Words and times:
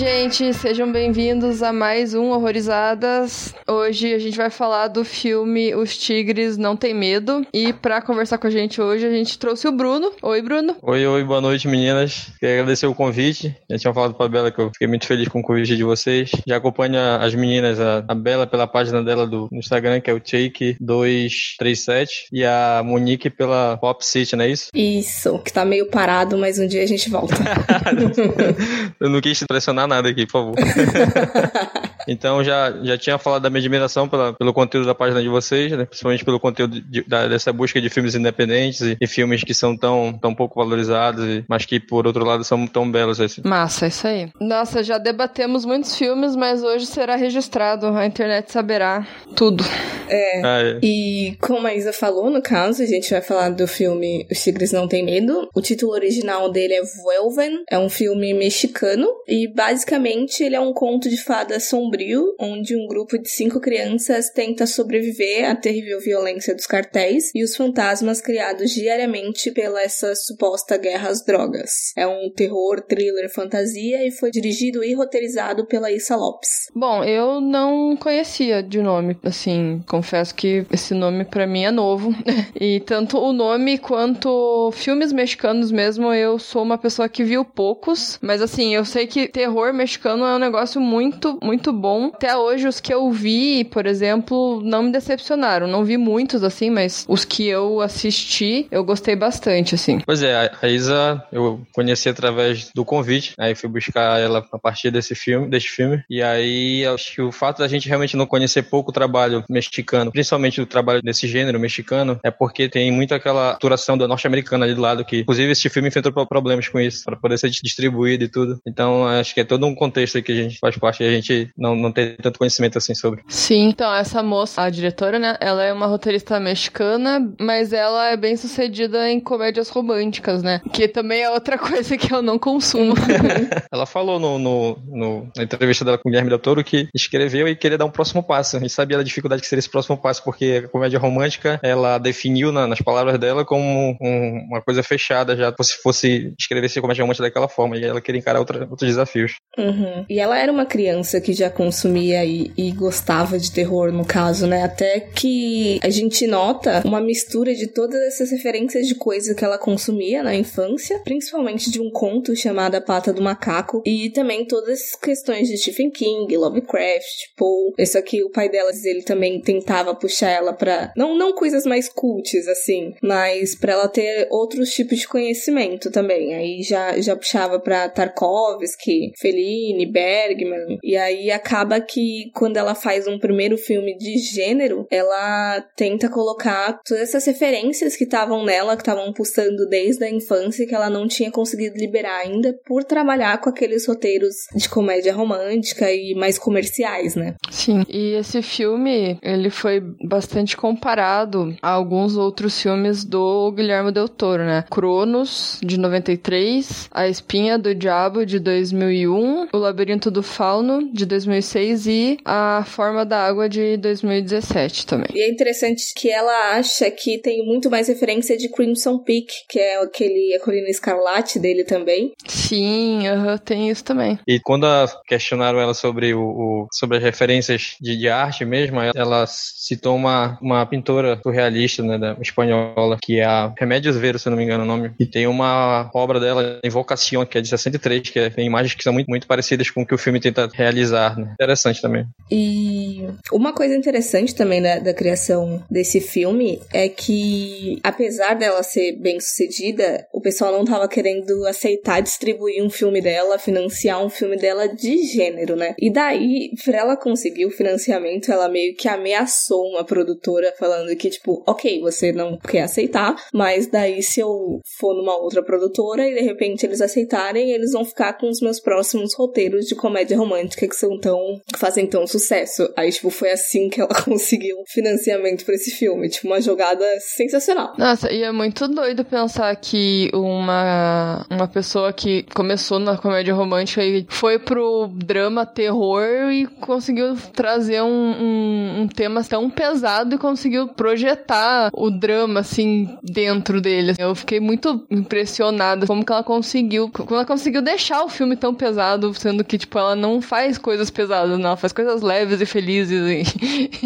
gente, 0.00 0.54
sejam 0.54 0.90
bem-vindos 0.90 1.62
a 1.62 1.74
mais 1.74 2.14
um 2.14 2.30
Horrorizadas. 2.30 3.54
Hoje 3.68 4.14
a 4.14 4.18
gente 4.18 4.34
vai 4.34 4.48
falar 4.48 4.88
do 4.88 5.04
filme 5.04 5.74
Os 5.74 5.94
Tigres 5.94 6.56
Não 6.56 6.74
Tem 6.74 6.94
Medo. 6.94 7.46
E 7.52 7.74
para 7.74 8.00
conversar 8.00 8.38
com 8.38 8.46
a 8.46 8.50
gente 8.50 8.80
hoje, 8.80 9.04
a 9.04 9.10
gente 9.10 9.38
trouxe 9.38 9.68
o 9.68 9.72
Bruno. 9.72 10.10
Oi, 10.22 10.40
Bruno. 10.40 10.74
Oi, 10.80 11.06
oi, 11.06 11.22
boa 11.22 11.42
noite, 11.42 11.68
meninas. 11.68 12.32
Queria 12.40 12.60
agradecer 12.60 12.86
o 12.86 12.94
convite. 12.94 13.54
Já 13.68 13.76
tinha 13.76 13.92
falado 13.92 14.14
pra 14.14 14.26
Bela 14.26 14.50
que 14.50 14.58
eu 14.58 14.70
fiquei 14.72 14.88
muito 14.88 15.04
feliz 15.06 15.28
com 15.28 15.40
o 15.40 15.42
convite 15.42 15.76
de 15.76 15.84
vocês. 15.84 16.30
Já 16.46 16.56
acompanho 16.56 16.98
as 17.20 17.34
meninas, 17.34 17.78
a, 17.78 18.02
a 18.08 18.14
Bela 18.14 18.46
pela 18.46 18.66
página 18.66 19.04
dela 19.04 19.26
do, 19.26 19.50
no 19.52 19.58
Instagram, 19.58 20.00
que 20.00 20.10
é 20.10 20.14
o 20.14 20.20
Take237, 20.20 22.08
e 22.32 22.42
a 22.42 22.80
Monique 22.82 23.28
pela 23.28 23.76
Pop 23.76 24.02
City, 24.02 24.34
não 24.34 24.46
é 24.46 24.48
isso? 24.48 24.68
Isso, 24.74 25.38
que 25.40 25.52
tá 25.52 25.62
meio 25.62 25.90
parado, 25.90 26.38
mas 26.38 26.58
um 26.58 26.66
dia 26.66 26.82
a 26.82 26.86
gente 26.86 27.10
volta. 27.10 27.34
eu 28.98 29.10
não 29.10 29.20
quis 29.20 29.44
pressionar 29.44 29.89
nada 29.90 30.08
aqui, 30.08 30.24
por 30.26 30.32
favor. 30.32 30.54
então 32.08 32.42
já, 32.42 32.72
já 32.82 32.96
tinha 32.96 33.18
falado 33.18 33.42
da 33.42 33.50
minha 33.50 33.60
admiração 33.60 34.08
pela, 34.08 34.32
pelo 34.32 34.52
conteúdo 34.52 34.86
da 34.86 34.94
página 34.94 35.22
de 35.22 35.28
vocês, 35.28 35.72
né? 35.72 35.84
principalmente 35.84 36.24
pelo 36.24 36.40
conteúdo 36.40 36.80
de, 36.80 37.02
da, 37.02 37.26
dessa 37.26 37.52
busca 37.52 37.80
de 37.80 37.88
filmes 37.88 38.14
independentes 38.14 38.80
e, 38.80 38.96
e, 39.00 39.06
filmes 39.06 39.42
que 39.42 39.54
são 39.54 39.76
tão, 39.76 40.12
tão 40.20 40.34
pouco 40.34 40.60
valorizados, 40.60 41.24
e, 41.24 41.44
mas 41.48 41.64
que 41.64 41.78
por 41.80 42.06
outro 42.06 42.24
lado 42.24 42.44
são 42.44 42.66
tão 42.66 42.90
belos. 42.90 43.20
Assim. 43.20 43.42
Massa, 43.44 43.86
isso 43.86 44.06
aí. 44.06 44.30
Nossa, 44.40 44.82
já 44.82 44.98
debatemos 44.98 45.64
muitos 45.64 45.96
filmes, 45.96 46.36
mas 46.36 46.62
hoje 46.62 46.86
será 46.86 47.16
registrado, 47.16 47.86
a 47.86 48.06
internet 48.06 48.50
saberá 48.52 49.06
tudo. 49.36 49.64
É, 50.08 50.42
ah, 50.44 50.62
é. 50.62 50.78
e 50.82 51.36
como 51.40 51.66
a 51.66 51.74
Isa 51.74 51.92
falou, 51.92 52.30
no 52.30 52.42
caso, 52.42 52.82
a 52.82 52.86
gente 52.86 53.10
vai 53.10 53.22
falar 53.22 53.50
do 53.50 53.66
filme 53.66 54.26
Os 54.30 54.42
Tigres 54.42 54.72
Não 54.72 54.88
Tem 54.88 55.04
Medo. 55.04 55.48
O 55.54 55.60
título 55.60 55.92
original 55.92 56.50
dele 56.50 56.74
é 56.74 56.82
Vuelven, 56.82 57.62
é 57.70 57.78
um 57.78 57.88
filme 57.88 58.34
mexicano 58.34 59.06
e 59.28 59.46
basicamente 59.46 60.42
ele 60.42 60.56
é 60.56 60.60
um 60.60 60.72
conto 60.72 61.08
de 61.08 61.16
fada 61.16 61.60
sombrio, 61.60 61.89
onde 62.38 62.76
um 62.76 62.86
grupo 62.86 63.18
de 63.18 63.28
cinco 63.28 63.60
crianças 63.60 64.30
tenta 64.30 64.66
sobreviver 64.66 65.50
à 65.50 65.54
terrível 65.54 66.00
violência 66.00 66.54
dos 66.54 66.66
cartéis 66.66 67.30
e 67.34 67.42
os 67.42 67.56
fantasmas 67.56 68.20
criados 68.20 68.70
diariamente 68.70 69.50
pela 69.50 69.82
essa 69.82 70.14
suposta 70.14 70.76
guerra 70.76 71.08
às 71.08 71.24
drogas. 71.24 71.92
É 71.96 72.06
um 72.06 72.30
terror, 72.34 72.80
thriller, 72.80 73.32
fantasia 73.32 74.06
e 74.06 74.10
foi 74.10 74.30
dirigido 74.30 74.84
e 74.84 74.94
roteirizado 74.94 75.66
pela 75.66 75.90
Issa 75.90 76.16
Lopes. 76.16 76.68
Bom, 76.74 77.02
eu 77.04 77.40
não 77.40 77.96
conhecia 77.96 78.62
de 78.62 78.80
nome, 78.80 79.16
assim, 79.22 79.82
confesso 79.88 80.34
que 80.34 80.66
esse 80.72 80.94
nome 80.94 81.24
para 81.24 81.46
mim 81.46 81.64
é 81.64 81.70
novo. 81.70 82.14
e 82.58 82.80
tanto 82.80 83.18
o 83.18 83.32
nome 83.32 83.78
quanto 83.78 84.70
filmes 84.72 85.12
mexicanos 85.12 85.70
mesmo, 85.70 86.12
eu 86.12 86.38
sou 86.38 86.62
uma 86.62 86.78
pessoa 86.78 87.08
que 87.08 87.24
viu 87.24 87.44
poucos, 87.44 88.18
mas 88.22 88.42
assim, 88.42 88.74
eu 88.74 88.84
sei 88.84 89.06
que 89.06 89.28
terror 89.28 89.72
mexicano 89.72 90.24
é 90.24 90.34
um 90.34 90.38
negócio 90.38 90.80
muito, 90.80 91.38
muito 91.42 91.72
bom. 91.80 92.10
Até 92.14 92.36
hoje, 92.36 92.68
os 92.68 92.80
que 92.80 92.92
eu 92.92 93.10
vi, 93.10 93.64
por 93.64 93.86
exemplo, 93.86 94.60
não 94.62 94.84
me 94.84 94.92
decepcionaram. 94.92 95.66
Não 95.66 95.84
vi 95.84 95.96
muitos, 95.96 96.44
assim, 96.44 96.70
mas 96.70 97.04
os 97.08 97.24
que 97.24 97.46
eu 97.46 97.80
assisti, 97.80 98.66
eu 98.70 98.84
gostei 98.84 99.16
bastante, 99.16 99.74
assim. 99.74 100.00
Pois 100.04 100.22
é, 100.22 100.50
a 100.60 100.68
Isa 100.68 101.22
eu 101.32 101.60
conheci 101.72 102.08
através 102.08 102.70
do 102.74 102.84
convite, 102.84 103.34
aí 103.38 103.54
fui 103.54 103.68
buscar 103.68 104.20
ela 104.20 104.46
a 104.52 104.58
partir 104.58 104.90
desse 104.90 105.14
filme, 105.14 105.48
desse 105.48 105.68
filme, 105.68 106.02
e 106.08 106.22
aí 106.22 106.84
acho 106.86 107.14
que 107.14 107.22
o 107.22 107.32
fato 107.32 107.58
da 107.58 107.68
gente 107.68 107.88
realmente 107.88 108.16
não 108.16 108.26
conhecer 108.26 108.62
pouco 108.62 108.90
o 108.90 108.94
trabalho 108.94 109.44
mexicano, 109.48 110.12
principalmente 110.12 110.60
o 110.60 110.66
trabalho 110.66 111.02
desse 111.02 111.26
gênero 111.26 111.58
mexicano, 111.58 112.18
é 112.22 112.30
porque 112.30 112.68
tem 112.68 112.90
muito 112.90 113.14
aquela 113.14 113.52
aturação 113.52 113.96
da 113.96 114.08
norte-americana 114.08 114.64
ali 114.64 114.74
do 114.74 114.80
lado, 114.80 115.04
que 115.04 115.20
inclusive 115.20 115.52
esse 115.52 115.68
filme 115.68 115.88
enfrentou 115.88 116.12
problemas 116.26 116.68
com 116.68 116.80
isso, 116.80 117.04
para 117.04 117.16
poder 117.16 117.38
ser 117.38 117.50
distribuído 117.50 118.24
e 118.24 118.28
tudo. 118.28 118.60
Então 118.66 119.06
acho 119.06 119.34
que 119.34 119.40
é 119.40 119.44
todo 119.44 119.66
um 119.66 119.74
contexto 119.74 120.22
que 120.22 120.32
a 120.32 120.34
gente 120.34 120.58
faz 120.58 120.76
parte 120.76 121.02
e 121.02 121.06
a 121.06 121.10
gente 121.10 121.48
não, 121.56 121.69
não 121.74 121.92
tem 121.92 122.16
tanto 122.16 122.38
conhecimento 122.38 122.78
assim 122.78 122.94
sobre. 122.94 123.22
Sim, 123.28 123.68
então 123.68 123.92
essa 123.94 124.22
moça, 124.22 124.62
a 124.62 124.70
diretora, 124.70 125.18
né, 125.18 125.36
ela 125.40 125.62
é 125.64 125.72
uma 125.72 125.86
roteirista 125.86 126.38
mexicana, 126.40 127.32
mas 127.40 127.72
ela 127.72 128.10
é 128.10 128.16
bem 128.16 128.36
sucedida 128.36 129.10
em 129.10 129.20
comédias 129.20 129.68
românticas, 129.68 130.42
né? 130.42 130.60
Que 130.72 130.88
também 130.88 131.22
é 131.22 131.30
outra 131.30 131.56
coisa 131.58 131.96
que 131.96 132.12
eu 132.12 132.22
não 132.22 132.38
consumo. 132.38 132.94
ela 133.70 133.86
falou 133.86 134.18
no, 134.18 134.38
no, 134.38 134.78
no, 134.86 135.32
na 135.36 135.42
entrevista 135.42 135.84
dela 135.84 135.98
com 135.98 136.08
o 136.08 136.10
Guilherme 136.10 136.30
Del 136.30 136.38
Toro 136.38 136.64
que 136.64 136.88
escreveu 136.94 137.48
e 137.48 137.56
queria 137.56 137.78
dar 137.78 137.84
um 137.84 137.90
próximo 137.90 138.22
passo. 138.22 138.58
Gente 138.58 138.72
sabia 138.72 138.96
da 138.96 139.02
dificuldade 139.02 139.42
que 139.42 139.48
seria 139.48 139.60
esse 139.60 139.70
próximo 139.70 139.96
passo, 139.96 140.22
porque 140.24 140.62
a 140.64 140.68
comédia 140.68 140.98
romântica, 140.98 141.58
ela 141.62 141.98
definiu 141.98 142.52
na, 142.52 142.66
nas 142.66 142.80
palavras 142.80 143.18
dela 143.18 143.44
como 143.44 143.96
um, 144.00 144.46
uma 144.48 144.62
coisa 144.62 144.82
fechada 144.82 145.36
já, 145.36 145.54
se 145.60 145.76
fosse 145.82 146.34
escrever 146.38 146.66
esse 146.66 146.80
comédia 146.80 147.02
romântica 147.02 147.24
daquela 147.24 147.48
forma, 147.48 147.76
e 147.76 147.84
ela 147.84 148.00
queria 148.00 148.18
encarar 148.18 148.38
outra, 148.38 148.66
outros 148.70 148.88
desafios. 148.88 149.34
Uhum. 149.58 150.04
E 150.08 150.18
ela 150.18 150.38
era 150.38 150.50
uma 150.50 150.66
criança 150.66 151.20
que 151.20 151.32
já 151.32 151.50
consumia 151.60 152.24
e, 152.24 152.50
e, 152.56 152.72
gostava 152.72 153.38
de 153.38 153.52
terror, 153.52 153.92
no 153.92 154.02
caso, 154.02 154.46
né? 154.46 154.62
Até 154.62 154.98
que 154.98 155.78
a 155.82 155.90
gente 155.90 156.26
nota 156.26 156.80
uma 156.86 157.02
mistura 157.02 157.54
de 157.54 157.66
todas 157.66 158.00
essas 158.00 158.30
referências 158.30 158.86
de 158.86 158.94
coisas 158.94 159.36
que 159.36 159.44
ela 159.44 159.58
consumia 159.58 160.22
na 160.22 160.34
infância, 160.34 160.98
principalmente 161.04 161.70
de 161.70 161.78
um 161.78 161.90
conto 161.90 162.34
chamado 162.34 162.76
A 162.76 162.80
Pata 162.80 163.12
do 163.12 163.20
Macaco, 163.20 163.82
e 163.84 164.08
também 164.08 164.46
todas 164.46 164.80
as 164.80 164.94
questões 164.94 165.48
de 165.48 165.58
Stephen 165.58 165.90
King, 165.90 166.34
Lovecraft, 166.34 167.34
Poe. 167.36 167.74
Isso 167.78 167.98
aqui, 167.98 168.24
o 168.24 168.30
pai 168.30 168.48
dela, 168.48 168.70
ele 168.82 169.02
também 169.02 169.38
tentava 169.42 169.94
puxar 169.94 170.30
ela 170.30 170.54
pra. 170.54 170.90
Não, 170.96 171.14
não 171.14 171.34
coisas 171.34 171.66
mais 171.66 171.90
cultes, 171.90 172.48
assim, 172.48 172.94
mas 173.02 173.54
pra 173.54 173.74
ela 173.74 173.88
ter 173.88 174.28
outros 174.30 174.72
tipos 174.72 175.00
de 175.00 175.08
conhecimento 175.08 175.90
também. 175.90 176.34
Aí 176.34 176.62
já, 176.62 176.98
já 176.98 177.14
puxava 177.14 177.60
pra 177.60 177.90
Tarkovsky, 177.90 179.12
Fellini, 179.18 179.84
Bergman. 179.84 180.78
E 180.82 180.96
aí 180.96 181.30
acaba 181.50 181.80
que 181.80 182.30
quando 182.32 182.56
ela 182.56 182.76
faz 182.76 183.08
um 183.08 183.18
primeiro 183.18 183.58
filme 183.58 183.98
de 183.98 184.16
gênero, 184.18 184.86
ela 184.88 185.60
tenta 185.76 186.08
colocar 186.08 186.78
todas 186.86 187.02
essas 187.02 187.26
referências 187.26 187.96
que 187.96 188.04
estavam 188.04 188.44
nela, 188.44 188.76
que 188.76 188.82
estavam 188.82 189.12
pulsando 189.12 189.68
desde 189.68 190.04
a 190.04 190.10
infância, 190.10 190.66
que 190.66 190.74
ela 190.74 190.88
não 190.88 191.08
tinha 191.08 191.30
conseguido 191.30 191.76
liberar 191.76 192.18
ainda 192.20 192.54
por 192.64 192.84
trabalhar 192.84 193.40
com 193.40 193.50
aqueles 193.50 193.86
roteiros 193.86 194.34
de 194.54 194.68
comédia 194.68 195.12
romântica 195.12 195.90
e 195.92 196.14
mais 196.14 196.38
comerciais, 196.38 197.16
né? 197.16 197.34
Sim. 197.50 197.82
E 197.88 198.14
esse 198.14 198.42
filme, 198.42 199.18
ele 199.20 199.50
foi 199.50 199.82
bastante 200.04 200.56
comparado 200.56 201.56
a 201.60 201.70
alguns 201.70 202.16
outros 202.16 202.60
filmes 202.60 203.04
do 203.04 203.50
Guilherme 203.52 203.90
Del 203.90 204.08
Toro, 204.08 204.44
né? 204.44 204.64
Cronos, 204.70 205.58
de 205.64 205.76
93, 205.76 206.88
A 206.92 207.08
Espinha 207.08 207.58
do 207.58 207.74
Diabo, 207.74 208.24
de 208.24 208.38
2001, 208.38 209.48
O 209.52 209.58
Labirinto 209.58 210.10
do 210.12 210.22
Fauno, 210.22 210.92
de 210.92 211.04
2006 211.40 211.86
e 211.86 212.18
A 212.24 212.64
Forma 212.66 213.04
da 213.04 213.26
Água, 213.26 213.48
de 213.48 213.76
2017 213.78 214.86
também. 214.86 215.08
E 215.14 215.22
é 215.22 215.30
interessante 215.30 215.82
que 215.96 216.10
ela 216.10 216.56
acha 216.56 216.90
que 216.90 217.18
tem 217.18 217.44
muito 217.44 217.70
mais 217.70 217.88
referência 217.88 218.36
de 218.36 218.48
Crimson 218.48 218.98
Peak, 218.98 219.32
que 219.48 219.58
é 219.58 219.82
aquele 219.82 220.34
a 220.34 220.40
colina 220.40 220.68
escarlate 220.68 221.38
dele 221.38 221.64
também. 221.64 222.12
Sim, 222.26 223.08
uhum, 223.08 223.38
tem 223.38 223.70
isso 223.70 223.82
também. 223.82 224.18
E 224.26 224.38
quando 224.40 224.66
questionaram 225.06 225.60
ela 225.60 225.74
sobre, 225.74 226.14
o, 226.14 226.20
o 226.20 226.68
sobre 226.72 226.98
as 226.98 227.02
referências 227.02 227.76
de, 227.80 227.96
de, 227.96 228.08
arte 228.08 228.44
mesmo, 228.44 228.80
ela 228.94 229.24
citou 229.26 229.96
uma, 229.96 230.38
uma 230.40 230.64
pintora 230.66 231.18
surrealista, 231.22 231.82
né, 231.82 231.98
da 231.98 232.16
espanhola, 232.20 232.98
que 233.00 233.18
é 233.18 233.24
a 233.24 233.52
Remédios 233.58 233.96
Vero, 233.96 234.18
se 234.18 234.28
não 234.28 234.36
me 234.36 234.44
engano 234.44 234.64
o 234.64 234.66
nome, 234.66 234.92
e 234.98 235.06
tem 235.06 235.26
uma 235.26 235.90
obra 235.94 236.20
dela, 236.20 236.60
Invocação, 236.64 237.24
que 237.24 237.38
é 237.38 237.40
de 237.40 237.48
63, 237.48 238.10
que 238.10 238.18
é, 238.18 238.30
tem 238.30 238.46
imagens 238.46 238.74
que 238.74 238.82
são 238.82 238.92
muito, 238.92 239.08
muito 239.08 239.26
parecidas 239.26 239.70
com 239.70 239.82
o 239.82 239.86
que 239.86 239.94
o 239.94 239.98
filme 239.98 240.20
tenta 240.20 240.48
realizar, 240.52 241.18
né? 241.18 241.29
Interessante 241.32 241.80
também. 241.80 242.06
E 242.30 243.06
uma 243.32 243.52
coisa 243.52 243.74
interessante 243.74 244.34
também 244.34 244.62
da, 244.62 244.78
da 244.78 244.94
criação 244.94 245.62
desse 245.70 246.00
filme 246.00 246.60
é 246.72 246.88
que, 246.88 247.78
apesar 247.82 248.34
dela 248.34 248.62
ser 248.62 248.92
bem 248.92 249.18
sucedida, 249.20 250.06
o 250.12 250.20
pessoal 250.20 250.52
não 250.52 250.64
tava 250.64 250.88
querendo 250.88 251.46
aceitar 251.46 252.00
distribuir 252.00 252.62
um 252.64 252.70
filme 252.70 253.00
dela, 253.00 253.38
financiar 253.38 254.04
um 254.04 254.08
filme 254.08 254.36
dela 254.36 254.66
de 254.66 255.04
gênero, 255.04 255.56
né? 255.56 255.74
E 255.78 255.92
daí, 255.92 256.50
pra 256.64 256.78
ela 256.78 256.96
conseguir 256.96 257.46
o 257.46 257.50
financiamento, 257.50 258.30
ela 258.30 258.48
meio 258.48 258.74
que 258.76 258.88
ameaçou 258.88 259.70
uma 259.70 259.84
produtora 259.84 260.54
falando 260.58 260.94
que, 260.96 261.10
tipo, 261.10 261.42
ok, 261.46 261.80
você 261.80 262.12
não 262.12 262.38
quer 262.38 262.62
aceitar, 262.62 263.14
mas 263.32 263.66
daí 263.66 264.02
se 264.02 264.20
eu 264.20 264.60
for 264.78 264.94
numa 264.94 265.16
outra 265.16 265.42
produtora 265.42 266.06
e 266.06 266.14
de 266.14 266.20
repente 266.20 266.64
eles 266.64 266.80
aceitarem, 266.80 267.50
eles 267.50 267.72
vão 267.72 267.84
ficar 267.84 268.14
com 268.14 268.28
os 268.28 268.40
meus 268.40 268.60
próximos 268.60 269.14
roteiros 269.14 269.66
de 269.66 269.74
comédia 269.74 270.16
romântica 270.16 270.68
que 270.68 270.76
são 270.76 270.98
tão 270.98 271.19
fazem 271.56 271.86
tão 271.86 272.06
sucesso. 272.06 272.68
Aí, 272.76 272.90
tipo, 272.90 273.10
foi 273.10 273.30
assim 273.30 273.68
que 273.68 273.80
ela 273.80 273.94
conseguiu 274.04 274.56
financiamento 274.68 275.44
para 275.44 275.54
esse 275.54 275.70
filme. 275.70 276.08
Tipo, 276.08 276.28
uma 276.28 276.40
jogada 276.40 276.84
sensacional. 277.00 277.74
Nossa, 277.78 278.12
e 278.12 278.22
é 278.22 278.32
muito 278.32 278.66
doido 278.68 279.04
pensar 279.04 279.54
que 279.56 280.10
uma, 280.14 281.26
uma 281.30 281.48
pessoa 281.48 281.92
que 281.92 282.24
começou 282.34 282.78
na 282.78 282.96
comédia 282.96 283.34
romântica 283.34 283.84
e 283.84 284.06
foi 284.08 284.38
pro 284.38 284.88
drama 284.92 285.44
terror 285.46 286.30
e 286.30 286.46
conseguiu 286.46 287.16
trazer 287.34 287.82
um, 287.82 287.88
um, 287.88 288.80
um 288.82 288.88
tema 288.88 289.22
tão 289.24 289.50
pesado 289.50 290.14
e 290.14 290.18
conseguiu 290.18 290.68
projetar 290.68 291.70
o 291.72 291.90
drama, 291.90 292.40
assim, 292.40 292.96
dentro 293.02 293.60
dele. 293.60 293.94
Eu 293.98 294.14
fiquei 294.14 294.40
muito 294.40 294.86
impressionada 294.90 295.86
como 295.86 296.04
que 296.04 296.12
ela 296.12 296.22
conseguiu, 296.22 296.90
como 296.90 297.14
ela 297.14 297.24
conseguiu 297.24 297.62
deixar 297.62 298.02
o 298.04 298.08
filme 298.08 298.36
tão 298.36 298.54
pesado, 298.54 299.12
sendo 299.14 299.44
que, 299.44 299.58
tipo, 299.58 299.78
ela 299.78 299.96
não 299.96 300.20
faz 300.20 300.58
coisas 300.58 300.90
pesadas, 300.90 300.99
não, 301.08 301.48
ela 301.48 301.56
faz 301.56 301.72
coisas 301.72 302.02
leves 302.02 302.40
e 302.40 302.46
felizes. 302.46 303.34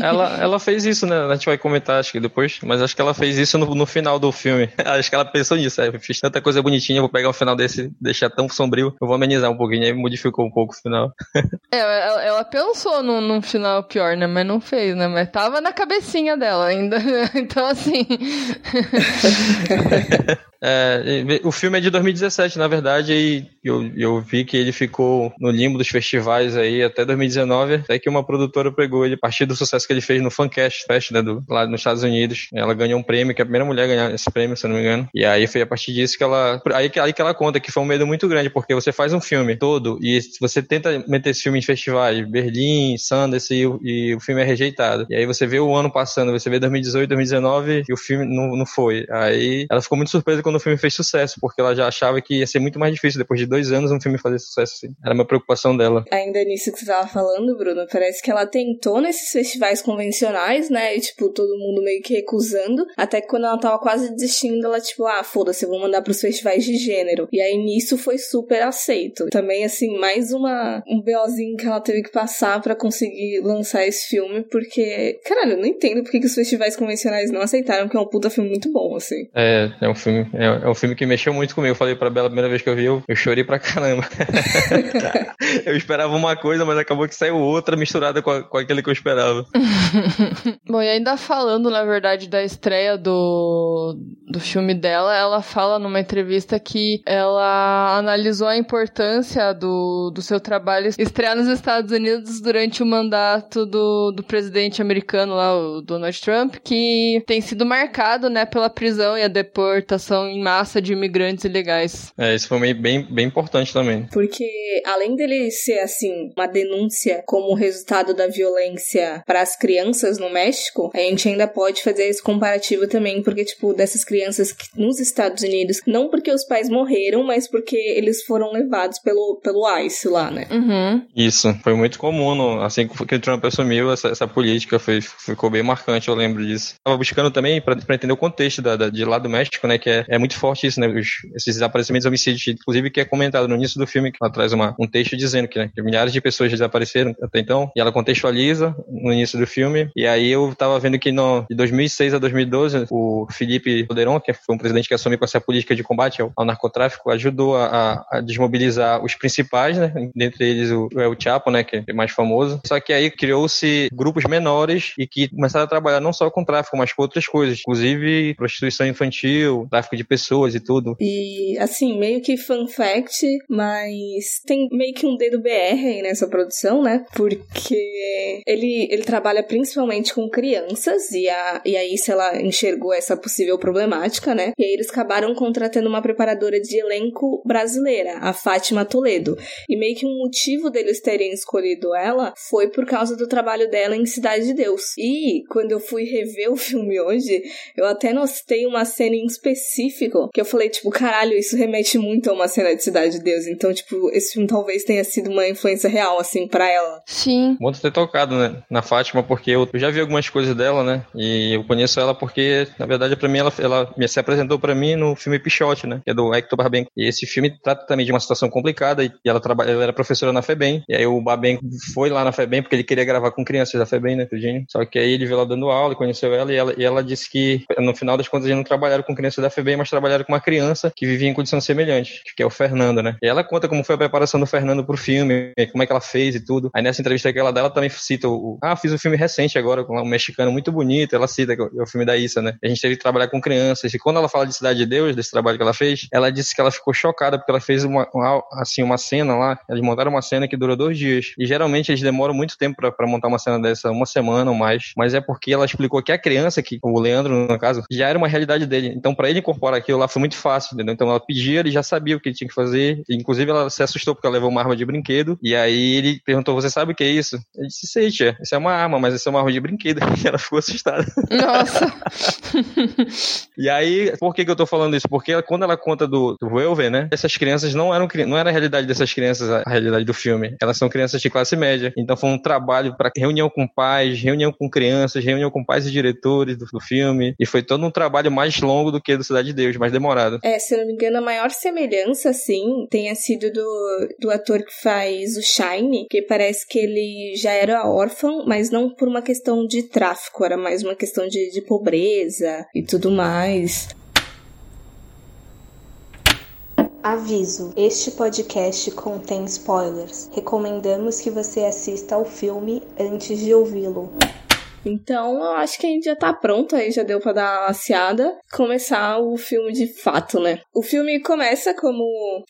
ela, 0.00 0.36
ela 0.40 0.58
fez 0.58 0.84
isso, 0.84 1.06
né? 1.06 1.16
A 1.16 1.34
gente 1.34 1.46
vai 1.46 1.58
comentar, 1.58 2.00
acho 2.00 2.12
que 2.12 2.20
depois, 2.20 2.58
mas 2.62 2.82
acho 2.82 2.94
que 2.94 3.02
ela 3.02 3.14
fez 3.14 3.38
isso 3.38 3.58
no, 3.58 3.74
no 3.74 3.86
final 3.86 4.18
do 4.18 4.30
filme. 4.32 4.68
acho 4.84 5.08
que 5.08 5.14
ela 5.14 5.24
pensou 5.24 5.56
nisso, 5.56 5.80
é, 5.80 5.98
fiz 5.98 6.20
tanta 6.20 6.40
coisa 6.40 6.62
bonitinha, 6.62 7.00
vou 7.00 7.10
pegar 7.10 7.28
o 7.28 7.32
final 7.34 7.56
desse, 7.56 7.92
deixar 8.00 8.30
tão 8.30 8.48
sombrio, 8.48 8.94
eu 9.00 9.06
vou 9.06 9.14
amenizar 9.14 9.50
um 9.50 9.56
pouquinho, 9.56 9.84
aí 9.84 9.92
modificou 9.92 10.44
um 10.44 10.50
pouco 10.50 10.74
o 10.74 10.76
final. 10.76 11.12
é, 11.72 11.78
ela, 11.78 12.24
ela 12.24 12.44
pensou 12.44 13.02
num, 13.02 13.20
num 13.20 13.42
final 13.42 13.82
pior, 13.84 14.16
né? 14.16 14.26
Mas 14.26 14.46
não 14.46 14.60
fez, 14.60 14.96
né? 14.96 15.08
Mas 15.08 15.30
tava 15.30 15.60
na 15.60 15.72
cabecinha 15.72 16.36
dela 16.36 16.66
ainda. 16.66 16.98
então, 17.34 17.66
assim. 17.66 18.06
É, 20.66 21.02
o 21.42 21.52
filme 21.52 21.76
é 21.76 21.80
de 21.80 21.90
2017, 21.90 22.58
na 22.58 22.66
verdade, 22.66 23.12
e 23.12 23.46
eu, 23.62 23.92
eu 23.94 24.20
vi 24.22 24.46
que 24.46 24.56
ele 24.56 24.72
ficou 24.72 25.30
no 25.38 25.50
limbo 25.50 25.76
dos 25.76 25.88
festivais 25.88 26.56
aí 26.56 26.82
até 26.82 27.03
2019, 27.04 27.74
até 27.74 27.98
que 27.98 28.08
uma 28.08 28.24
produtora 28.24 28.72
pegou 28.72 29.04
ele 29.04 29.14
a 29.14 29.18
partir 29.18 29.44
do 29.44 29.54
sucesso 29.54 29.86
que 29.86 29.92
ele 29.92 30.00
fez 30.00 30.22
no 30.22 30.30
Fancast 30.30 30.84
Fest, 30.86 31.10
né, 31.10 31.22
do, 31.22 31.44
lá 31.48 31.66
nos 31.66 31.80
Estados 31.80 32.02
Unidos. 32.02 32.48
Ela 32.54 32.74
ganhou 32.74 32.98
um 32.98 33.02
prêmio, 33.02 33.34
que 33.34 33.42
é 33.42 33.44
a 33.44 33.46
primeira 33.46 33.64
mulher 33.64 33.84
a 33.84 33.86
ganhar 33.86 34.14
esse 34.14 34.30
prêmio, 34.30 34.56
se 34.56 34.66
eu 34.66 34.70
não 34.70 34.76
me 34.76 34.82
engano. 34.82 35.08
E 35.14 35.24
aí 35.24 35.46
foi 35.46 35.60
a 35.60 35.66
partir 35.66 35.92
disso 35.92 36.16
que 36.16 36.24
ela. 36.24 36.60
Aí, 36.72 36.90
aí 37.00 37.12
que 37.12 37.20
ela 37.20 37.34
conta 37.34 37.60
que 37.60 37.70
foi 37.70 37.82
um 37.82 37.86
medo 37.86 38.06
muito 38.06 38.26
grande, 38.26 38.48
porque 38.48 38.74
você 38.74 38.92
faz 38.92 39.12
um 39.12 39.20
filme 39.20 39.56
todo 39.56 39.98
e 40.02 40.18
você 40.40 40.62
tenta 40.62 41.04
meter 41.06 41.30
esse 41.30 41.42
filme 41.42 41.58
em 41.58 41.62
festivais, 41.62 42.26
Berlim, 42.28 42.96
Sundance, 42.96 43.52
e, 43.52 43.62
e 43.82 44.14
o 44.14 44.20
filme 44.20 44.40
é 44.42 44.44
rejeitado. 44.44 45.06
E 45.10 45.14
aí 45.14 45.26
você 45.26 45.46
vê 45.46 45.60
o 45.60 45.74
ano 45.74 45.90
passando, 45.90 46.32
você 46.32 46.48
vê 46.48 46.58
2018, 46.58 47.08
2019 47.08 47.84
e 47.88 47.92
o 47.92 47.96
filme 47.96 48.24
não, 48.24 48.56
não 48.56 48.66
foi. 48.66 49.06
Aí 49.10 49.66
ela 49.70 49.82
ficou 49.82 49.96
muito 49.96 50.10
surpresa 50.10 50.42
quando 50.42 50.54
quando 50.54 50.56
o 50.56 50.60
filme 50.60 50.78
fez 50.78 50.94
sucesso, 50.94 51.36
porque 51.40 51.60
ela 51.60 51.74
já 51.74 51.88
achava 51.88 52.20
que 52.20 52.38
ia 52.38 52.46
ser 52.46 52.60
muito 52.60 52.78
mais 52.78 52.94
difícil 52.94 53.18
depois 53.18 53.40
de 53.40 53.46
dois 53.46 53.72
anos 53.72 53.90
um 53.90 54.00
filme 54.00 54.18
fazer 54.18 54.38
sucesso. 54.38 54.74
Assim. 54.76 54.94
Era 55.04 55.14
uma 55.14 55.24
preocupação 55.24 55.76
dela. 55.76 56.04
Ainda 56.12 56.42
nisso 56.44 56.72
que 56.72 56.78
você 56.78 56.84
tava 56.94 57.08
falando, 57.08 57.56
Bruno, 57.56 57.86
parece 57.90 58.22
que 58.22 58.30
ela 58.30 58.46
tentou 58.46 59.00
nesses 59.00 59.30
festivais 59.30 59.82
convencionais, 59.82 60.70
né? 60.70 60.96
E, 60.96 61.00
tipo, 61.00 61.28
todo 61.28 61.58
mundo 61.58 61.82
meio 61.82 62.02
que 62.02 62.14
recusando. 62.14 62.86
Até 62.96 63.20
que 63.20 63.28
quando 63.28 63.46
ela 63.46 63.58
tava 63.58 63.78
quase 63.78 64.10
desistindo, 64.14 64.64
ela, 64.66 64.80
tipo, 64.80 65.06
ah, 65.06 65.24
foda-se, 65.24 65.64
eu 65.64 65.70
vou 65.70 65.80
mandar 65.80 66.02
pros 66.02 66.20
festivais 66.20 66.64
de 66.64 66.76
gênero. 66.76 67.28
E 67.32 67.40
aí 67.40 67.56
nisso 67.56 67.98
foi 67.98 68.18
super 68.18 68.62
aceito. 68.62 69.26
Também, 69.30 69.64
assim, 69.64 69.98
mais 69.98 70.32
uma 70.32 70.82
um 70.86 71.00
BOzinho 71.00 71.56
que 71.56 71.66
ela 71.66 71.80
teve 71.80 72.02
que 72.02 72.10
passar 72.10 72.60
para 72.60 72.74
conseguir 72.74 73.40
lançar 73.42 73.86
esse 73.86 74.08
filme, 74.08 74.42
porque, 74.42 75.20
caralho, 75.24 75.52
eu 75.52 75.58
não 75.58 75.66
entendo 75.66 76.02
porque 76.02 76.20
que 76.20 76.26
os 76.26 76.34
festivais 76.34 76.76
convencionais 76.76 77.30
não 77.30 77.40
aceitaram, 77.40 77.88
que 77.88 77.96
é 77.96 78.00
um 78.00 78.06
puta 78.06 78.30
filme 78.30 78.50
muito 78.50 78.70
bom, 78.70 78.96
assim. 78.96 79.28
É, 79.34 79.70
é 79.80 79.88
um 79.88 79.94
filme. 79.94 80.28
É, 80.34 80.46
é, 80.64 80.68
um 80.68 80.74
filme 80.74 80.94
que 80.94 81.06
mexeu 81.06 81.32
muito 81.32 81.54
comigo. 81.54 81.72
Eu 81.72 81.76
falei 81.76 81.94
pra 81.94 82.10
Bela 82.10 82.26
a 82.26 82.30
primeira 82.30 82.48
vez 82.48 82.62
que 82.62 82.68
eu 82.68 82.76
vi, 82.76 82.84
eu, 82.84 83.02
eu 83.08 83.16
chorei 83.16 83.44
pra 83.44 83.58
caramba. 83.58 84.06
eu 85.66 85.76
esperava 85.76 86.14
uma 86.14 86.36
coisa, 86.36 86.64
mas 86.64 86.78
acabou 86.84 87.08
que 87.08 87.14
saiu 87.14 87.36
outra 87.36 87.76
misturada 87.76 88.22
com, 88.22 88.30
a, 88.30 88.42
com 88.42 88.58
aquele 88.58 88.82
que 88.82 88.88
eu 88.88 88.92
esperava. 88.92 89.44
Bom, 90.68 90.80
e 90.80 90.88
ainda 90.88 91.16
falando, 91.16 91.70
na 91.70 91.84
verdade, 91.84 92.28
da 92.28 92.42
estreia 92.42 92.96
do, 92.96 93.96
do 94.28 94.40
filme 94.40 94.74
dela, 94.74 95.14
ela 95.16 95.42
fala 95.42 95.78
numa 95.78 96.00
entrevista 96.00 96.58
que 96.58 97.02
ela 97.06 97.96
analisou 97.98 98.48
a 98.48 98.56
importância 98.56 99.52
do, 99.52 100.10
do 100.14 100.22
seu 100.22 100.38
trabalho 100.40 100.90
estrear 100.98 101.36
nos 101.36 101.48
Estados 101.48 101.90
Unidos 101.90 102.40
durante 102.40 102.82
o 102.82 102.86
mandato 102.86 103.66
do, 103.66 104.12
do 104.12 104.22
presidente 104.22 104.82
americano 104.82 105.34
lá, 105.34 105.56
o 105.56 105.80
Donald 105.80 106.20
Trump, 106.20 106.56
que 106.62 107.22
tem 107.26 107.40
sido 107.40 107.64
marcado, 107.64 108.28
né, 108.28 108.44
pela 108.44 108.68
prisão 108.68 109.16
e 109.16 109.22
a 109.22 109.28
deportação 109.28 110.28
em 110.28 110.42
massa 110.42 110.80
de 110.80 110.92
imigrantes 110.92 111.44
ilegais. 111.44 112.12
É, 112.18 112.34
isso 112.34 112.48
foi 112.48 112.74
bem, 112.74 113.06
bem 113.10 113.26
importante 113.26 113.72
também. 113.72 114.06
Porque 114.12 114.44
além 114.86 115.16
dele 115.16 115.50
ser, 115.50 115.78
assim, 115.80 116.30
uma 116.36 116.46
denúncia 116.46 116.73
como 117.26 117.54
resultado 117.54 118.14
da 118.14 118.26
violência 118.26 119.22
para 119.26 119.40
as 119.40 119.56
crianças 119.56 120.18
no 120.18 120.30
México, 120.30 120.90
a 120.94 120.98
gente 120.98 121.28
ainda 121.28 121.46
pode 121.46 121.82
fazer 121.82 122.04
esse 122.04 122.22
comparativo 122.22 122.86
também, 122.86 123.22
porque, 123.22 123.44
tipo, 123.44 123.72
dessas 123.72 124.04
crianças 124.04 124.52
que, 124.52 124.68
nos 124.76 124.98
Estados 125.00 125.42
Unidos, 125.42 125.80
não 125.86 126.08
porque 126.08 126.30
os 126.30 126.44
pais 126.44 126.68
morreram, 126.68 127.22
mas 127.24 127.48
porque 127.48 127.76
eles 127.76 128.24
foram 128.24 128.52
levados 128.52 128.98
pelo, 128.98 129.40
pelo 129.42 129.66
ICE 129.80 130.08
lá, 130.08 130.30
né? 130.30 130.46
Uhum. 130.50 131.06
Isso, 131.16 131.54
foi 131.62 131.74
muito 131.74 131.98
comum, 131.98 132.34
no, 132.34 132.60
assim 132.62 132.88
que 132.88 133.14
o 133.14 133.20
Trump 133.20 133.44
assumiu, 133.44 133.92
essa, 133.92 134.08
essa 134.08 134.26
política 134.26 134.78
foi, 134.78 135.00
ficou 135.00 135.50
bem 135.50 135.62
marcante, 135.62 136.08
eu 136.08 136.14
lembro 136.14 136.44
disso. 136.44 136.74
Tava 136.82 136.96
buscando 136.96 137.30
também 137.30 137.60
para 137.60 137.76
entender 137.94 138.12
o 138.12 138.16
contexto 138.16 138.60
da, 138.62 138.76
da, 138.76 138.90
de 138.90 139.04
lá 139.04 139.18
do 139.18 139.28
México, 139.28 139.66
né, 139.66 139.78
que 139.78 139.90
é, 139.90 140.04
é 140.08 140.18
muito 140.18 140.36
forte 140.36 140.66
isso, 140.66 140.80
né? 140.80 140.88
Os, 140.88 141.06
esses 141.34 141.54
desaparecimentos 141.54 142.06
homicídios, 142.06 142.46
inclusive 142.48 142.90
que 142.90 143.00
é 143.00 143.04
comentado 143.04 143.48
no 143.48 143.54
início 143.54 143.78
do 143.78 143.86
filme, 143.86 144.10
que 144.10 144.18
ela 144.20 144.32
traz 144.32 144.52
uma, 144.52 144.74
um 144.78 144.86
texto 144.86 145.16
dizendo 145.16 145.48
que, 145.48 145.58
né, 145.58 145.70
que 145.74 145.82
milhares 145.82 146.12
de 146.12 146.20
pessoas 146.20 146.50
desapareceram 146.64 147.14
até 147.22 147.40
então, 147.40 147.70
e 147.76 147.80
ela 147.80 147.92
contextualiza 147.92 148.74
no 148.88 149.12
início 149.12 149.38
do 149.38 149.46
filme. 149.46 149.90
E 149.96 150.06
aí 150.06 150.30
eu 150.30 150.54
tava 150.54 150.78
vendo 150.78 150.98
que 150.98 151.12
no, 151.12 151.44
de 151.48 151.56
2006 151.56 152.14
a 152.14 152.18
2012, 152.18 152.86
o 152.90 153.26
Felipe 153.30 153.86
Calderon, 153.86 154.20
que 154.20 154.32
foi 154.32 154.54
um 154.54 154.58
presidente 154.58 154.88
que 154.88 154.94
assumiu 154.94 155.18
com 155.18 155.24
essa 155.24 155.40
política 155.40 155.74
de 155.74 155.82
combate 155.82 156.22
ao, 156.22 156.32
ao 156.36 156.44
narcotráfico, 156.44 157.10
ajudou 157.10 157.56
a, 157.56 158.04
a, 158.10 158.20
desmobilizar 158.20 159.04
os 159.04 159.14
principais, 159.14 159.76
né? 159.78 159.92
Dentre 160.14 160.48
eles 160.48 160.70
o 160.70 160.88
El 160.96 161.14
Chapo, 161.18 161.50
né? 161.50 161.62
Que 161.64 161.84
é 161.86 161.92
mais 161.92 162.12
famoso. 162.12 162.60
Só 162.66 162.80
que 162.80 162.92
aí 162.92 163.10
criou-se 163.10 163.88
grupos 163.92 164.24
menores 164.24 164.92
e 164.98 165.06
que 165.06 165.28
começaram 165.28 165.64
a 165.64 165.68
trabalhar 165.68 166.00
não 166.00 166.12
só 166.12 166.30
com 166.30 166.44
tráfico, 166.44 166.76
mas 166.76 166.92
com 166.92 167.02
outras 167.02 167.26
coisas, 167.26 167.60
inclusive 167.60 168.34
prostituição 168.34 168.86
infantil, 168.86 169.66
tráfico 169.70 169.96
de 169.96 170.04
pessoas 170.04 170.54
e 170.54 170.60
tudo. 170.60 170.96
E, 171.00 171.58
assim, 171.58 171.98
meio 171.98 172.20
que 172.20 172.36
fun 172.36 172.66
fact, 172.66 173.26
mas 173.48 174.40
tem 174.46 174.68
meio 174.72 174.94
que 174.94 175.06
um 175.06 175.16
dedo 175.16 175.40
BR 175.40 175.50
aí 175.50 176.02
nessa 176.02 176.28
produção, 176.28 176.53
né? 176.82 177.04
Porque 177.14 178.42
ele, 178.46 178.88
ele 178.90 179.02
trabalha 179.02 179.42
principalmente 179.42 180.14
com 180.14 180.28
crianças 180.28 181.10
e, 181.12 181.28
a, 181.28 181.62
e 181.64 181.76
aí 181.76 181.96
se 181.96 182.10
ela 182.10 182.40
enxergou 182.40 182.92
essa 182.92 183.16
possível 183.16 183.58
problemática, 183.58 184.34
né? 184.34 184.52
E 184.58 184.64
aí 184.64 184.72
eles 184.72 184.90
acabaram 184.90 185.34
contratando 185.34 185.88
uma 185.88 186.02
preparadora 186.02 186.60
de 186.60 186.78
elenco 186.78 187.42
brasileira, 187.44 188.18
a 188.18 188.32
Fátima 188.32 188.84
Toledo. 188.84 189.36
E 189.68 189.76
meio 189.76 189.96
que 189.96 190.06
um 190.06 190.18
motivo 190.18 190.70
deles 190.70 191.00
terem 191.00 191.32
escolhido 191.32 191.94
ela 191.94 192.32
foi 192.36 192.68
por 192.68 192.86
causa 192.86 193.16
do 193.16 193.28
trabalho 193.28 193.70
dela 193.70 193.96
em 193.96 194.06
Cidade 194.06 194.46
de 194.46 194.54
Deus. 194.54 194.96
E 194.98 195.44
quando 195.48 195.72
eu 195.72 195.80
fui 195.80 196.04
rever 196.04 196.52
o 196.52 196.56
filme 196.56 197.00
hoje, 197.00 197.42
eu 197.76 197.84
até 197.86 198.12
notei 198.12 198.66
uma 198.66 198.84
cena 198.84 199.16
em 199.16 199.26
específico 199.26 199.54
específico 199.64 200.28
que 200.32 200.40
eu 200.40 200.44
falei, 200.44 200.68
tipo, 200.68 200.90
caralho, 200.90 201.36
isso 201.36 201.56
remete 201.56 201.98
muito 201.98 202.30
a 202.30 202.32
uma 202.32 202.48
cena 202.48 202.74
de 202.74 202.82
Cidade 202.82 203.18
de 203.18 203.24
Deus. 203.24 203.46
Então, 203.46 203.72
tipo, 203.72 204.10
esse 204.10 204.32
filme 204.32 204.48
talvez 204.48 204.84
tenha 204.84 205.02
sido 205.04 205.30
uma 205.30 205.48
influência 205.48 205.88
real, 205.88 206.18
assim, 206.18 206.43
para 206.48 206.68
ela. 206.68 207.02
Sim. 207.06 207.56
Bom 207.60 207.72
ter 207.72 207.90
tocado, 207.90 208.36
né, 208.36 208.62
na 208.70 208.82
Fátima, 208.82 209.22
porque 209.22 209.50
eu 209.50 209.68
já 209.74 209.90
vi 209.90 210.00
algumas 210.00 210.28
coisas 210.28 210.54
dela, 210.54 210.82
né, 210.82 211.02
e 211.14 211.54
eu 211.54 211.64
conheço 211.64 211.98
ela 212.00 212.14
porque, 212.14 212.68
na 212.78 212.86
verdade, 212.86 213.16
para 213.16 213.28
mim, 213.28 213.38
ela, 213.38 213.52
ela 213.58 213.92
se 214.06 214.20
apresentou 214.20 214.58
para 214.58 214.74
mim 214.74 214.96
no 214.96 215.16
filme 215.16 215.38
Pichote, 215.38 215.86
né, 215.86 216.00
que 216.04 216.10
é 216.10 216.14
do 216.14 216.32
Hector 216.34 216.56
Barbenco. 216.56 216.90
E 216.96 217.06
esse 217.06 217.26
filme 217.26 217.50
trata 217.62 217.86
também 217.86 218.06
de 218.06 218.12
uma 218.12 218.20
situação 218.20 218.48
complicada 218.48 219.04
e 219.04 219.10
ela, 219.24 219.40
trabalha, 219.40 219.70
ela 219.70 219.82
era 219.82 219.92
professora 219.92 220.32
na 220.32 220.42
FEBEM, 220.42 220.84
e 220.88 220.94
aí 220.94 221.06
o 221.06 221.20
Barbenco 221.20 221.62
foi 221.92 222.10
lá 222.10 222.24
na 222.24 222.32
FEBEM 222.32 222.62
porque 222.62 222.76
ele 222.76 222.84
queria 222.84 223.04
gravar 223.04 223.32
com 223.32 223.44
crianças 223.44 223.78
da 223.78 223.86
FEBEM, 223.86 224.16
né, 224.16 224.24
tudinho. 224.24 224.64
Só 224.68 224.84
que 224.84 224.98
aí 224.98 225.12
ele 225.12 225.26
veio 225.26 225.38
lá 225.38 225.44
dando 225.44 225.68
aula 225.70 225.92
e 225.92 225.96
conheceu 225.96 226.34
ela 226.34 226.52
e 226.52 226.56
ela, 226.56 226.74
e 226.76 226.84
ela 226.84 227.02
disse 227.02 227.30
que, 227.30 227.64
no 227.78 227.94
final 227.94 228.16
das 228.16 228.28
contas, 228.28 228.46
eles 228.46 228.56
não 228.56 228.64
trabalharam 228.64 229.02
com 229.02 229.14
crianças 229.14 229.42
da 229.42 229.50
FEBEM, 229.50 229.76
mas 229.76 229.90
trabalharam 229.90 230.24
com 230.24 230.32
uma 230.32 230.40
criança 230.40 230.92
que 230.94 231.06
vivia 231.06 231.28
em 231.28 231.34
condição 231.34 231.60
semelhante, 231.60 232.22
que 232.36 232.42
é 232.42 232.46
o 232.46 232.50
Fernando, 232.50 233.02
né? 233.02 233.16
E 233.22 233.26
ela 233.26 233.44
conta 233.44 233.68
como 233.68 233.84
foi 233.84 233.94
a 233.94 233.98
preparação 233.98 234.40
do 234.40 234.46
Fernando 234.46 234.84
pro 234.84 234.96
filme, 234.96 235.52
como 235.72 235.82
é 235.82 235.86
que 235.86 235.92
ela 235.92 236.00
fez 236.00 236.23
e 236.34 236.40
tudo. 236.40 236.70
Aí 236.74 236.82
nessa 236.82 237.00
entrevista 237.00 237.32
que 237.32 237.38
ela 237.38 237.52
dá, 237.52 237.60
ela 237.60 237.70
também 237.70 237.90
cita 237.90 238.28
o. 238.28 238.58
Ah, 238.62 238.76
fiz 238.76 238.92
um 238.92 238.98
filme 238.98 239.16
recente 239.16 239.58
agora 239.58 239.84
com 239.84 240.00
um 240.00 240.04
mexicano 240.04 240.52
muito 240.52 240.70
bonito. 240.70 241.14
Ela 241.14 241.26
cita 241.26 241.54
é 241.54 241.82
o 241.82 241.86
filme 241.86 242.06
da 242.06 242.16
Issa, 242.16 242.40
né? 242.40 242.56
A 242.62 242.68
gente 242.68 242.80
teve 242.80 242.96
que 242.96 243.02
trabalhar 243.02 243.28
com 243.28 243.40
crianças. 243.40 243.92
E 243.92 243.98
quando 243.98 244.18
ela 244.18 244.28
fala 244.28 244.46
de 244.46 244.54
Cidade 244.54 244.78
de 244.78 244.86
Deus, 244.86 245.16
desse 245.16 245.30
trabalho 245.30 245.56
que 245.56 245.62
ela 245.62 245.74
fez, 245.74 246.06
ela 246.12 246.30
disse 246.30 246.54
que 246.54 246.60
ela 246.60 246.70
ficou 246.70 246.94
chocada 246.94 247.38
porque 247.38 247.50
ela 247.50 247.60
fez 247.60 247.84
uma, 247.84 248.08
uma 248.14 248.42
assim, 248.52 248.82
uma 248.82 248.98
cena 248.98 249.34
lá. 249.36 249.58
Eles 249.68 249.82
montaram 249.82 250.10
uma 250.10 250.22
cena 250.22 250.46
que 250.48 250.56
durou 250.56 250.76
dois 250.76 250.96
dias. 250.96 251.32
E 251.38 251.46
geralmente 251.46 251.90
eles 251.90 252.00
demoram 252.00 252.34
muito 252.34 252.56
tempo 252.56 252.76
para 252.76 253.06
montar 253.06 253.28
uma 253.28 253.38
cena 253.38 253.60
dessa, 253.60 253.90
uma 253.90 254.06
semana 254.06 254.50
ou 254.50 254.56
mais. 254.56 254.92
Mas 254.96 255.14
é 255.14 255.20
porque 255.20 255.52
ela 255.52 255.64
explicou 255.64 256.02
que 256.02 256.12
a 256.12 256.18
criança, 256.18 256.62
que 256.62 256.78
o 256.82 257.00
Leandro, 257.00 257.46
no 257.46 257.58
caso, 257.58 257.82
já 257.90 258.08
era 258.08 258.18
uma 258.18 258.28
realidade 258.28 258.66
dele. 258.66 258.92
Então, 258.96 259.14
para 259.14 259.30
ele 259.30 259.40
incorporar 259.40 259.78
aquilo 259.78 259.98
lá 259.98 260.08
foi 260.08 260.20
muito 260.20 260.36
fácil, 260.36 260.74
entendeu? 260.74 260.94
Então 260.94 261.08
ela 261.08 261.20
pedia, 261.20 261.60
ele 261.60 261.70
já 261.70 261.82
sabia 261.82 262.16
o 262.16 262.20
que 262.20 262.28
ele 262.28 262.36
tinha 262.36 262.48
que 262.48 262.54
fazer. 262.54 263.02
Inclusive, 263.08 263.50
ela 263.50 263.70
se 263.70 263.82
assustou 263.82 264.14
porque 264.14 264.26
ela 264.26 264.34
levou 264.34 264.50
uma 264.50 264.60
arma 264.60 264.76
de 264.76 264.84
brinquedo. 264.84 265.38
E 265.42 265.54
aí 265.54 265.96
ele 265.96 266.13
perguntou: 266.24 266.54
Você 266.54 266.70
sabe 266.70 266.92
o 266.92 266.94
que 266.94 267.04
é 267.04 267.08
isso? 267.08 267.38
Ele 267.56 267.68
disse: 267.68 267.86
Sei, 267.86 268.10
tia, 268.10 268.36
isso 268.40 268.54
é 268.54 268.58
uma 268.58 268.72
arma, 268.72 268.98
mas 268.98 269.14
isso 269.14 269.28
é 269.28 269.30
uma 269.30 269.40
arma 269.40 269.52
de 269.52 269.60
brinquedo. 269.60 270.00
E 270.24 270.28
ela 270.28 270.38
ficou 270.38 270.58
assustada. 270.58 271.04
Nossa! 271.30 271.92
e 273.58 273.68
aí, 273.68 274.16
por 274.18 274.32
que, 274.32 274.44
que 274.44 274.50
eu 274.50 274.56
tô 274.56 274.64
falando 274.64 274.96
isso? 274.96 275.08
Porque 275.08 275.42
quando 275.42 275.64
ela 275.64 275.76
conta 275.76 276.06
do, 276.06 276.36
do 276.40 276.54
Welver, 276.54 276.90
né? 276.90 277.08
Essas 277.10 277.36
crianças 277.36 277.74
não 277.74 277.94
eram 277.94 278.08
não 278.26 278.38
era 278.38 278.48
a 278.48 278.52
realidade 278.52 278.86
dessas 278.86 279.12
crianças, 279.12 279.50
a 279.50 279.62
realidade 279.68 280.04
do 280.04 280.14
filme. 280.14 280.56
Elas 280.62 280.78
são 280.78 280.88
crianças 280.88 281.20
de 281.20 281.28
classe 281.28 281.56
média. 281.56 281.92
Então 281.96 282.16
foi 282.16 282.30
um 282.30 282.38
trabalho 282.38 282.96
para 282.96 283.10
reunião 283.16 283.50
com 283.50 283.66
pais, 283.66 284.20
reunião 284.20 284.52
com 284.52 284.70
crianças, 284.70 285.24
reunião 285.24 285.50
com 285.50 285.64
pais 285.64 285.86
e 285.86 285.90
diretores 285.90 286.56
do, 286.56 286.66
do 286.66 286.80
filme. 286.80 287.34
E 287.38 287.44
foi 287.44 287.62
todo 287.62 287.84
um 287.84 287.90
trabalho 287.90 288.30
mais 288.30 288.60
longo 288.60 288.90
do 288.90 289.00
que 289.00 289.16
do 289.16 289.24
Cidade 289.24 289.48
de 289.48 289.54
Deus, 289.54 289.76
mais 289.76 289.92
demorado. 289.92 290.38
É, 290.42 290.58
se 290.58 290.74
eu 290.74 290.78
não 290.78 290.86
me 290.86 290.92
engano, 290.92 291.18
a 291.18 291.20
maior 291.20 291.50
semelhança, 291.50 292.30
assim, 292.30 292.86
tenha 292.90 293.14
sido 293.14 293.50
do, 293.52 294.08
do 294.20 294.30
ator 294.30 294.62
que 294.62 294.82
faz 294.82 295.36
o 295.36 295.42
Shine, 295.42 296.03
que 296.08 296.22
parece 296.22 296.66
que 296.66 296.78
ele 296.78 297.34
já 297.36 297.52
era 297.52 297.88
órfão, 297.88 298.44
mas 298.46 298.70
não 298.70 298.90
por 298.94 299.08
uma 299.08 299.22
questão 299.22 299.66
de 299.66 299.82
tráfico, 299.82 300.44
era 300.44 300.56
mais 300.56 300.82
uma 300.82 300.94
questão 300.94 301.26
de, 301.26 301.50
de 301.50 301.62
pobreza 301.62 302.66
e 302.74 302.82
tudo 302.82 303.10
mais. 303.10 303.88
Aviso: 307.02 307.72
este 307.76 308.10
podcast 308.12 308.90
contém 308.92 309.44
spoilers. 309.44 310.30
Recomendamos 310.32 311.20
que 311.20 311.28
você 311.28 311.60
assista 311.60 312.14
ao 312.14 312.24
filme 312.24 312.82
antes 312.98 313.38
de 313.40 313.52
ouvi-lo. 313.52 314.10
Então, 314.84 315.36
eu 315.36 315.52
acho 315.52 315.78
que 315.78 315.86
a 315.86 315.90
gente 315.90 316.04
já 316.04 316.16
tá 316.16 316.32
pronto 316.32 316.76
aí, 316.76 316.90
já 316.90 317.02
deu 317.02 317.20
pra 317.20 317.32
dar 317.32 317.58
uma 317.58 317.66
laciada. 317.68 318.36
Começar 318.52 319.18
o 319.18 319.36
filme 319.36 319.72
de 319.72 319.86
fato, 319.86 320.40
né? 320.40 320.60
O 320.74 320.82
filme 320.82 321.20
começa, 321.20 321.74
como 321.74 322.04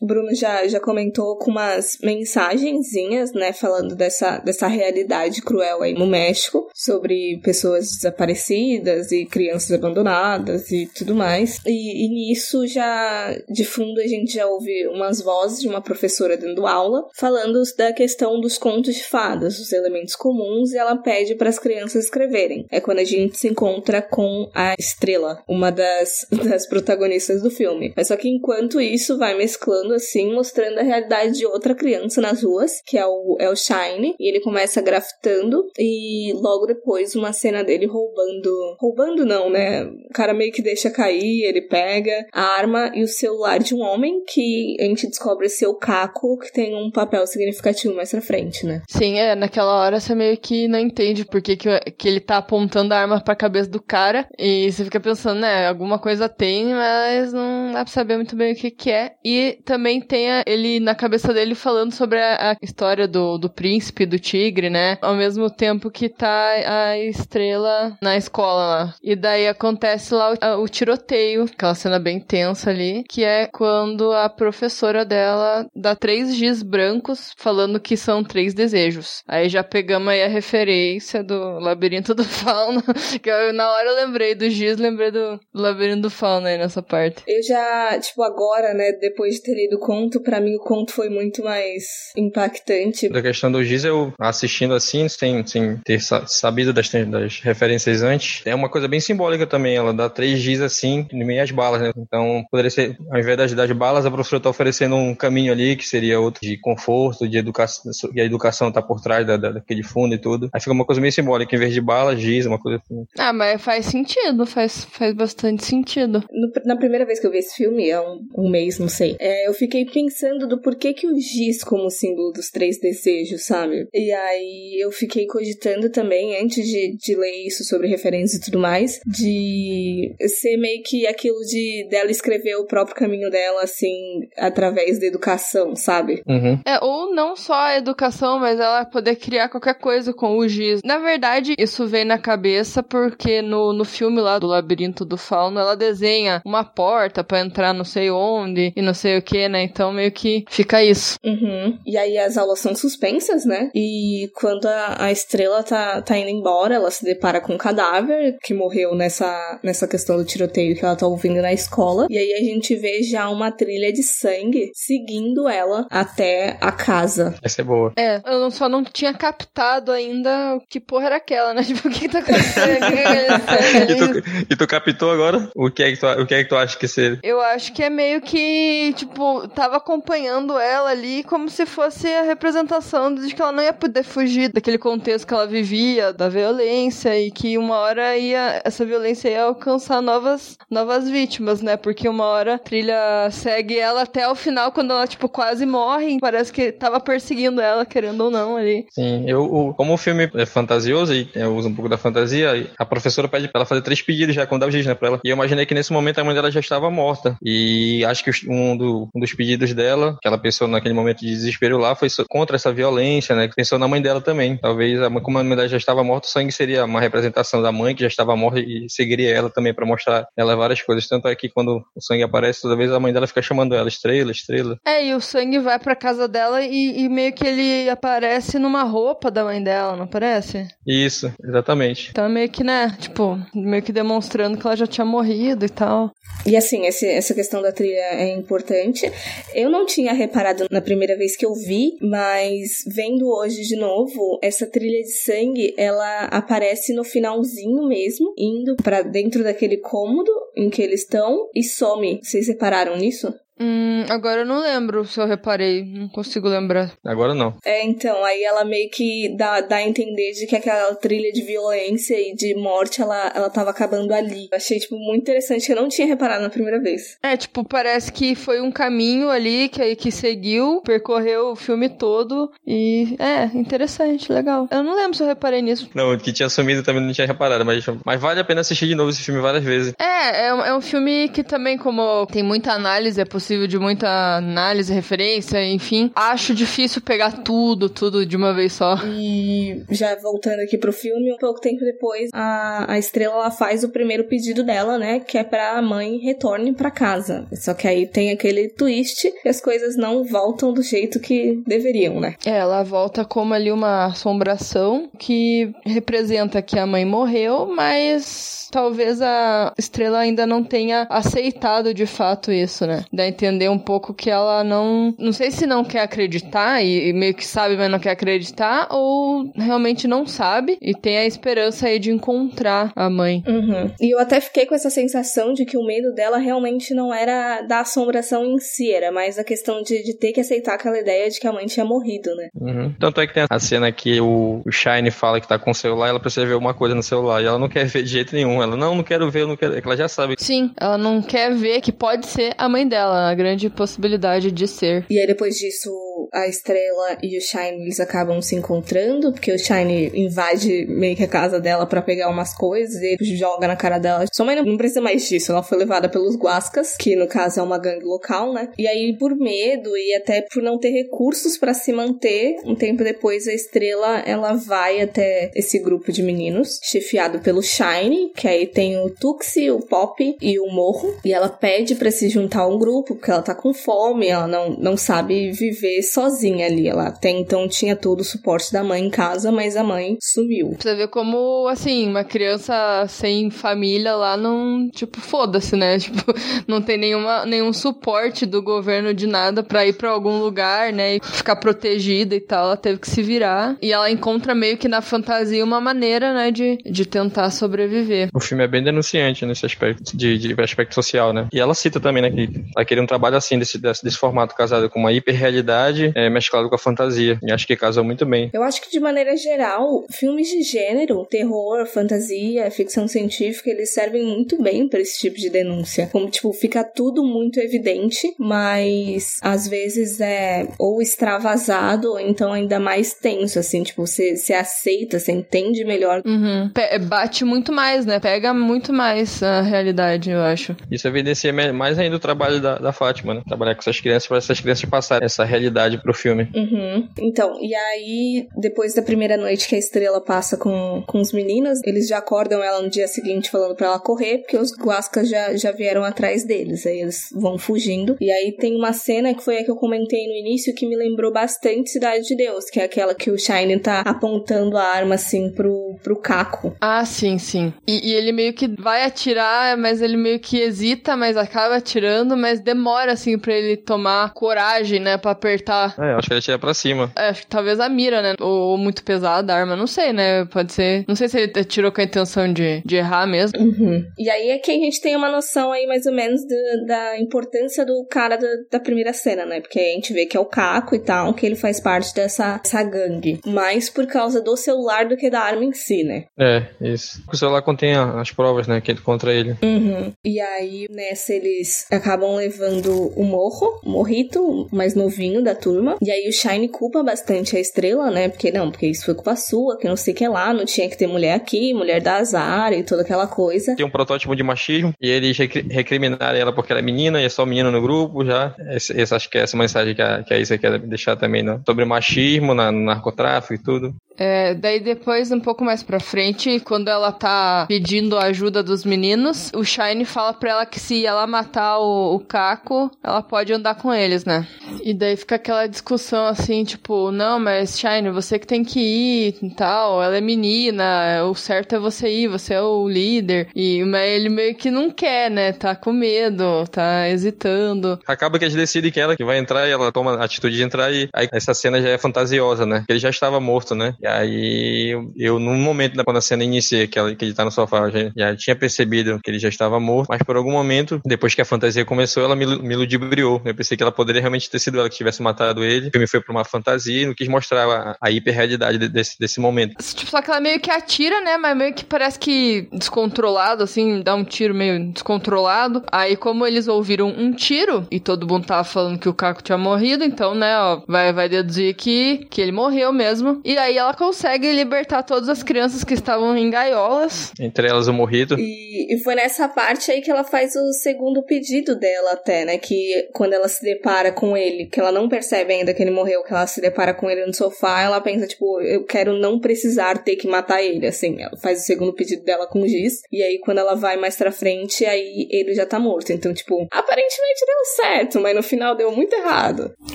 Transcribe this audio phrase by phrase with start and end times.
[0.00, 3.52] o Bruno já, já comentou, com umas mensagenzinhas, né?
[3.52, 10.86] Falando dessa, dessa realidade cruel aí no México, sobre pessoas desaparecidas e crianças abandonadas e
[10.86, 11.58] tudo mais.
[11.66, 16.36] E, e nisso, já de fundo, a gente já ouve umas vozes de uma professora
[16.36, 21.34] dando aula, falando da questão dos contos de fadas, os elementos comuns, e ela pede
[21.34, 22.64] para as crianças escreverem.
[22.70, 27.92] É quando a gente se encontra com a Estrela, uma das, das protagonistas do filme.
[27.96, 32.44] Mas só que enquanto isso vai mesclando assim, mostrando a realidade de outra criança nas
[32.44, 37.32] ruas, que é o, é o Shine, e ele começa grafitando, e logo depois uma
[37.32, 38.76] cena dele roubando.
[38.78, 39.84] Roubando não, né?
[39.84, 43.80] O cara meio que deixa cair, ele pega a arma e o celular de um
[43.80, 48.20] homem que a gente descobre ser o Caco, que tem um papel significativo mais pra
[48.20, 48.82] frente, né?
[48.88, 52.36] Sim, é, naquela hora você meio que não entende por que, que, que ele tá
[52.36, 54.28] apontando a arma pra cabeça do cara.
[54.38, 58.52] E você fica pensando, né, alguma coisa tem, mas não dá pra saber muito bem
[58.52, 59.14] o que que é.
[59.24, 63.48] E também tem a, ele na cabeça dele falando sobre a, a, história do, do
[63.48, 64.98] príncipe, do tigre, né?
[65.00, 68.94] Ao mesmo tempo que tá a estrela na escola lá.
[69.02, 74.12] E daí acontece lá o, o tiroteio, aquela cena bem tensa ali, que é quando
[74.12, 79.22] a professora dela dá três giz brancos falando que são três desejos.
[79.26, 82.82] Aí já pegamos aí a referência do labirinto do Fauno.
[83.22, 86.82] Que eu, na hora eu lembrei do Giz, lembrei do, Labirinto do Fauno aí nessa
[86.82, 87.22] parte.
[87.26, 90.92] Eu já, tipo, agora, né, depois de ter lido o conto, pra mim o conto
[90.92, 91.84] foi muito mais
[92.16, 93.08] impactante.
[93.08, 96.00] Da questão do Giz, eu assistindo assim, sem, sem ter
[96.48, 99.76] sabido das, das referências antes, é uma coisa bem simbólica também.
[99.76, 101.92] Ela dá três Giz assim, em meio às balas, né?
[101.96, 105.76] Então, poderia ser, ao invés das, das balas, a professora tá oferecendo um caminho ali
[105.76, 109.52] que seria outro de conforto, de educação, e a educação tá por trás da, da,
[109.52, 110.50] daquele fundo e tudo.
[110.52, 113.04] Aí fica uma coisa meio simbólica, em vez de de bala, giz, uma coisa assim.
[113.18, 116.24] Ah, mas faz sentido, faz, faz bastante sentido.
[116.30, 119.16] No, na primeira vez que eu vi esse filme, há um, um mês, não sei,
[119.20, 123.88] é, eu fiquei pensando do porquê que o giz como símbolo dos três desejos, sabe?
[123.94, 128.58] E aí eu fiquei cogitando também, antes de, de ler isso sobre referências e tudo
[128.58, 134.98] mais, de ser meio que aquilo de dela escrever o próprio caminho dela, assim, através
[135.00, 136.22] da educação, sabe?
[136.26, 136.60] Uhum.
[136.64, 140.80] É, ou não só a educação, mas ela poder criar qualquer coisa com o giz.
[140.84, 145.58] Na verdade, isso veio na cabeça porque no, no filme lá do Labirinto do Fauno,
[145.58, 149.62] ela desenha uma porta para entrar não sei onde e não sei o que, né?
[149.62, 151.18] Então meio que fica isso.
[151.24, 151.78] Uhum.
[151.86, 153.70] E aí as aulas são suspensas, né?
[153.74, 158.36] E quando a, a estrela tá, tá indo embora, ela se depara com um cadáver
[158.42, 162.06] que morreu nessa, nessa questão do tiroteio que ela tá ouvindo na escola.
[162.08, 167.34] E aí a gente vê já uma trilha de sangue seguindo ela até a casa.
[167.42, 167.92] Essa é boa.
[167.96, 171.58] É, eu só não tinha captado ainda que porra era aquela, né?
[171.58, 171.64] né?
[171.68, 172.84] Tipo, o que tá acontecendo?
[173.90, 175.50] e, tu, e tu captou agora?
[175.54, 177.18] O que, é que tu, o que é que tu acha que seria?
[177.22, 182.22] Eu acho que é meio que, tipo, tava acompanhando ela ali como se fosse a
[182.22, 187.18] representação de que ela não ia poder fugir daquele contexto que ela vivia, da violência,
[187.18, 191.76] e que uma hora ia, essa violência ia alcançar novas, novas vítimas, né?
[191.76, 196.18] Porque uma hora a trilha segue ela até o final, quando ela, tipo, quase morre.
[196.20, 198.86] Parece que tava perseguindo ela, querendo ou não ali.
[198.90, 202.70] Sim, eu, o, como o filme é fantasioso e é usa um pouco da fantasia,
[202.78, 205.08] a professora pede pra ela fazer três pedidos já, quando dá o giz, né, pra
[205.08, 205.20] ela.
[205.24, 207.36] E eu imaginei que nesse momento a mãe dela já estava morta.
[207.42, 211.28] E acho que um, do, um dos pedidos dela, que ela pensou naquele momento de
[211.28, 214.56] desespero lá, foi contra essa violência, né, que pensou na mãe dela também.
[214.56, 217.60] Talvez, a como a mãe dela já estava estava morta, o sangue seria uma representação
[217.60, 221.08] da mãe que já estava morta e seguiria ela também para mostrar ela várias coisas.
[221.08, 223.88] Tanto é que quando o sangue aparece, toda vez a mãe dela fica chamando ela
[223.88, 224.78] estrela, estrela.
[224.86, 228.82] É, e o sangue vai pra casa dela e, e meio que ele aparece numa
[228.82, 230.68] roupa da mãe dela, não aparece?
[230.86, 232.10] Isso, exatamente.
[232.10, 236.12] Então meio que, né, tipo, meio que demonstrando que ela já tinha morrido e tal.
[236.46, 239.10] E assim, esse, essa questão da trilha é importante.
[239.54, 244.38] Eu não tinha reparado na primeira vez que eu vi, mas vendo hoje de novo,
[244.42, 250.70] essa trilha de sangue, ela aparece no finalzinho mesmo, indo para dentro daquele cômodo em
[250.70, 252.20] que eles estão e some.
[252.22, 253.32] Vocês repararam nisso?
[253.60, 256.92] Hum, agora eu não lembro se eu reparei, não consigo lembrar.
[257.04, 257.54] Agora não.
[257.64, 261.42] É, então, aí ela meio que dá, dá a entender de que aquela trilha de
[261.42, 264.48] violência e de morte, ela, ela tava acabando ali.
[264.52, 267.16] Achei, tipo, muito interessante, que eu não tinha reparado na primeira vez.
[267.22, 272.50] É, tipo, parece que foi um caminho ali que, que seguiu, percorreu o filme todo
[272.66, 274.68] e é, interessante, legal.
[274.70, 275.88] Eu não lembro se eu reparei nisso.
[275.94, 278.94] Não, que tinha sumido também não tinha reparado, mas, mas vale a pena assistir de
[278.94, 279.94] novo esse filme várias vezes.
[279.98, 283.78] É, é, um- é um filme que também, como tem muita análise, é possível de
[283.78, 286.10] muita análise, referência, enfim.
[286.14, 288.96] Acho difícil pegar tudo, tudo de uma vez só.
[289.06, 293.84] E já voltando aqui pro filme, um pouco tempo depois, a, a estrela ela faz
[293.84, 295.20] o primeiro pedido dela, né?
[295.20, 297.46] Que é pra mãe retorne pra casa.
[297.52, 302.20] Só que aí tem aquele twist que as coisas não voltam do jeito que deveriam,
[302.20, 302.34] né?
[302.44, 309.20] É, ela volta como ali uma assombração que representa que a mãe morreu, mas talvez
[309.22, 313.04] a estrela ainda não tenha aceitado de fato isso, né?
[313.16, 315.14] A entender um pouco que ela não.
[315.18, 318.88] Não sei se não quer acreditar e, e meio que sabe, mas não quer acreditar,
[318.90, 323.42] ou realmente não sabe e tem a esperança aí de encontrar a mãe.
[323.46, 323.90] Uhum.
[324.00, 327.62] E eu até fiquei com essa sensação de que o medo dela realmente não era
[327.62, 331.30] da assombração em si, era mais a questão de, de ter que aceitar aquela ideia
[331.30, 332.48] de que a mãe tinha morrido, né?
[332.54, 332.94] Uhum.
[332.98, 335.74] Tanto é que tem a cena que o, o Shine fala que tá com o
[335.74, 337.42] celular, ela precisa ver alguma coisa no celular.
[337.42, 338.62] E ela não quer ver de jeito nenhum.
[338.62, 339.76] Ela, não, não quero ver, eu não quero.
[339.76, 340.34] É que ela já sabe.
[340.38, 345.04] Sim, ela não quer ver que pode ser a mãe dela, grande possibilidade de ser.
[345.10, 345.90] E aí depois disso,
[346.32, 351.24] a Estrela e o Shine, eles acabam se encontrando, porque o Shine invade meio que
[351.24, 354.24] a casa dela pra pegar umas coisas e joga na cara dela.
[354.32, 357.62] Sua mãe não- precisa mais disso, ela foi levada pelos Guascas, que no caso é
[357.62, 358.68] uma gangue local, né?
[358.78, 363.02] E aí, por medo e até por não ter recursos pra se manter, um tempo
[363.02, 368.66] depois a Estrela, ela vai até esse grupo de meninos, chefiado pelo Shine, que aí
[368.66, 372.68] tem o Tuxi, o Pop e o Morro, e ela pede pra se juntar a
[372.68, 376.88] um grupo, porque ela tá com fome, ela não, não sabe viver sozinha ali.
[376.88, 380.76] Ela até então tinha todo o suporte da mãe em casa, mas a mãe sumiu.
[380.78, 385.98] Você vê como, assim, uma criança sem família lá não, tipo, foda-se, né?
[386.08, 386.32] Tipo,
[386.66, 391.16] não tem nenhuma, nenhum suporte do governo de nada pra ir pra algum lugar, né?
[391.16, 392.66] E ficar protegida e tal.
[392.66, 393.76] Ela teve que se virar.
[393.82, 398.30] E ela encontra meio que na fantasia uma maneira, né, de, de tentar sobreviver.
[398.32, 401.48] O filme é bem denunciante nesse aspecto, de, de aspecto social, né?
[401.52, 404.54] E ela cita também, né, que ela queria um trabalho assim, desse, desse, desse formato,
[404.54, 407.38] casado com uma hiperrealidade é, mesclado com a fantasia.
[407.42, 408.50] E acho que casou muito bem.
[408.52, 414.24] Eu acho que de maneira geral, filmes de gênero, terror, fantasia, ficção científica, eles servem
[414.24, 416.08] muito bem pra esse tipo de denúncia.
[416.12, 422.78] Como, tipo, fica tudo muito evidente, mas às vezes é ou extravasado, ou então ainda
[422.78, 426.22] mais tenso, assim, tipo, você, você aceita, você entende melhor.
[426.24, 426.70] Uhum.
[427.08, 428.20] Bate muito mais, né?
[428.20, 430.76] Pega muito mais a realidade, eu acho.
[430.90, 433.42] Isso evidencia mais ainda o trabalho da, da Fátima, né?
[433.46, 436.48] Trabalhar com essas crianças para essas crianças passarem essa realidade pro filme.
[436.54, 437.08] Uhum.
[437.18, 441.80] Então, e aí, depois da primeira noite que a estrela passa com, com os meninos,
[441.84, 445.56] eles já acordam ela no dia seguinte falando pra ela correr, porque os guascas já,
[445.56, 446.86] já vieram atrás deles.
[446.86, 448.16] Aí eles vão fugindo.
[448.20, 450.96] E aí tem uma cena que foi a que eu comentei no início que me
[450.96, 455.14] lembrou bastante Cidade de Deus, que é aquela que o Shine tá apontando a arma
[455.14, 456.76] assim pro, pro Caco.
[456.80, 457.72] Ah, sim, sim.
[457.86, 462.36] E, e ele meio que vai atirar, mas ele meio que hesita, mas acaba atirando,
[462.36, 465.94] mas demora, assim, pra ele tomar coragem, né, pra apertar.
[465.98, 467.10] É, eu acho que ele tira pra cima.
[467.16, 468.34] É, acho que talvez a mira, né?
[468.40, 470.44] Ou, ou muito pesada a arma, não sei, né?
[470.46, 471.04] Pode ser.
[471.08, 473.58] Não sei se ele atirou com a intenção de, de errar mesmo.
[473.58, 474.04] Uhum.
[474.18, 477.18] E aí é que a gente tem uma noção aí mais ou menos do- da
[477.18, 479.60] importância do cara da, da primeira cena, né?
[479.60, 482.58] Porque a gente vê que é o Caco e tal, que ele faz parte dessa,
[482.58, 483.40] dessa gangue.
[483.46, 486.24] Mais por causa do celular do que da arma em si, né?
[486.38, 487.22] É, isso.
[487.32, 489.56] O celular contém as provas, né, que ele contra ele.
[489.62, 490.12] Uhum.
[490.24, 495.96] E aí, nessa, eles acabam levando o Morro, o Morrito, o mais novinho da turma.
[496.02, 498.28] E aí o Shine culpa bastante a estrela, né?
[498.28, 500.88] Porque não, porque isso foi culpa sua, que não sei o que lá, não tinha
[500.88, 503.74] que ter mulher aqui, mulher da azar e toda aquela coisa.
[503.76, 507.24] Tem um protótipo de machismo e eles recri- recriminaram ela porque ela é menina e
[507.24, 508.54] é só menino no grupo já.
[508.70, 511.60] Esse- acho que é essa mensagem que a, que a Isa quer deixar também, né?
[511.66, 513.94] Sobre machismo, na, no narcotráfico e tudo.
[514.18, 518.84] É, daí depois, um pouco mais pra frente, quando ela tá pedindo a ajuda dos
[518.84, 523.52] meninos, o Shine fala pra ela que se ela matar o, o Caco, ela pode
[523.52, 524.46] andar com eles, né?
[524.82, 529.36] E daí fica aquela discussão assim, tipo, não, mas Shine, você que tem que ir
[529.40, 533.48] e tal, ela é menina, o certo é você ir, você é o líder.
[533.54, 535.52] E mas ele meio que não quer, né?
[535.52, 537.98] Tá com medo, tá hesitando.
[538.06, 540.62] Acaba que eles decidem que ela que vai entrar e ela toma a atitude de
[540.62, 542.84] entrar e aí essa cena já é fantasiosa, né?
[542.88, 543.94] Ele já estava morto, né?
[544.00, 547.34] E aí eu, eu no momento da quando a cena inicia, que, ela, que ele
[547.34, 550.52] tá no sofá, já, já tinha percebido que ele já estava morto, mas por algum
[550.52, 553.40] momento, depois que a fantasia começou, ela me, me ludibriou.
[553.44, 555.88] Eu pensei que ela poderia realmente ter sido ela que tivesse matado ele.
[555.88, 559.40] O filme foi pra uma fantasia e não quis mostrar a, a hiperrealidade desse, desse
[559.40, 559.76] momento.
[559.82, 561.36] Tipo, só que ela meio que atira, né?
[561.36, 565.82] Mas meio que parece que descontrolado, assim, dá um tiro meio descontrolado.
[565.90, 569.58] Aí, como eles ouviram um tiro e todo mundo tava falando que o Caco tinha
[569.58, 573.40] morrido, então, né, ó, vai, vai deduzir que, que ele morreu mesmo.
[573.44, 577.32] E aí ela consegue libertar todas as crianças que estavam em gaiolas.
[577.38, 578.36] Entre elas o morrido.
[578.38, 582.58] E, e foi nessa parte aí que ela faz o segundo pedido dela até, né?
[582.58, 586.22] Que quando ela se depara com ele, que ela não percebe ainda que ele morreu,
[586.22, 589.98] que ela se depara com ele no sofá, ela pensa, tipo, eu quero não precisar
[589.98, 591.20] ter que matar ele, assim.
[591.20, 593.00] Ela faz o segundo pedido dela com o Giz.
[593.10, 596.12] E aí, quando ela vai mais pra frente, aí ele já tá morto.
[596.12, 599.74] Então, tipo, aparentemente deu certo, mas no final deu muito errado.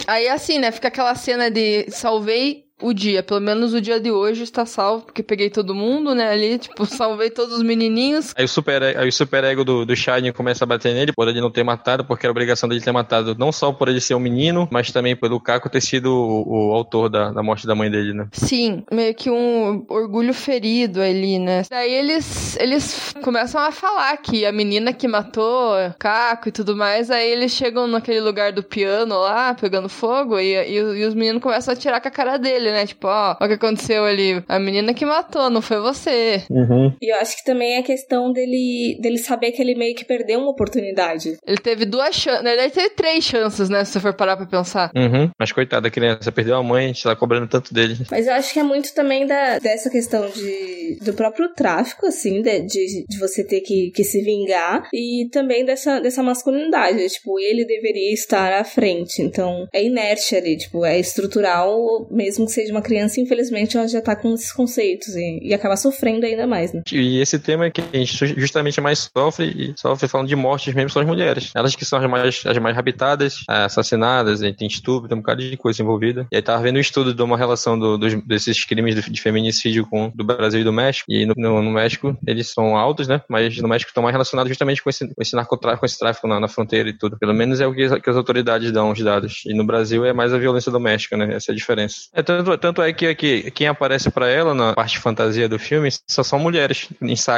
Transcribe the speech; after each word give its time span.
Aí, 0.06 0.28
assim, 0.28 0.60
né? 0.60 0.72
Fica 0.72 0.90
aquela 0.90 1.16
cena 1.16 1.50
de 1.50 1.90
salvei 1.90 2.64
o 2.84 2.94
dia, 2.94 3.24
pelo 3.24 3.40
menos 3.40 3.74
o 3.74 3.82
dia 3.82 4.00
de 4.00 4.12
hoje 4.12 4.44
está 4.44 4.66
salvo, 4.66 5.06
porque 5.06 5.24
peguei 5.24 5.50
todo 5.50 5.74
mundo, 5.74 6.14
né, 6.14 6.30
ali, 6.30 6.58
tipo, 6.60 6.86
salvei 6.86 7.30
todos 7.30 7.56
os 7.56 7.64
menininhos. 7.64 8.34
Aí 8.36 8.44
o 8.44 8.48
super, 8.48 8.84
aí 8.84 9.08
o 9.08 9.12
super 9.12 9.44
ego 9.44 9.64
do, 9.64 9.86
do 9.86 9.96
Shine 9.96 10.34
começa 10.34 10.66
a 10.66 10.68
bater 10.68 10.94
nele 10.94 11.14
por 11.14 11.28
ele 11.28 11.40
não 11.40 11.50
ter 11.50 11.64
matado, 11.64 12.04
porque 12.04 12.26
era 12.26 12.32
obrigação 12.32 12.68
dele 12.68 12.82
ter 12.82 12.92
matado 12.92 13.36
não 13.38 13.52
só 13.52 13.72
por 13.72 13.88
ele 13.88 14.02
ser 14.02 14.16
um 14.16 14.20
menino, 14.20 14.68
mas 14.72 14.92
também 14.92 15.16
pelo 15.16 15.40
Caco 15.40 15.70
ter 15.70 15.82
sido 15.82 16.12
o, 16.14 16.72
o 16.72 16.74
autor 16.74 17.10
da, 17.10 17.32
da 17.32 17.42
morte 17.42 17.66
da 17.66 17.74
mãe 17.74 17.90
dele, 17.90 18.14
né? 18.14 18.28
Sim, 18.32 18.84
meio 18.92 19.16
que 19.16 19.30
um 19.30 19.86
orgulho 19.88 20.34
ferido 20.34 21.02
ali, 21.02 21.40
né? 21.40 21.64
Daí 21.70 21.94
eles, 21.94 22.58
eles 22.58 23.14
começam 23.24 23.62
a 23.62 23.72
falar 23.72 24.18
que 24.18 24.46
a 24.46 24.52
menina 24.52 24.92
que 24.92 25.08
matou 25.08 25.74
Caco 25.98 26.50
e 26.50 26.52
tudo 26.52 26.76
mais, 26.76 27.10
aí 27.10 27.32
eles 27.32 27.52
chegam 27.52 27.88
naquele 27.88 28.20
lugar 28.20 28.52
do 28.52 28.64
piano 28.64 29.20
lá, 29.20 29.54
pegando 29.54 29.88
fogo, 29.88 30.40
e, 30.40 30.54
e, 30.54 30.76
e 30.76 31.06
os 31.06 31.14
meninos 31.14 31.42
começam 31.42 31.74
a 31.74 31.78
tirar 31.78 32.02
com 32.02 32.08
a 32.08 32.12
cara 32.12 32.38
dele, 32.38 32.73
né? 32.74 32.86
Tipo, 32.86 33.08
ó, 33.08 33.34
o 33.40 33.48
que 33.48 33.54
aconteceu 33.54 34.04
ali? 34.04 34.44
A 34.48 34.60
menina 34.60 34.94
que 34.94 35.06
matou, 35.06 35.50
não 35.50 35.62
foi 35.62 35.80
você. 35.80 36.44
Uhum. 36.50 36.94
E 37.02 37.14
eu 37.14 37.18
acho 37.20 37.38
que 37.38 37.46
também 37.46 37.76
é 37.76 37.84
questão 37.84 38.32
dele, 38.32 38.98
dele 39.00 39.18
saber 39.18 39.52
que 39.52 39.62
ele 39.62 39.76
meio 39.76 39.96
que 39.96 40.06
perdeu 40.06 40.40
uma 40.40 40.50
oportunidade. 40.50 41.38
Ele 41.46 41.58
teve 41.58 41.86
duas 41.86 42.16
chances, 42.16 42.44
na 42.44 42.50
verdade 42.50 42.74
teve 42.74 42.90
três 42.90 43.24
chances, 43.24 43.70
né? 43.70 43.86
Se 43.86 43.94
você 43.94 44.00
for 44.00 44.14
parar 44.14 44.38
pra 44.38 44.46
pensar. 44.46 44.92
Uhum. 44.96 45.30
Mas 45.40 45.52
coitada, 45.52 45.88
a 45.88 45.92
criança 45.92 46.32
perdeu 46.32 46.56
a 46.56 46.64
mãe, 46.64 46.86
a 46.86 46.88
gente 46.88 47.04
tá 47.04 47.16
cobrando 47.16 47.48
tanto 47.48 47.74
dele. 47.74 47.98
Mas 48.10 48.28
eu 48.28 48.34
acho 48.34 48.54
que 48.54 48.60
é 48.60 48.64
muito 48.64 48.94
também 48.94 49.26
da, 49.26 49.60
dessa 49.60 49.90
questão 49.90 50.30
de, 50.30 50.98
do 51.02 51.14
próprio 51.14 51.54
tráfico, 51.54 52.06
assim, 52.06 52.42
de, 52.42 52.62
de, 52.62 53.06
de 53.08 53.20
você 53.20 53.44
ter 53.44 53.62
que, 53.62 53.92
que 53.92 54.04
se 54.04 54.22
vingar 54.22 54.88
e 54.94 55.28
também 55.32 55.66
dessa, 55.66 56.00
dessa 56.00 56.24
masculinidade. 56.24 57.08
Tipo, 57.10 57.40
ele 57.40 57.66
deveria 57.66 58.14
estar 58.14 58.54
à 58.54 58.64
frente. 58.64 59.22
Então, 59.22 59.68
é 59.74 59.84
inerte 59.84 60.36
ali, 60.36 60.58
tipo, 60.58 60.86
é 60.86 61.00
estrutural, 61.00 62.08
mesmo 62.10 62.46
que 62.46 62.52
seja 62.54 62.72
uma 62.72 62.82
criança, 62.82 63.20
infelizmente, 63.20 63.78
ela 63.78 63.88
já 63.88 64.02
tá 64.02 64.16
com 64.16 64.34
esses 64.34 64.52
conceitos 64.52 65.16
e, 65.16 65.40
e 65.42 65.54
acaba 65.54 65.76
sofrendo 65.76 66.26
ainda 66.26 66.48
mais, 66.48 66.74
né? 66.74 66.82
E 66.92 67.20
esse 67.20 67.40
tema 67.40 67.66
é 67.66 67.72
que 67.72 67.82
a 67.82 67.98
gente 67.98 68.40
justamente 68.40 68.80
mais 68.80 69.10
sofre, 69.16 69.74
sofre 69.78 70.08
falando 70.08 70.28
de 70.28 70.36
mortes 70.36 70.74
mesmo, 70.74 70.90
são 70.90 71.02
as 71.02 71.08
mulheres. 71.08 71.52
Elas 71.56 71.76
que 71.76 71.86
são 71.86 72.00
as 72.00 72.10
mais, 72.10 72.44
as 72.46 72.58
mais 72.58 72.78
habitadas, 72.78 73.44
assassinadas, 73.48 74.40
tem 74.40 74.68
estupro, 74.68 75.08
tem 75.08 75.18
um 75.18 75.22
bocado 75.22 75.42
de 75.42 75.58
coisa 75.58 75.82
envolvida. 75.82 76.28
E 76.32 76.36
aí 76.36 76.42
tava 76.42 76.64
vendo 76.64 76.78
um 76.78 76.82
estudo 76.82 77.14
de 77.14 77.22
uma 77.22 77.38
relação 77.38 77.78
do, 77.78 77.98
dos, 77.98 78.14
desses 78.26 78.64
crimes 78.66 78.96
de 78.96 79.22
feminicídio 79.22 79.86
com 79.88 80.12
do 80.14 80.24
Brasil 80.24 80.62
e 80.62 80.64
do 80.64 80.74
México. 80.74 81.06
E 81.10 81.26
no, 81.26 81.34
no, 81.36 81.62
no, 81.62 81.72
México 81.72 82.18
eles 82.26 82.48
são 82.48 82.78
altos, 82.78 83.08
né? 83.08 83.22
Mas 83.30 83.58
no 83.58 83.68
México 83.68 83.90
estão 83.90 84.04
mais 84.04 84.14
relacionados 84.14 84.50
justamente 84.50 84.82
com 84.82 84.90
esse, 84.90 85.08
com 85.08 85.22
esse 85.22 85.36
narcotráfico, 85.36 85.82
com 85.82 85.86
esse 85.86 85.98
tráfico 85.98 86.28
na, 86.28 86.40
na 86.40 86.48
fronteira 86.48 86.90
e 86.90 86.94
tudo. 86.94 87.18
Pelo 87.18 87.34
menos 87.34 87.60
é 87.60 87.68
o 87.68 87.74
que, 87.74 88.00
que, 88.00 88.10
as 88.10 88.16
autoridades 88.16 88.72
dão 88.72 88.92
os 88.92 89.00
dados. 89.00 89.44
E 89.46 89.54
no 89.54 89.66
Brasil 89.66 90.06
é 90.06 90.14
mais 90.14 90.34
a 90.34 90.38
violência 90.38 90.72
doméstica, 90.72 91.18
né? 91.18 91.34
Essa 91.34 91.52
é 91.52 91.54
a 91.54 91.56
diferença. 91.56 92.08
É 92.14 92.22
tanto, 92.22 92.43
tanto 92.58 92.82
é 92.82 92.94
que 92.94 93.52
quem 93.52 93.68
aparece 93.68 94.10
para 94.10 94.30
ela 94.30 94.54
na 94.54 94.74
parte 94.74 95.00
fantasia 95.00 95.48
do 95.48 95.60
filme 95.60 95.90
só 96.10 96.24
são 96.24 96.40
mulheres 96.40 96.90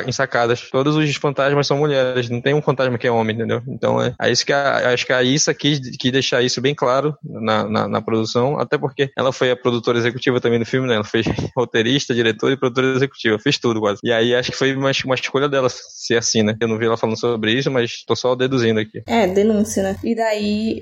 ensacadas. 0.07 0.69
Todos 0.69 0.95
os 0.95 1.15
fantasmas 1.15 1.67
são 1.67 1.77
mulheres, 1.77 2.29
não 2.29 2.41
tem 2.41 2.53
um 2.53 2.61
fantasma 2.61 2.97
que 2.97 3.07
é 3.07 3.11
homem, 3.11 3.35
entendeu? 3.35 3.61
Então 3.67 4.01
é, 4.01 4.13
é 4.19 4.31
isso 4.31 4.45
que 4.45 4.53
a, 4.53 4.93
acho 4.93 5.05
que 5.05 5.13
a 5.13 5.23
Issa 5.23 5.53
quis, 5.53 5.79
quis 5.97 6.11
deixar 6.11 6.41
isso 6.41 6.61
bem 6.61 6.73
claro 6.73 7.15
na, 7.23 7.67
na, 7.67 7.87
na, 7.87 8.01
produção, 8.01 8.59
até 8.59 8.77
porque 8.77 9.11
ela 9.17 9.31
foi 9.31 9.51
a 9.51 9.55
produtora 9.55 9.97
executiva 9.97 10.39
também 10.39 10.59
do 10.59 10.65
filme, 10.65 10.87
né? 10.87 10.95
Ela 10.95 11.03
fez 11.03 11.25
roteirista, 11.55 12.13
diretor 12.13 12.51
e 12.51 12.57
produtora 12.57 12.95
executiva, 12.95 13.39
fez 13.39 13.57
tudo 13.57 13.79
quase. 13.79 13.99
E 14.03 14.11
aí 14.11 14.35
acho 14.35 14.51
que 14.51 14.57
foi 14.57 14.75
uma, 14.75 14.91
uma 15.05 15.15
escolha 15.15 15.49
dela 15.49 15.67
ser 15.69 16.17
assim, 16.17 16.43
né? 16.43 16.55
Eu 16.59 16.67
não 16.67 16.77
vi 16.77 16.85
ela 16.85 16.97
falando 16.97 17.19
sobre 17.19 17.53
isso, 17.53 17.71
mas 17.71 18.03
tô 18.05 18.15
só 18.15 18.35
deduzindo 18.35 18.79
aqui. 18.79 19.01
É, 19.07 19.27
denúncia, 19.27 19.83
né? 19.83 19.95
E 20.03 20.15
daí 20.15 20.81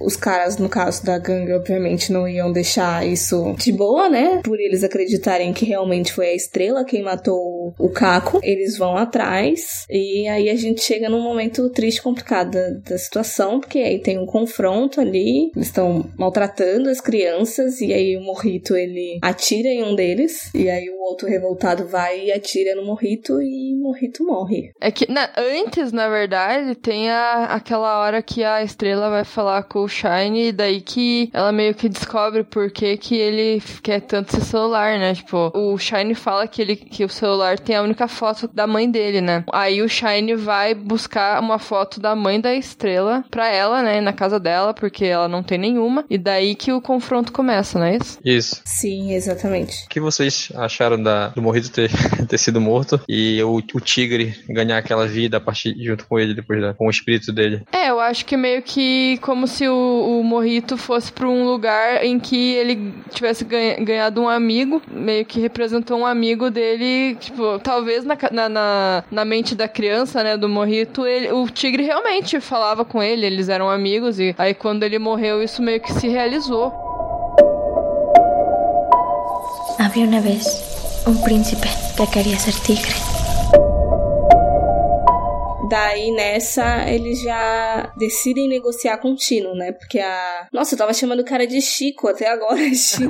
os 0.00 0.16
caras, 0.16 0.58
no 0.58 0.68
caso 0.68 1.04
da 1.04 1.18
gangue, 1.18 1.52
obviamente 1.52 2.12
não 2.12 2.28
iam 2.28 2.52
deixar 2.52 3.06
isso 3.06 3.25
de 3.58 3.72
boa, 3.72 4.08
né? 4.08 4.40
Por 4.42 4.58
eles 4.60 4.84
acreditarem 4.84 5.52
que 5.52 5.64
realmente 5.64 6.12
foi 6.12 6.28
a 6.28 6.34
estrela 6.34 6.84
quem 6.84 7.02
matou 7.02 7.74
o 7.78 7.88
Caco. 7.90 8.40
Eles 8.42 8.76
vão 8.76 8.96
atrás. 8.96 9.86
E 9.90 10.26
aí 10.28 10.48
a 10.50 10.56
gente 10.56 10.82
chega 10.82 11.08
num 11.08 11.22
momento 11.22 11.68
triste, 11.70 12.02
complicado 12.02 12.52
da, 12.52 12.68
da 12.90 12.98
situação, 12.98 13.60
porque 13.60 13.78
aí 13.78 13.98
tem 13.98 14.18
um 14.18 14.26
confronto 14.26 15.00
ali. 15.00 15.50
Eles 15.54 15.68
estão 15.68 16.06
maltratando 16.18 16.88
as 16.88 17.00
crianças. 17.00 17.80
E 17.80 17.92
aí 17.92 18.16
o 18.16 18.22
Morrito 18.22 18.76
ele 18.76 19.18
atira 19.22 19.68
em 19.68 19.82
um 19.82 19.94
deles. 19.94 20.50
E 20.54 20.68
aí 20.68 20.88
o 20.90 21.00
outro 21.00 21.28
revoltado 21.28 21.86
vai 21.86 22.26
e 22.26 22.32
atira 22.32 22.74
no 22.74 22.84
Morrito. 22.84 23.40
E 23.40 23.74
o 23.74 23.82
Morrito 23.82 24.24
morre. 24.24 24.70
É 24.80 24.90
que 24.90 25.10
na, 25.10 25.30
antes, 25.36 25.92
na 25.92 26.08
verdade, 26.08 26.74
tem 26.74 27.10
a, 27.10 27.44
aquela 27.44 28.00
hora 28.00 28.22
que 28.22 28.44
a 28.44 28.62
estrela 28.62 29.10
vai 29.10 29.24
falar 29.24 29.64
com 29.64 29.80
o 29.80 29.88
Shine. 29.88 30.48
E 30.48 30.52
daí 30.52 30.80
que 30.80 31.30
ela 31.32 31.52
meio 31.52 31.74
que 31.74 31.88
descobre 31.88 32.44
por 32.44 32.70
que, 32.70 32.96
que 32.96 33.15
ele 33.16 33.62
quer 33.82 34.00
tanto 34.00 34.36
esse 34.36 34.46
celular, 34.46 34.98
né? 34.98 35.14
Tipo, 35.14 35.50
o 35.54 35.76
Shine 35.78 36.14
fala 36.14 36.46
que, 36.46 36.62
ele, 36.62 36.76
que 36.76 37.04
o 37.04 37.08
celular 37.08 37.58
tem 37.58 37.76
a 37.76 37.82
única 37.82 38.08
foto 38.08 38.48
da 38.52 38.66
mãe 38.66 38.90
dele, 38.90 39.20
né? 39.20 39.44
Aí 39.52 39.82
o 39.82 39.88
Shine 39.88 40.34
vai 40.34 40.74
buscar 40.74 41.40
uma 41.40 41.58
foto 41.58 42.00
da 42.00 42.14
mãe 42.14 42.40
da 42.40 42.54
estrela 42.54 43.24
pra 43.30 43.48
ela, 43.48 43.82
né? 43.82 44.00
Na 44.00 44.12
casa 44.12 44.38
dela, 44.38 44.74
porque 44.74 45.04
ela 45.04 45.28
não 45.28 45.42
tem 45.42 45.58
nenhuma. 45.58 46.04
E 46.08 46.18
daí 46.18 46.54
que 46.54 46.72
o 46.72 46.80
confronto 46.80 47.32
começa, 47.32 47.78
não 47.78 47.86
é 47.86 47.96
isso? 47.96 48.18
Isso. 48.24 48.62
Sim, 48.64 49.12
exatamente. 49.12 49.84
O 49.84 49.88
que 49.88 50.00
vocês 50.00 50.50
acharam 50.54 51.02
da, 51.02 51.28
do 51.28 51.42
morrido 51.42 51.68
ter, 51.68 51.90
ter 52.28 52.38
sido 52.38 52.60
morto 52.60 53.00
e 53.08 53.42
o, 53.42 53.56
o 53.56 53.80
tigre 53.80 54.34
ganhar 54.48 54.78
aquela 54.78 55.06
vida 55.06 55.36
a 55.36 55.40
partir 55.40 55.74
junto 55.82 56.06
com 56.06 56.18
ele, 56.18 56.34
depois 56.34 56.60
da, 56.60 56.74
com 56.74 56.86
o 56.86 56.90
espírito 56.90 57.32
dele? 57.32 57.62
É, 57.72 57.90
eu 57.90 58.00
acho 58.00 58.24
que 58.24 58.36
meio 58.36 58.62
que 58.62 59.18
como 59.22 59.46
se 59.46 59.68
o, 59.68 60.20
o 60.20 60.24
morrito 60.24 60.76
fosse 60.76 61.12
pra 61.12 61.28
um 61.28 61.44
lugar 61.44 62.04
em 62.04 62.18
que 62.18 62.54
ele 62.54 62.94
tivesse 63.10 63.44
ganha, 63.44 63.76
ganhado 63.76 64.20
um 64.20 64.28
amigo, 64.28 64.82
meio 64.90 65.24
que 65.24 65.40
representou 65.40 65.98
um 65.98 66.06
amigo 66.06 66.50
dele, 66.50 67.16
tipo, 67.16 67.58
talvez 67.60 68.04
na, 68.04 68.16
na, 68.48 69.04
na, 69.10 69.24
mente 69.24 69.54
da 69.54 69.68
criança, 69.68 70.22
né, 70.22 70.36
do 70.36 70.48
Morrito, 70.48 71.06
ele, 71.06 71.32
o 71.32 71.48
tigre 71.48 71.82
realmente 71.82 72.40
falava 72.40 72.84
com 72.84 73.02
ele, 73.02 73.26
eles 73.26 73.48
eram 73.48 73.70
amigos, 73.70 74.18
e 74.18 74.34
aí 74.38 74.54
quando 74.54 74.82
ele 74.82 74.98
morreu, 74.98 75.42
isso 75.42 75.62
meio 75.62 75.80
que 75.80 75.92
se 75.92 76.08
realizou. 76.08 76.72
Havia 79.78 80.06
uma 80.06 80.20
vez 80.20 80.46
um 81.06 81.16
príncipe 81.22 81.68
que 81.96 82.06
queria 82.06 82.38
ser 82.38 82.52
tigre. 82.52 83.15
Daí 85.68 86.12
nessa 86.12 86.88
eles 86.88 87.20
já 87.20 87.92
decidem 87.96 88.48
negociar 88.48 88.98
com 88.98 89.12
o 89.12 89.16
Tino, 89.16 89.54
né? 89.54 89.72
Porque 89.72 89.98
a. 89.98 90.46
Nossa, 90.52 90.74
eu 90.74 90.78
tava 90.78 90.94
chamando 90.94 91.20
o 91.20 91.24
cara 91.24 91.46
de 91.46 91.60
Chico 91.60 92.08
até 92.08 92.28
agora, 92.28 92.62
Chino. 92.74 93.08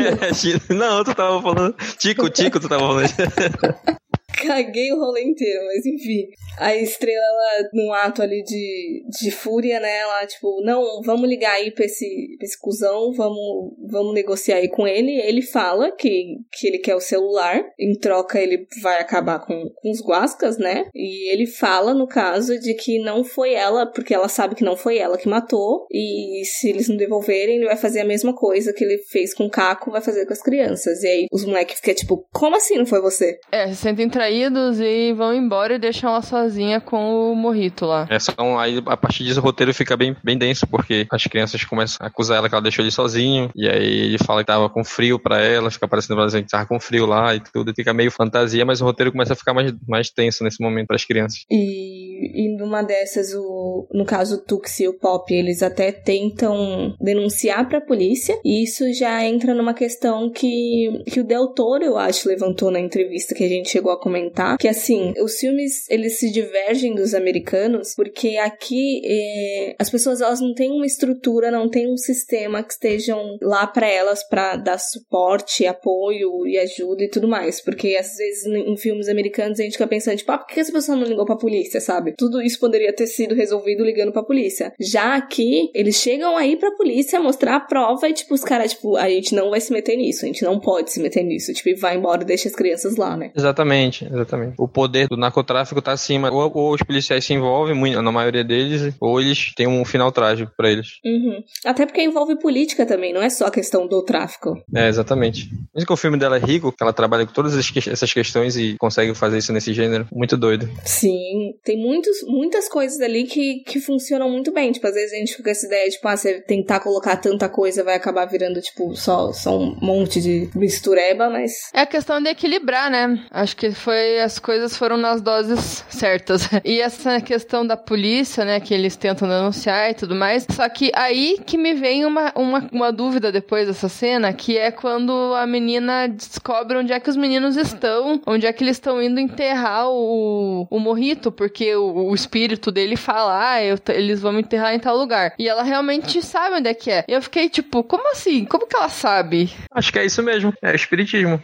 Não, 0.70 1.04
tu 1.04 1.14
tava 1.14 1.42
falando. 1.42 1.76
Tico, 1.98 2.28
Tico, 2.30 2.60
tu 2.60 2.68
tava 2.68 2.86
falando. 2.86 3.08
Caguei 4.36 4.92
o 4.92 4.98
rolê 4.98 5.22
inteiro, 5.22 5.64
mas 5.66 5.86
enfim. 5.86 6.28
A 6.58 6.74
estrela, 6.76 7.20
ela, 7.20 7.68
num 7.72 7.92
ato 7.92 8.22
ali 8.22 8.42
de, 8.42 9.04
de 9.20 9.30
fúria, 9.30 9.80
né? 9.80 9.98
Ela, 9.98 10.26
tipo, 10.26 10.62
não, 10.62 11.00
vamos 11.02 11.28
ligar 11.28 11.52
aí 11.52 11.70
pra 11.70 11.84
esse, 11.84 12.06
pra 12.38 12.44
esse 12.44 12.58
cuzão, 12.58 13.12
vamos, 13.12 13.72
vamos 13.90 14.14
negociar 14.14 14.56
aí 14.56 14.68
com 14.68 14.86
ele. 14.86 15.12
Ele 15.20 15.42
fala 15.42 15.90
que, 15.90 16.36
que 16.52 16.66
ele 16.66 16.78
quer 16.78 16.94
o 16.94 17.00
celular, 17.00 17.62
em 17.78 17.92
troca 17.98 18.40
ele 18.40 18.66
vai 18.82 19.00
acabar 19.00 19.40
com, 19.40 19.70
com 19.74 19.90
os 19.90 20.00
guascas, 20.00 20.58
né? 20.58 20.86
E 20.94 21.32
ele 21.32 21.46
fala, 21.46 21.94
no 21.94 22.06
caso, 22.06 22.58
de 22.58 22.74
que 22.74 22.98
não 22.98 23.24
foi 23.24 23.54
ela, 23.54 23.86
porque 23.86 24.14
ela 24.14 24.28
sabe 24.28 24.54
que 24.54 24.64
não 24.64 24.76
foi 24.76 24.98
ela 24.98 25.18
que 25.18 25.28
matou, 25.28 25.86
e 25.90 26.42
se 26.44 26.68
eles 26.68 26.88
não 26.88 26.96
devolverem, 26.96 27.56
ele 27.56 27.66
vai 27.66 27.76
fazer 27.76 28.00
a 28.00 28.04
mesma 28.04 28.34
coisa 28.34 28.72
que 28.72 28.84
ele 28.84 28.98
fez 29.10 29.34
com 29.34 29.46
o 29.46 29.50
Caco, 29.50 29.90
vai 29.90 30.00
fazer 30.00 30.26
com 30.26 30.32
as 30.32 30.42
crianças. 30.42 31.02
E 31.02 31.06
aí 31.06 31.26
os 31.32 31.44
moleques 31.44 31.76
ficam 31.76 31.94
tipo, 31.94 32.28
como 32.32 32.56
assim 32.56 32.76
não 32.76 32.86
foi 32.86 33.00
você? 33.00 33.38
É, 33.50 33.68
se 33.68 33.76
sentem 33.76 34.08
traídos 34.08 34.26
e 34.44 35.12
vão 35.12 35.34
embora 35.34 35.74
e 35.74 35.78
deixam 35.78 36.10
ela 36.10 36.22
sozinha 36.22 36.80
com 36.80 37.32
o 37.32 37.34
morrito 37.34 37.86
lá. 37.86 38.06
É, 38.10 38.18
só 38.18 38.32
aí 38.58 38.82
a 38.86 38.96
partir 38.96 39.24
disso 39.24 39.40
o 39.40 39.42
roteiro 39.42 39.72
fica 39.74 39.96
bem, 39.96 40.16
bem 40.22 40.36
denso, 40.36 40.66
porque 40.66 41.06
as 41.10 41.24
crianças 41.24 41.64
começam 41.64 42.04
a 42.04 42.08
acusar 42.08 42.38
ela 42.38 42.48
que 42.48 42.54
ela 42.54 42.62
deixou 42.62 42.82
ele 42.82 42.90
sozinho, 42.90 43.50
e 43.54 43.68
aí 43.68 44.00
ele 44.00 44.18
fala 44.18 44.42
que 44.42 44.46
tava 44.46 44.68
com 44.68 44.84
frio 44.84 45.18
pra 45.18 45.40
ela, 45.40 45.70
fica 45.70 45.88
parecendo 45.88 46.20
que 46.42 46.50
tava 46.50 46.66
com 46.66 46.78
frio 46.80 47.06
lá 47.06 47.34
e 47.34 47.40
tudo, 47.40 47.70
e 47.70 47.74
fica 47.74 47.92
meio 47.92 48.10
fantasia, 48.10 48.64
mas 48.64 48.80
o 48.80 48.84
roteiro 48.84 49.12
começa 49.12 49.32
a 49.32 49.36
ficar 49.36 49.54
mais, 49.54 49.72
mais 49.86 50.10
tenso 50.10 50.44
nesse 50.44 50.62
momento 50.62 50.86
para 50.86 50.96
as 50.96 51.04
crianças. 51.04 51.44
E, 51.50 52.05
e 52.34 52.56
numa 52.56 52.82
dessas, 52.82 53.34
o, 53.34 53.86
no 53.92 54.04
caso 54.04 54.36
o 54.36 54.44
Tux 54.44 54.80
e 54.80 54.88
o 54.88 54.98
Pop, 54.98 55.32
eles 55.32 55.62
até 55.62 55.92
tentam 55.92 56.94
denunciar 57.00 57.68
pra 57.68 57.80
polícia, 57.80 58.38
e 58.44 58.62
isso 58.62 58.92
já 58.92 59.24
entra 59.24 59.54
numa 59.54 59.74
questão 59.74 60.30
que, 60.30 61.02
que 61.06 61.20
o 61.20 61.24
Del 61.24 61.48
Toro, 61.48 61.84
eu 61.84 61.96
acho, 61.96 62.28
levantou 62.28 62.70
na 62.70 62.80
entrevista 62.80 63.34
que 63.34 63.44
a 63.44 63.48
gente 63.48 63.68
chegou 63.68 63.92
a 63.92 64.00
comentar, 64.00 64.58
que 64.58 64.68
assim, 64.68 65.12
os 65.22 65.38
filmes, 65.38 65.88
eles 65.90 66.18
se 66.18 66.30
divergem 66.30 66.94
dos 66.94 67.14
americanos, 67.14 67.94
porque 67.94 68.36
aqui 68.36 69.02
é, 69.04 69.76
as 69.78 69.90
pessoas, 69.90 70.20
elas 70.20 70.40
não 70.40 70.54
têm 70.54 70.70
uma 70.70 70.86
estrutura, 70.86 71.50
não 71.50 71.68
tem 71.68 71.92
um 71.92 71.96
sistema 71.96 72.62
que 72.62 72.72
estejam 72.72 73.36
lá 73.42 73.66
para 73.66 73.88
elas 73.88 74.26
para 74.28 74.56
dar 74.56 74.78
suporte, 74.78 75.66
apoio 75.66 76.46
e 76.46 76.58
ajuda 76.58 77.04
e 77.04 77.10
tudo 77.10 77.28
mais, 77.28 77.60
porque 77.60 77.96
às 77.96 78.16
vezes 78.16 78.46
em 78.46 78.76
filmes 78.76 79.08
americanos 79.08 79.58
a 79.58 79.62
gente 79.62 79.72
fica 79.72 79.86
pensando, 79.86 80.16
tipo, 80.16 80.32
ah, 80.32 80.38
por 80.38 80.46
que 80.46 80.60
essa 80.60 80.72
pessoa 80.72 80.96
não 80.96 81.06
ligou 81.06 81.24
pra 81.24 81.36
polícia, 81.36 81.80
sabe? 81.80 82.05
Tudo 82.16 82.42
isso 82.42 82.58
poderia 82.58 82.92
ter 82.94 83.06
sido 83.06 83.34
resolvido 83.34 83.84
ligando 83.84 84.12
pra 84.12 84.22
polícia. 84.22 84.72
Já 84.80 85.14
aqui, 85.16 85.70
eles 85.74 85.96
chegam 85.96 86.36
aí 86.36 86.56
pra 86.56 86.70
polícia 86.72 87.20
mostrar 87.20 87.56
a 87.56 87.60
prova 87.60 88.08
e, 88.08 88.12
tipo, 88.12 88.34
os 88.34 88.42
caras, 88.42 88.72
tipo, 88.72 88.96
a 88.96 89.08
gente 89.08 89.34
não 89.34 89.50
vai 89.50 89.60
se 89.60 89.72
meter 89.72 89.96
nisso, 89.96 90.24
a 90.24 90.28
gente 90.28 90.44
não 90.44 90.58
pode 90.60 90.92
se 90.92 91.00
meter 91.00 91.22
nisso, 91.22 91.52
tipo, 91.52 91.68
e 91.68 91.74
vai 91.74 91.96
embora 91.96 92.22
e 92.22 92.26
deixa 92.26 92.48
as 92.48 92.54
crianças 92.54 92.96
lá, 92.96 93.16
né? 93.16 93.30
Exatamente, 93.34 94.04
exatamente. 94.04 94.54
O 94.58 94.68
poder 94.68 95.08
do 95.08 95.16
narcotráfico 95.16 95.82
tá 95.82 95.92
acima. 95.92 96.30
Ou, 96.30 96.50
ou 96.54 96.74
os 96.74 96.82
policiais 96.82 97.24
se 97.24 97.34
envolvem, 97.34 97.76
na 97.94 98.12
maioria 98.12 98.44
deles, 98.44 98.94
ou 99.00 99.20
eles 99.20 99.52
têm 99.54 99.66
um 99.66 99.84
final 99.84 100.10
trágico 100.12 100.52
para 100.56 100.70
eles. 100.70 100.98
Uhum. 101.04 101.42
Até 101.64 101.86
porque 101.86 102.02
envolve 102.02 102.38
política 102.38 102.86
também, 102.86 103.12
não 103.12 103.22
é 103.22 103.30
só 103.30 103.46
a 103.46 103.50
questão 103.50 103.86
do 103.86 104.02
tráfico. 104.02 104.54
É, 104.74 104.88
exatamente. 104.88 105.48
Mas 105.74 105.84
que 105.84 105.92
o 105.92 105.96
filme 105.96 106.18
dela 106.18 106.36
é 106.36 106.40
rico, 106.40 106.72
que 106.72 106.82
ela 106.82 106.92
trabalha 106.92 107.26
com 107.26 107.32
todas 107.32 107.54
essas 107.54 108.12
questões 108.12 108.56
e 108.56 108.76
consegue 108.78 109.14
fazer 109.14 109.38
isso 109.38 109.52
nesse 109.52 109.72
gênero. 109.72 110.06
Muito 110.12 110.36
doido. 110.36 110.68
Sim, 110.84 111.54
tem 111.64 111.76
muitos, 111.96 112.22
muitas 112.26 112.68
coisas 112.68 113.00
ali 113.00 113.24
que, 113.24 113.60
que 113.60 113.80
funcionam 113.80 114.30
muito 114.30 114.52
bem. 114.52 114.72
Tipo, 114.72 114.86
às 114.86 114.94
vezes 114.94 115.12
a 115.12 115.16
gente 115.16 115.32
fica 115.32 115.44
com 115.44 115.50
essa 115.50 115.66
ideia, 115.66 115.88
tipo, 115.88 116.06
ah, 116.06 116.16
você 116.16 116.40
tentar 116.40 116.80
colocar 116.80 117.16
tanta 117.16 117.48
coisa 117.48 117.82
vai 117.82 117.94
acabar 117.94 118.26
virando, 118.26 118.60
tipo, 118.60 118.94
só, 118.94 119.32
só 119.32 119.58
um 119.58 119.76
monte 119.80 120.20
de 120.20 120.48
mistureba, 120.54 121.28
mas. 121.30 121.70
É 121.72 121.80
a 121.80 121.86
questão 121.86 122.20
de 122.20 122.30
equilibrar, 122.30 122.90
né? 122.90 123.24
Acho 123.30 123.56
que 123.56 123.70
foi. 123.72 124.20
As 124.20 124.38
coisas 124.38 124.76
foram 124.76 124.96
nas 124.96 125.20
doses 125.20 125.84
certas. 125.88 126.48
E 126.64 126.80
essa 126.80 127.20
questão 127.20 127.64
da 127.64 127.76
polícia, 127.76 128.44
né? 128.44 128.58
Que 128.58 128.74
eles 128.74 128.96
tentam 128.96 129.28
denunciar 129.28 129.90
e 129.90 129.94
tudo 129.94 130.16
mais. 130.16 130.44
Só 130.50 130.68
que 130.68 130.90
aí 130.94 131.38
que 131.46 131.56
me 131.56 131.74
vem 131.74 132.04
uma, 132.04 132.32
uma, 132.34 132.68
uma 132.72 132.92
dúvida 132.92 133.30
depois 133.30 133.68
dessa 133.68 133.88
cena, 133.88 134.32
que 134.32 134.58
é 134.58 134.70
quando 134.70 135.12
a 135.34 135.46
menina 135.46 136.08
descobre 136.08 136.76
onde 136.76 136.92
é 136.92 136.98
que 136.98 137.08
os 137.08 137.16
meninos 137.16 137.56
estão, 137.56 138.20
onde 138.26 138.46
é 138.46 138.52
que 138.52 138.64
eles 138.64 138.76
estão 138.76 139.00
indo 139.00 139.20
enterrar 139.20 139.88
o, 139.88 140.66
o 140.68 140.78
morrito, 140.80 141.30
porque 141.30 141.74
o, 141.76 141.85
o 141.86 142.14
espírito 142.14 142.70
dele 142.70 142.96
fala, 142.96 143.52
ah, 143.52 143.62
eu, 143.62 143.78
eles 143.88 144.20
vão 144.20 144.32
me 144.32 144.40
enterrar 144.40 144.74
em 144.74 144.78
tal 144.78 144.96
lugar. 144.96 145.32
E 145.38 145.48
ela 145.48 145.62
realmente 145.62 146.22
sabe 146.22 146.56
onde 146.56 146.68
é 146.68 146.74
que 146.74 146.90
é. 146.90 147.04
E 147.08 147.12
eu 147.12 147.22
fiquei 147.22 147.48
tipo, 147.48 147.82
como 147.84 148.10
assim? 148.12 148.44
Como 148.44 148.66
que 148.66 148.76
ela 148.76 148.88
sabe? 148.88 149.50
Acho 149.70 149.92
que 149.92 149.98
é 149.98 150.04
isso 150.04 150.22
mesmo. 150.22 150.52
É 150.62 150.72
o 150.72 150.76
espiritismo. 150.76 151.42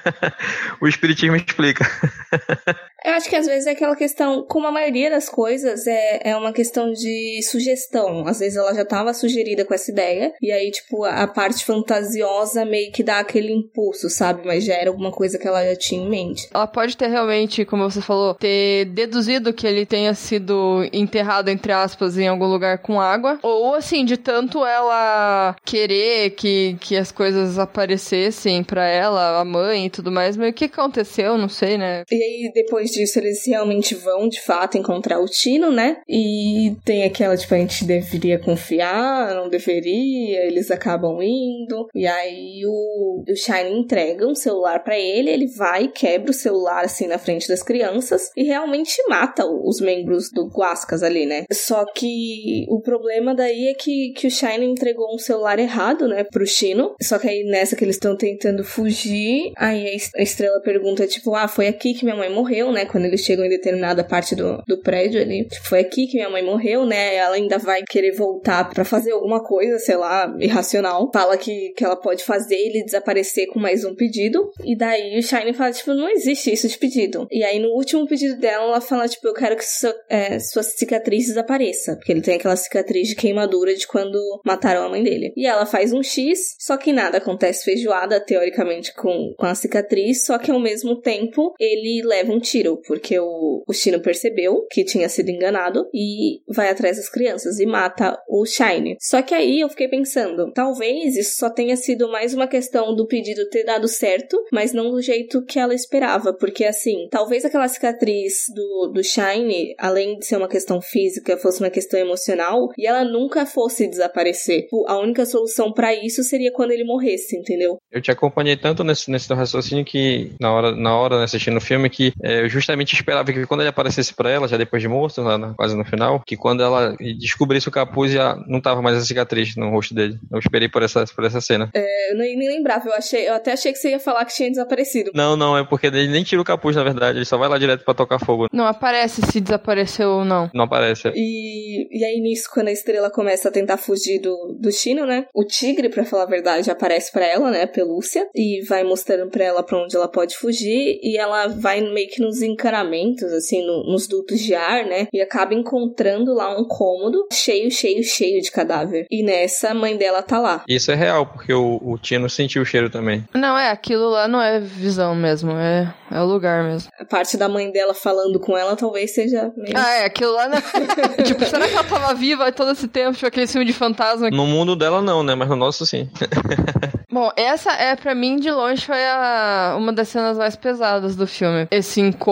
o 0.80 0.88
espiritismo 0.88 1.36
explica. 1.36 1.84
Eu 3.04 3.12
acho 3.12 3.28
que 3.28 3.36
às 3.36 3.46
vezes 3.46 3.66
é 3.66 3.70
aquela 3.70 3.96
questão, 3.96 4.44
como 4.48 4.66
a 4.66 4.72
maioria 4.72 5.10
das 5.10 5.28
coisas, 5.28 5.86
é, 5.86 6.30
é 6.30 6.36
uma 6.36 6.52
questão 6.52 6.92
de 6.92 7.40
sugestão. 7.42 8.26
Às 8.26 8.40
vezes 8.40 8.56
ela 8.56 8.74
já 8.74 8.82
estava 8.82 9.14
sugerida 9.14 9.64
com 9.64 9.74
essa 9.74 9.90
ideia, 9.90 10.34
e 10.40 10.52
aí, 10.52 10.70
tipo, 10.70 11.04
a 11.04 11.26
parte 11.26 11.64
fantasiosa 11.64 12.64
meio 12.64 12.92
que 12.92 13.02
dá 13.02 13.18
aquele 13.18 13.52
impulso, 13.52 14.08
sabe? 14.10 14.42
Mas 14.44 14.64
já 14.64 14.74
era 14.74 14.90
alguma 14.90 15.10
coisa 15.10 15.38
que 15.38 15.46
ela 15.46 15.64
já 15.64 15.76
tinha 15.76 16.02
em 16.02 16.08
mente. 16.08 16.48
Ela 16.52 16.66
pode 16.66 16.96
ter 16.96 17.08
realmente, 17.08 17.64
como 17.64 17.88
você 17.88 18.00
falou, 18.00 18.34
ter 18.34 18.86
deduzido 18.86 19.52
que 19.52 19.66
ele 19.66 19.86
tenha 19.86 20.14
sido 20.14 20.88
enterrado, 20.92 21.48
entre 21.48 21.72
aspas, 21.72 22.18
em 22.18 22.28
algum 22.28 22.46
lugar 22.46 22.78
com 22.78 23.00
água. 23.00 23.38
Ou 23.42 23.74
assim, 23.74 24.04
de 24.04 24.16
tanto 24.16 24.64
ela 24.64 25.56
querer 25.64 26.30
que, 26.30 26.76
que 26.80 26.96
as 26.96 27.10
coisas 27.10 27.58
aparecessem 27.58 28.62
para 28.62 28.86
ela, 28.86 29.40
a 29.40 29.44
mãe 29.44 29.86
e 29.86 29.90
tudo 29.90 30.12
mais, 30.12 30.36
mas 30.36 30.50
o 30.50 30.52
que 30.52 30.66
aconteceu? 30.66 31.38
Não 31.38 31.48
sei, 31.48 31.78
né? 31.78 32.02
E 32.10 32.14
aí, 32.14 32.52
depois 32.52 32.89
disso, 32.92 33.18
eles 33.18 33.44
realmente 33.46 33.94
vão, 33.94 34.28
de 34.28 34.40
fato, 34.40 34.78
encontrar 34.78 35.20
o 35.20 35.26
Tino, 35.26 35.70
né? 35.70 35.98
E 36.08 36.76
tem 36.84 37.04
aquela, 37.04 37.36
tipo, 37.36 37.54
a 37.54 37.58
gente 37.58 37.84
deveria 37.84 38.38
confiar, 38.38 39.34
não 39.34 39.48
deveria, 39.48 40.46
eles 40.46 40.70
acabam 40.70 41.20
indo. 41.22 41.88
E 41.94 42.06
aí 42.06 42.62
o, 42.66 43.24
o 43.28 43.36
Shine 43.36 43.78
entrega 43.78 44.26
um 44.26 44.34
celular 44.34 44.82
para 44.82 44.98
ele, 44.98 45.30
ele 45.30 45.46
vai, 45.46 45.88
quebra 45.88 46.30
o 46.30 46.34
celular 46.34 46.84
assim 46.84 47.06
na 47.06 47.18
frente 47.18 47.48
das 47.48 47.62
crianças 47.62 48.30
e 48.36 48.44
realmente 48.44 48.96
mata 49.08 49.44
os 49.46 49.80
membros 49.80 50.30
do 50.30 50.48
Guascas 50.48 51.02
ali, 51.02 51.26
né? 51.26 51.44
Só 51.52 51.84
que 51.84 52.66
o 52.68 52.80
problema 52.80 53.34
daí 53.34 53.68
é 53.68 53.74
que, 53.74 54.12
que 54.12 54.26
o 54.26 54.30
Shine 54.30 54.66
entregou 54.66 55.14
um 55.14 55.18
celular 55.18 55.58
errado, 55.58 56.08
né, 56.08 56.24
pro 56.24 56.46
Chino. 56.46 56.94
Só 57.02 57.18
que 57.18 57.28
aí 57.28 57.44
nessa 57.44 57.76
que 57.76 57.84
eles 57.84 57.96
estão 57.96 58.16
tentando 58.16 58.64
fugir, 58.64 59.52
aí 59.56 59.96
a 60.16 60.22
estrela 60.22 60.60
pergunta, 60.60 61.06
tipo, 61.06 61.34
ah, 61.34 61.48
foi 61.48 61.68
aqui 61.68 61.94
que 61.94 62.04
minha 62.04 62.16
mãe 62.16 62.30
morreu, 62.30 62.72
né? 62.72 62.79
Quando 62.86 63.04
eles 63.04 63.20
chegam 63.20 63.44
em 63.44 63.48
determinada 63.48 64.04
parte 64.04 64.34
do, 64.34 64.62
do 64.66 64.80
prédio 64.80 65.20
ali. 65.20 65.46
Tipo, 65.46 65.68
foi 65.68 65.80
aqui 65.80 66.06
que 66.06 66.16
minha 66.16 66.30
mãe 66.30 66.44
morreu, 66.44 66.86
né? 66.86 67.14
Ela 67.16 67.36
ainda 67.36 67.58
vai 67.58 67.82
querer 67.88 68.12
voltar 68.12 68.68
para 68.68 68.84
fazer 68.84 69.12
alguma 69.12 69.42
coisa, 69.42 69.78
sei 69.78 69.96
lá, 69.96 70.34
irracional. 70.38 71.10
Fala 71.12 71.36
que, 71.36 71.72
que 71.76 71.84
ela 71.84 71.96
pode 71.96 72.24
fazer 72.24 72.56
ele 72.56 72.84
desaparecer 72.84 73.48
com 73.48 73.58
mais 73.58 73.84
um 73.84 73.94
pedido. 73.94 74.50
E 74.64 74.76
daí 74.76 75.18
o 75.18 75.22
Shine 75.22 75.52
fala, 75.52 75.72
tipo, 75.72 75.92
não 75.94 76.08
existe 76.08 76.52
isso 76.52 76.68
de 76.68 76.78
pedido. 76.78 77.26
E 77.30 77.42
aí 77.44 77.58
no 77.58 77.70
último 77.70 78.06
pedido 78.06 78.38
dela, 78.38 78.64
ela 78.64 78.80
fala, 78.80 79.08
tipo, 79.08 79.26
eu 79.26 79.34
quero 79.34 79.56
que 79.56 79.64
sua, 79.64 79.94
é, 80.08 80.38
sua 80.38 80.62
cicatriz 80.62 81.26
desapareça. 81.26 81.96
Porque 81.96 82.12
ele 82.12 82.20
tem 82.20 82.36
aquela 82.36 82.56
cicatriz 82.56 83.08
de 83.08 83.16
queimadura 83.16 83.74
de 83.74 83.86
quando 83.86 84.18
mataram 84.44 84.84
a 84.84 84.88
mãe 84.88 85.02
dele. 85.02 85.32
E 85.36 85.46
ela 85.46 85.66
faz 85.66 85.92
um 85.92 86.02
X, 86.02 86.56
só 86.58 86.76
que 86.76 86.92
nada 86.92 87.18
acontece 87.18 87.64
feijoada, 87.64 88.20
teoricamente, 88.20 88.94
com, 88.94 89.34
com 89.36 89.46
a 89.46 89.54
cicatriz, 89.54 90.24
só 90.24 90.38
que 90.38 90.50
ao 90.50 90.60
mesmo 90.60 91.00
tempo 91.00 91.54
ele 91.58 92.02
leva 92.04 92.32
um 92.32 92.40
tiro, 92.40 92.69
porque 92.76 93.18
o, 93.18 93.62
o 93.66 93.72
Shino 93.72 94.00
percebeu 94.00 94.66
que 94.70 94.84
tinha 94.84 95.08
sido 95.08 95.30
enganado 95.30 95.88
e 95.94 96.40
vai 96.48 96.68
atrás 96.68 96.96
das 96.96 97.08
crianças 97.08 97.58
e 97.58 97.66
mata 97.66 98.18
o 98.28 98.44
Shine. 98.44 98.96
Só 99.00 99.22
que 99.22 99.34
aí 99.34 99.60
eu 99.60 99.68
fiquei 99.68 99.88
pensando, 99.88 100.52
talvez 100.52 101.16
isso 101.16 101.36
só 101.36 101.50
tenha 101.50 101.76
sido 101.76 102.10
mais 102.10 102.34
uma 102.34 102.46
questão 102.46 102.94
do 102.94 103.06
pedido 103.06 103.48
ter 103.48 103.64
dado 103.64 103.88
certo, 103.88 104.36
mas 104.52 104.72
não 104.72 104.90
do 104.90 105.00
jeito 105.00 105.44
que 105.44 105.58
ela 105.58 105.74
esperava, 105.74 106.32
porque 106.32 106.64
assim, 106.64 107.08
talvez 107.10 107.44
aquela 107.44 107.68
cicatriz 107.68 108.44
do, 108.54 108.92
do 108.94 109.02
Shine, 109.02 109.74
além 109.78 110.18
de 110.18 110.26
ser 110.26 110.36
uma 110.36 110.48
questão 110.48 110.80
física, 110.80 111.36
fosse 111.36 111.60
uma 111.60 111.70
questão 111.70 111.98
emocional 111.98 112.68
e 112.76 112.86
ela 112.86 113.04
nunca 113.04 113.46
fosse 113.46 113.88
desaparecer. 113.88 114.66
A 114.86 114.98
única 114.98 115.24
solução 115.26 115.72
para 115.72 115.94
isso 115.94 116.22
seria 116.22 116.52
quando 116.52 116.72
ele 116.72 116.84
morresse, 116.84 117.36
entendeu? 117.36 117.78
Eu 117.90 118.00
te 118.00 118.10
acompanhei 118.10 118.56
tanto 118.56 118.84
nesse, 118.84 119.10
nesse 119.10 119.32
raciocínio 119.32 119.84
que 119.84 120.32
na 120.40 120.52
hora, 120.52 120.74
na 120.74 120.96
hora 120.96 121.18
né, 121.18 121.24
assistindo 121.24 121.56
o 121.56 121.60
filme 121.60 121.88
que 121.88 122.12
é, 122.22 122.42
eu 122.42 122.48
justamente 122.60 122.94
esperava 122.94 123.32
que 123.32 123.46
quando 123.46 123.60
ele 123.60 123.68
aparecesse 123.68 124.14
para 124.14 124.30
ela, 124.30 124.46
já 124.46 124.56
depois 124.56 124.82
de 124.82 124.88
morto, 124.88 125.20
lá, 125.22 125.54
quase 125.54 125.76
no 125.76 125.84
final, 125.84 126.22
que 126.24 126.36
quando 126.36 126.62
ela 126.62 126.96
descobrisse 127.18 127.68
o 127.68 127.72
capuz 127.72 128.12
já 128.12 128.36
não 128.46 128.60
tava 128.60 128.82
mais 128.82 128.96
a 128.96 129.00
cicatriz 129.00 129.56
no 129.56 129.70
rosto 129.70 129.94
dele. 129.94 130.18
Eu 130.30 130.38
esperei 130.38 130.68
por 130.68 130.82
essa, 130.82 131.04
por 131.14 131.24
essa 131.24 131.40
cena. 131.40 131.70
É, 131.74 132.12
eu 132.12 132.18
nem, 132.18 132.36
nem 132.36 132.48
lembrava, 132.48 132.88
eu, 132.88 132.94
achei, 132.94 133.28
eu 133.28 133.34
até 133.34 133.52
achei 133.52 133.72
que 133.72 133.78
você 133.78 133.90
ia 133.90 134.00
falar 134.00 134.24
que 134.24 134.34
tinha 134.34 134.50
desaparecido. 134.50 135.10
Não, 135.14 135.36
não, 135.36 135.56
é 135.56 135.64
porque 135.64 135.86
ele 135.86 136.08
nem 136.08 136.22
tira 136.22 136.40
o 136.40 136.44
capuz, 136.44 136.76
na 136.76 136.84
verdade, 136.84 137.18
ele 137.18 137.24
só 137.24 137.36
vai 137.36 137.48
lá 137.48 137.58
direto 137.58 137.84
para 137.84 137.94
tocar 137.94 138.18
fogo. 138.18 138.46
Não 138.52 138.66
aparece 138.66 139.22
se 139.22 139.40
desapareceu 139.40 140.10
ou 140.10 140.24
não. 140.24 140.50
Não 140.54 140.64
aparece. 140.64 141.10
E, 141.14 141.88
e 141.90 142.04
aí 142.04 142.20
nisso, 142.20 142.48
quando 142.52 142.68
a 142.68 142.72
estrela 142.72 143.10
começa 143.10 143.48
a 143.48 143.52
tentar 143.52 143.76
fugir 143.76 144.20
do, 144.20 144.56
do 144.58 144.72
Chino, 144.72 145.06
né? 145.06 145.26
O 145.34 145.44
tigre, 145.44 145.88
pra 145.88 146.04
falar 146.04 146.24
a 146.24 146.26
verdade, 146.26 146.70
aparece 146.70 147.12
para 147.12 147.26
ela, 147.26 147.50
né? 147.50 147.66
Pelúcia. 147.66 148.26
E 148.34 148.62
vai 148.68 148.84
mostrando 148.84 149.30
pra 149.30 149.44
ela 149.44 149.62
pra 149.62 149.82
onde 149.82 149.96
ela 149.96 150.08
pode 150.08 150.36
fugir. 150.36 150.98
E 151.02 151.18
ela 151.18 151.48
vai 151.48 151.80
meio 151.80 152.08
que 152.08 152.20
nos 152.20 152.42
encanamentos, 152.50 153.32
assim, 153.32 153.64
no, 153.64 153.84
nos 153.84 154.06
dutos 154.06 154.40
de 154.40 154.54
ar, 154.54 154.84
né? 154.84 155.08
E 155.12 155.20
acaba 155.20 155.54
encontrando 155.54 156.34
lá 156.34 156.58
um 156.58 156.64
cômodo 156.64 157.26
cheio, 157.32 157.70
cheio, 157.70 158.02
cheio 158.02 158.40
de 158.40 158.50
cadáver. 158.50 159.06
E 159.10 159.22
nessa, 159.22 159.70
a 159.70 159.74
mãe 159.74 159.96
dela 159.96 160.22
tá 160.22 160.38
lá. 160.38 160.64
Isso 160.68 160.90
é 160.90 160.94
real, 160.94 161.26
porque 161.26 161.52
o, 161.52 161.80
o 161.82 161.98
Tino 161.98 162.28
sentiu 162.28 162.62
o 162.62 162.66
cheiro 162.66 162.90
também. 162.90 163.24
Não, 163.34 163.56
é, 163.56 163.70
aquilo 163.70 164.08
lá 164.10 164.28
não 164.28 164.40
é 164.40 164.60
visão 164.60 165.14
mesmo, 165.14 165.52
é, 165.52 165.92
é 166.10 166.20
o 166.20 166.26
lugar 166.26 166.64
mesmo. 166.64 166.90
A 166.98 167.04
parte 167.04 167.36
da 167.36 167.48
mãe 167.48 167.70
dela 167.70 167.94
falando 167.94 168.38
com 168.40 168.56
ela 168.56 168.76
talvez 168.76 169.14
seja 169.14 169.52
meio... 169.56 169.76
Ah, 169.76 169.94
é, 169.94 170.04
aquilo 170.04 170.32
lá 170.32 170.48
não... 170.48 170.60
tipo, 171.24 171.44
será 171.44 171.68
que 171.68 171.74
ela 171.74 171.84
tava 171.84 172.14
viva 172.14 172.50
todo 172.52 172.72
esse 172.72 172.88
tempo? 172.88 173.14
Tipo, 173.14 173.26
aquele 173.26 173.46
filme 173.46 173.66
de 173.66 173.72
fantasma. 173.72 174.30
No 174.30 174.46
mundo 174.46 174.76
dela 174.76 175.00
não, 175.02 175.22
né? 175.22 175.34
Mas 175.34 175.48
no 175.48 175.56
nosso 175.56 175.86
sim. 175.86 176.08
Bom, 177.12 177.30
essa 177.36 177.72
é, 177.72 177.96
para 177.96 178.14
mim, 178.14 178.36
de 178.36 178.50
longe, 178.52 178.86
foi 178.86 179.04
a, 179.04 179.74
uma 179.76 179.92
das 179.92 180.08
cenas 180.08 180.38
mais 180.38 180.54
pesadas 180.54 181.16
do 181.16 181.26
filme. 181.26 181.66
Esse 181.70 182.00
encontro. 182.00 182.29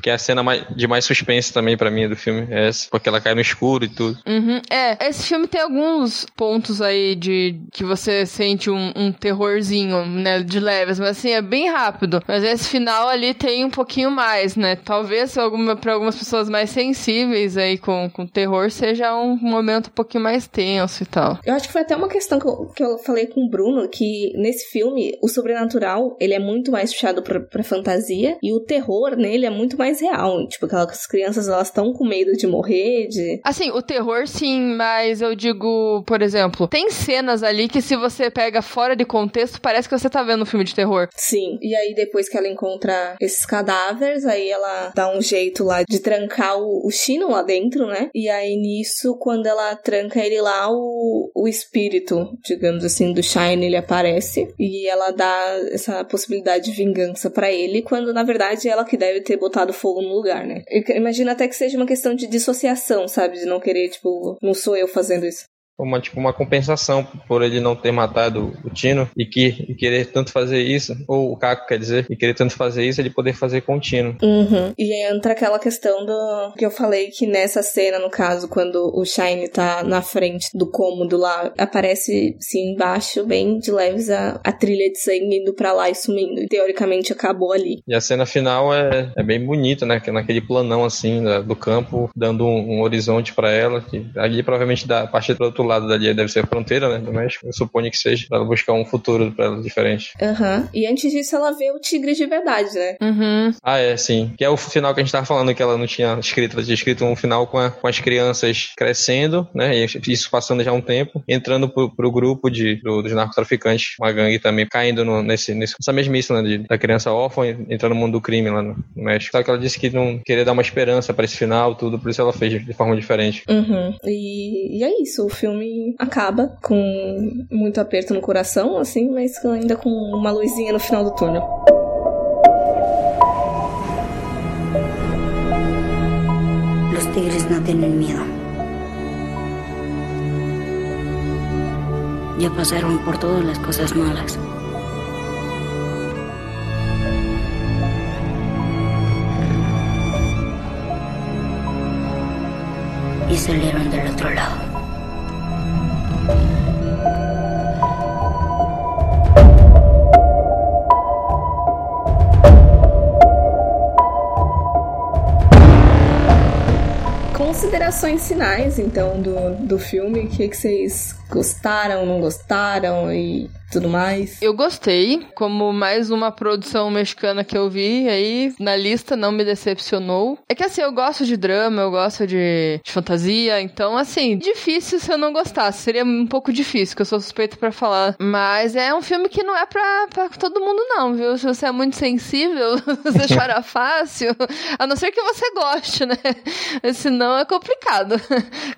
Que 0.00 0.10
é 0.10 0.14
a 0.14 0.18
cena 0.18 0.42
mais, 0.42 0.64
de 0.74 0.86
mais 0.86 1.04
suspense 1.04 1.52
também 1.52 1.76
para 1.76 1.90
mim 1.90 2.08
do 2.08 2.16
filme. 2.16 2.46
É 2.50 2.68
essa, 2.68 2.88
porque 2.90 3.08
ela 3.08 3.20
cai 3.20 3.34
no 3.34 3.40
escuro 3.40 3.84
e 3.84 3.88
tudo. 3.88 4.18
Uhum. 4.26 4.60
É, 4.70 5.08
esse 5.08 5.26
filme 5.28 5.46
tem 5.46 5.60
alguns 5.60 6.26
pontos 6.36 6.80
aí 6.82 7.14
de 7.14 7.56
que 7.72 7.84
você 7.84 8.26
sente 8.26 8.70
um, 8.70 8.92
um 8.96 9.12
terrorzinho, 9.12 10.04
né? 10.06 10.42
De 10.42 10.60
leves, 10.60 10.98
mas 10.98 11.10
assim, 11.10 11.30
é 11.30 11.42
bem 11.42 11.70
rápido. 11.70 12.22
Mas 12.26 12.42
esse 12.42 12.68
final 12.68 13.08
ali 13.08 13.34
tem 13.34 13.64
um 13.64 13.70
pouquinho 13.70 14.10
mais, 14.10 14.56
né? 14.56 14.76
Talvez 14.76 15.36
alguma, 15.36 15.76
pra 15.76 15.94
algumas 15.94 16.16
pessoas 16.16 16.48
mais 16.48 16.70
sensíveis 16.70 17.56
aí 17.56 17.78
com, 17.78 18.10
com 18.10 18.26
terror 18.26 18.70
seja 18.70 19.14
um 19.16 19.36
momento 19.36 19.88
um 19.88 19.94
pouquinho 19.94 20.22
mais 20.22 20.46
tenso 20.46 21.02
e 21.02 21.06
tal. 21.06 21.38
Eu 21.44 21.54
acho 21.54 21.66
que 21.66 21.72
foi 21.72 21.82
até 21.82 21.96
uma 21.96 22.08
questão 22.08 22.38
que 22.38 22.46
eu, 22.46 22.66
que 22.74 22.82
eu 22.82 22.98
falei 22.98 23.26
com 23.26 23.44
o 23.44 23.48
Bruno, 23.48 23.88
que 23.88 24.32
nesse 24.36 24.70
filme 24.70 25.16
o 25.22 25.28
sobrenatural 25.28 26.16
ele 26.20 26.34
é 26.34 26.38
muito 26.38 26.70
mais 26.70 26.92
puxado 26.92 27.22
pra, 27.22 27.40
pra 27.40 27.62
fantasia 27.62 28.36
e 28.42 28.52
o 28.52 28.60
terror 28.60 29.16
nele 29.36 29.46
é 29.46 29.50
muito 29.50 29.76
mais 29.76 30.00
real. 30.00 30.46
Tipo, 30.48 30.66
aquelas 30.66 31.06
crianças 31.06 31.48
elas 31.48 31.68
estão 31.68 31.92
com 31.92 32.04
medo 32.04 32.32
de 32.32 32.46
morrer, 32.46 33.06
de. 33.08 33.40
Assim, 33.44 33.70
o 33.70 33.82
terror 33.82 34.26
sim, 34.26 34.74
mas 34.74 35.20
eu 35.20 35.34
digo, 35.34 36.02
por 36.06 36.22
exemplo, 36.22 36.66
tem 36.66 36.90
cenas 36.90 37.42
ali 37.42 37.68
que 37.68 37.82
se 37.82 37.94
você 37.96 38.30
pega 38.30 38.62
fora 38.62 38.96
de 38.96 39.04
contexto, 39.04 39.60
parece 39.60 39.88
que 39.88 39.96
você 39.96 40.08
tá 40.08 40.22
vendo 40.22 40.42
um 40.42 40.46
filme 40.46 40.64
de 40.64 40.74
terror. 40.74 41.08
Sim. 41.14 41.58
E 41.60 41.74
aí 41.76 41.94
depois 41.94 42.28
que 42.28 42.36
ela 42.36 42.48
encontra 42.48 43.16
esses 43.20 43.44
cadáveres, 43.44 44.24
aí 44.24 44.48
ela 44.48 44.92
dá 44.94 45.14
um 45.14 45.20
jeito 45.20 45.62
lá 45.64 45.82
de 45.82 46.00
trancar 46.00 46.58
o, 46.58 46.86
o 46.86 46.90
Chino 46.90 47.30
lá 47.30 47.42
dentro, 47.42 47.86
né? 47.86 48.08
E 48.14 48.28
aí 48.28 48.56
nisso, 48.56 49.16
quando 49.18 49.46
ela 49.46 49.76
tranca 49.76 50.20
ele 50.20 50.40
lá, 50.40 50.70
o, 50.70 51.25
o 51.46 51.48
espírito, 51.48 52.36
digamos 52.44 52.84
assim, 52.84 53.12
do 53.12 53.22
Shine, 53.22 53.66
ele 53.66 53.76
aparece 53.76 54.52
e 54.58 54.88
ela 54.88 55.10
dá 55.10 55.58
essa 55.70 56.04
possibilidade 56.04 56.66
de 56.66 56.76
vingança 56.76 57.30
para 57.30 57.50
ele, 57.50 57.82
quando 57.82 58.12
na 58.12 58.22
verdade 58.22 58.68
ela 58.68 58.84
que 58.84 58.96
deve 58.96 59.20
ter 59.20 59.36
botado 59.36 59.72
fogo 59.72 60.02
no 60.02 60.14
lugar, 60.14 60.46
né? 60.46 60.62
Imagina 60.94 61.32
até 61.32 61.48
que 61.48 61.56
seja 61.56 61.76
uma 61.76 61.86
questão 61.86 62.14
de 62.14 62.26
dissociação, 62.26 63.08
sabe? 63.08 63.38
De 63.38 63.46
não 63.46 63.60
querer, 63.60 63.88
tipo, 63.88 64.36
não 64.42 64.54
sou 64.54 64.76
eu 64.76 64.88
fazendo 64.88 65.26
isso 65.26 65.44
uma 65.78 66.00
tipo 66.00 66.18
uma 66.18 66.32
compensação 66.32 67.06
por 67.26 67.42
ele 67.42 67.60
não 67.60 67.76
ter 67.76 67.92
matado 67.92 68.52
o 68.64 68.70
Tino 68.70 69.08
e 69.16 69.24
que 69.26 69.66
e 69.68 69.74
querer 69.74 70.06
tanto 70.06 70.32
fazer 70.32 70.62
isso 70.62 70.96
ou 71.06 71.32
o 71.32 71.36
Caco 71.36 71.66
quer 71.66 71.78
dizer 71.78 72.06
e 72.08 72.16
querer 72.16 72.34
tanto 72.34 72.54
fazer 72.54 72.84
isso 72.84 73.00
ele 73.00 73.10
poder 73.10 73.34
fazer 73.34 73.62
com 73.62 73.76
o 73.76 73.80
Tino. 73.80 74.16
Uhum. 74.22 74.72
e 74.78 75.10
entra 75.10 75.32
aquela 75.32 75.58
questão 75.58 76.04
do 76.04 76.52
que 76.56 76.64
eu 76.64 76.70
falei 76.70 77.08
que 77.08 77.26
nessa 77.26 77.62
cena 77.62 77.98
no 77.98 78.10
caso 78.10 78.48
quando 78.48 78.92
o 78.94 79.04
Shine 79.04 79.48
tá 79.48 79.82
na 79.82 80.02
frente 80.02 80.48
do 80.54 80.70
cômodo 80.70 81.16
lá 81.16 81.52
aparece 81.58 82.36
sim 82.40 82.72
embaixo 82.72 83.24
bem 83.24 83.58
de 83.58 83.70
leves 83.70 84.10
a, 84.10 84.40
a 84.42 84.52
trilha 84.52 84.90
de 84.90 84.98
sangue 84.98 85.40
indo 85.40 85.54
para 85.54 85.72
lá 85.72 85.90
e 85.90 85.94
sumindo. 85.94 86.40
E 86.40 86.48
teoricamente 86.48 87.12
acabou 87.12 87.52
ali. 87.52 87.80
E 87.86 87.94
a 87.94 88.00
cena 88.00 88.26
final 88.26 88.74
é, 88.74 89.12
é 89.16 89.22
bem 89.22 89.44
bonita 89.44 89.84
né? 89.84 90.00
Naquele 90.06 90.40
planão 90.40 90.84
assim 90.84 91.22
do 91.46 91.56
campo 91.56 92.10
dando 92.14 92.46
um, 92.46 92.78
um 92.78 92.82
horizonte 92.82 93.32
para 93.32 93.50
ela 93.50 93.80
que 93.80 94.06
ali 94.16 94.42
provavelmente 94.42 94.86
dá 94.86 95.02
a 95.02 95.06
partir 95.06 95.34
do 95.34 95.44
outro 95.44 95.62
lado 95.66 95.88
dali 95.88 96.12
deve 96.14 96.30
ser 96.30 96.40
a 96.40 96.46
fronteira, 96.46 96.88
né, 96.88 97.04
do 97.04 97.12
México. 97.12 97.46
Eu 97.46 97.52
suponho 97.52 97.90
que 97.90 97.98
seja, 97.98 98.26
pra 98.28 98.38
ela 98.38 98.46
buscar 98.46 98.72
um 98.72 98.84
futuro 98.84 99.32
pra 99.32 99.46
ela 99.46 99.62
diferente. 99.62 100.12
Aham. 100.20 100.58
Uhum. 100.58 100.68
E 100.74 100.86
antes 100.86 101.10
disso, 101.10 101.36
ela 101.36 101.52
vê 101.52 101.70
o 101.70 101.78
tigre 101.78 102.14
de 102.14 102.26
verdade, 102.26 102.74
né? 102.74 102.96
Uhum. 103.00 103.52
Ah, 103.62 103.78
é, 103.78 103.96
sim. 103.96 104.32
Que 104.36 104.44
é 104.44 104.48
o 104.48 104.56
final 104.56 104.94
que 104.94 105.00
a 105.00 105.04
gente 105.04 105.12
tava 105.12 105.26
falando, 105.26 105.54
que 105.54 105.62
ela 105.62 105.76
não 105.76 105.86
tinha 105.86 106.18
escrito. 106.18 106.54
Ela 106.54 106.64
tinha 106.64 106.74
escrito 106.74 107.04
um 107.04 107.16
final 107.16 107.46
com, 107.46 107.58
a, 107.58 107.70
com 107.70 107.86
as 107.86 107.98
crianças 108.00 108.72
crescendo, 108.76 109.48
né, 109.54 109.76
e 109.76 110.12
isso 110.12 110.30
passando 110.30 110.62
já 110.62 110.72
um 110.72 110.80
tempo, 110.80 111.22
entrando 111.26 111.68
pro, 111.68 111.94
pro 111.94 112.10
grupo 112.10 112.50
de, 112.50 112.76
do, 112.76 113.02
dos 113.02 113.12
narcotraficantes, 113.12 113.94
uma 113.98 114.12
gangue 114.12 114.38
também, 114.38 114.66
caindo 114.66 115.04
no, 115.04 115.22
nesse, 115.22 115.54
nessa 115.54 115.92
mesmice, 115.92 116.32
né, 116.32 116.42
de, 116.42 116.58
da 116.58 116.78
criança 116.78 117.12
órfã 117.12 117.46
entrando 117.68 117.94
no 117.94 118.00
mundo 118.00 118.12
do 118.12 118.20
crime 118.20 118.50
lá 118.50 118.62
no, 118.62 118.76
no 118.94 119.04
México. 119.04 119.36
Só 119.36 119.42
que 119.42 119.50
ela 119.50 119.58
disse 119.58 119.78
que 119.78 119.90
não 119.90 120.18
queria 120.24 120.44
dar 120.44 120.52
uma 120.52 120.62
esperança 120.62 121.14
para 121.14 121.24
esse 121.24 121.36
final, 121.36 121.74
tudo, 121.74 121.98
por 121.98 122.10
isso 122.10 122.20
ela 122.20 122.32
fez 122.32 122.64
de 122.64 122.72
forma 122.72 122.96
diferente. 122.96 123.42
Uhum. 123.48 123.96
E, 124.04 124.78
e 124.78 124.84
é 124.84 125.02
isso, 125.02 125.24
o 125.24 125.28
filme 125.28 125.55
acaba 125.98 126.56
com 126.62 127.46
muito 127.50 127.80
aperto 127.80 128.14
no 128.14 128.20
coração, 128.20 128.78
assim, 128.78 129.10
mas 129.10 129.44
ainda 129.44 129.76
com 129.76 129.90
uma 129.90 130.30
luzinha 130.30 130.72
no 130.72 130.78
final 130.78 131.04
do 131.04 131.14
túnel. 131.14 131.42
Los 136.92 137.06
tigres 137.12 137.50
no 137.50 137.62
tienen 137.62 137.98
miedo. 137.98 138.22
Ya 142.38 142.50
pasaron 142.50 142.98
por 142.98 143.18
todas 143.18 143.44
las 143.44 143.58
cosas 143.58 143.94
malas. 143.96 144.38
Y 153.30 153.36
salieron 153.36 153.90
del 153.90 154.08
otro 154.08 154.30
lado. 154.30 154.75
Considerações 167.66 168.28
finais, 168.28 168.78
então, 168.78 169.20
do, 169.20 169.66
do 169.66 169.76
filme. 169.76 170.20
O 170.20 170.28
que, 170.28 170.48
que 170.48 170.56
vocês 170.56 171.16
gostaram, 171.28 172.06
não 172.06 172.20
gostaram 172.20 173.12
e 173.12 173.50
tudo 173.70 173.88
mais. 173.88 174.40
Eu 174.40 174.54
gostei, 174.54 175.26
como 175.34 175.72
mais 175.72 176.10
uma 176.10 176.30
produção 176.30 176.90
mexicana 176.90 177.44
que 177.44 177.56
eu 177.56 177.68
vi 177.68 178.08
aí 178.08 178.54
na 178.58 178.76
lista 178.76 179.16
não 179.16 179.32
me 179.32 179.44
decepcionou. 179.44 180.38
É 180.48 180.54
que 180.54 180.64
assim, 180.64 180.82
eu 180.82 180.92
gosto 180.92 181.24
de 181.24 181.36
drama, 181.36 181.82
eu 181.82 181.90
gosto 181.90 182.26
de, 182.26 182.80
de 182.82 182.92
fantasia, 182.92 183.60
então 183.60 183.96
assim, 183.96 184.38
difícil 184.38 185.00
se 185.00 185.12
eu 185.12 185.18
não 185.18 185.32
gostasse, 185.32 185.82
seria 185.82 186.04
um 186.04 186.26
pouco 186.26 186.52
difícil, 186.52 186.94
que 186.96 187.02
eu 187.02 187.06
sou 187.06 187.20
suspeita 187.20 187.56
para 187.56 187.72
falar. 187.72 188.16
Mas 188.18 188.76
é 188.76 188.94
um 188.94 189.02
filme 189.02 189.28
que 189.28 189.42
não 189.42 189.56
é 189.56 189.66
pra, 189.66 190.06
pra 190.12 190.28
todo 190.28 190.60
mundo 190.60 190.82
não, 190.88 191.14
viu? 191.14 191.36
Se 191.36 191.46
você 191.46 191.66
é 191.66 191.72
muito 191.72 191.96
sensível, 191.96 192.76
você 193.04 193.26
chora 193.34 193.62
fácil, 193.62 194.34
a 194.78 194.86
não 194.86 194.96
ser 194.96 195.10
que 195.10 195.22
você 195.22 195.50
goste, 195.52 196.06
né? 196.06 196.16
Senão 196.94 197.36
é 197.38 197.44
complicado. 197.44 198.20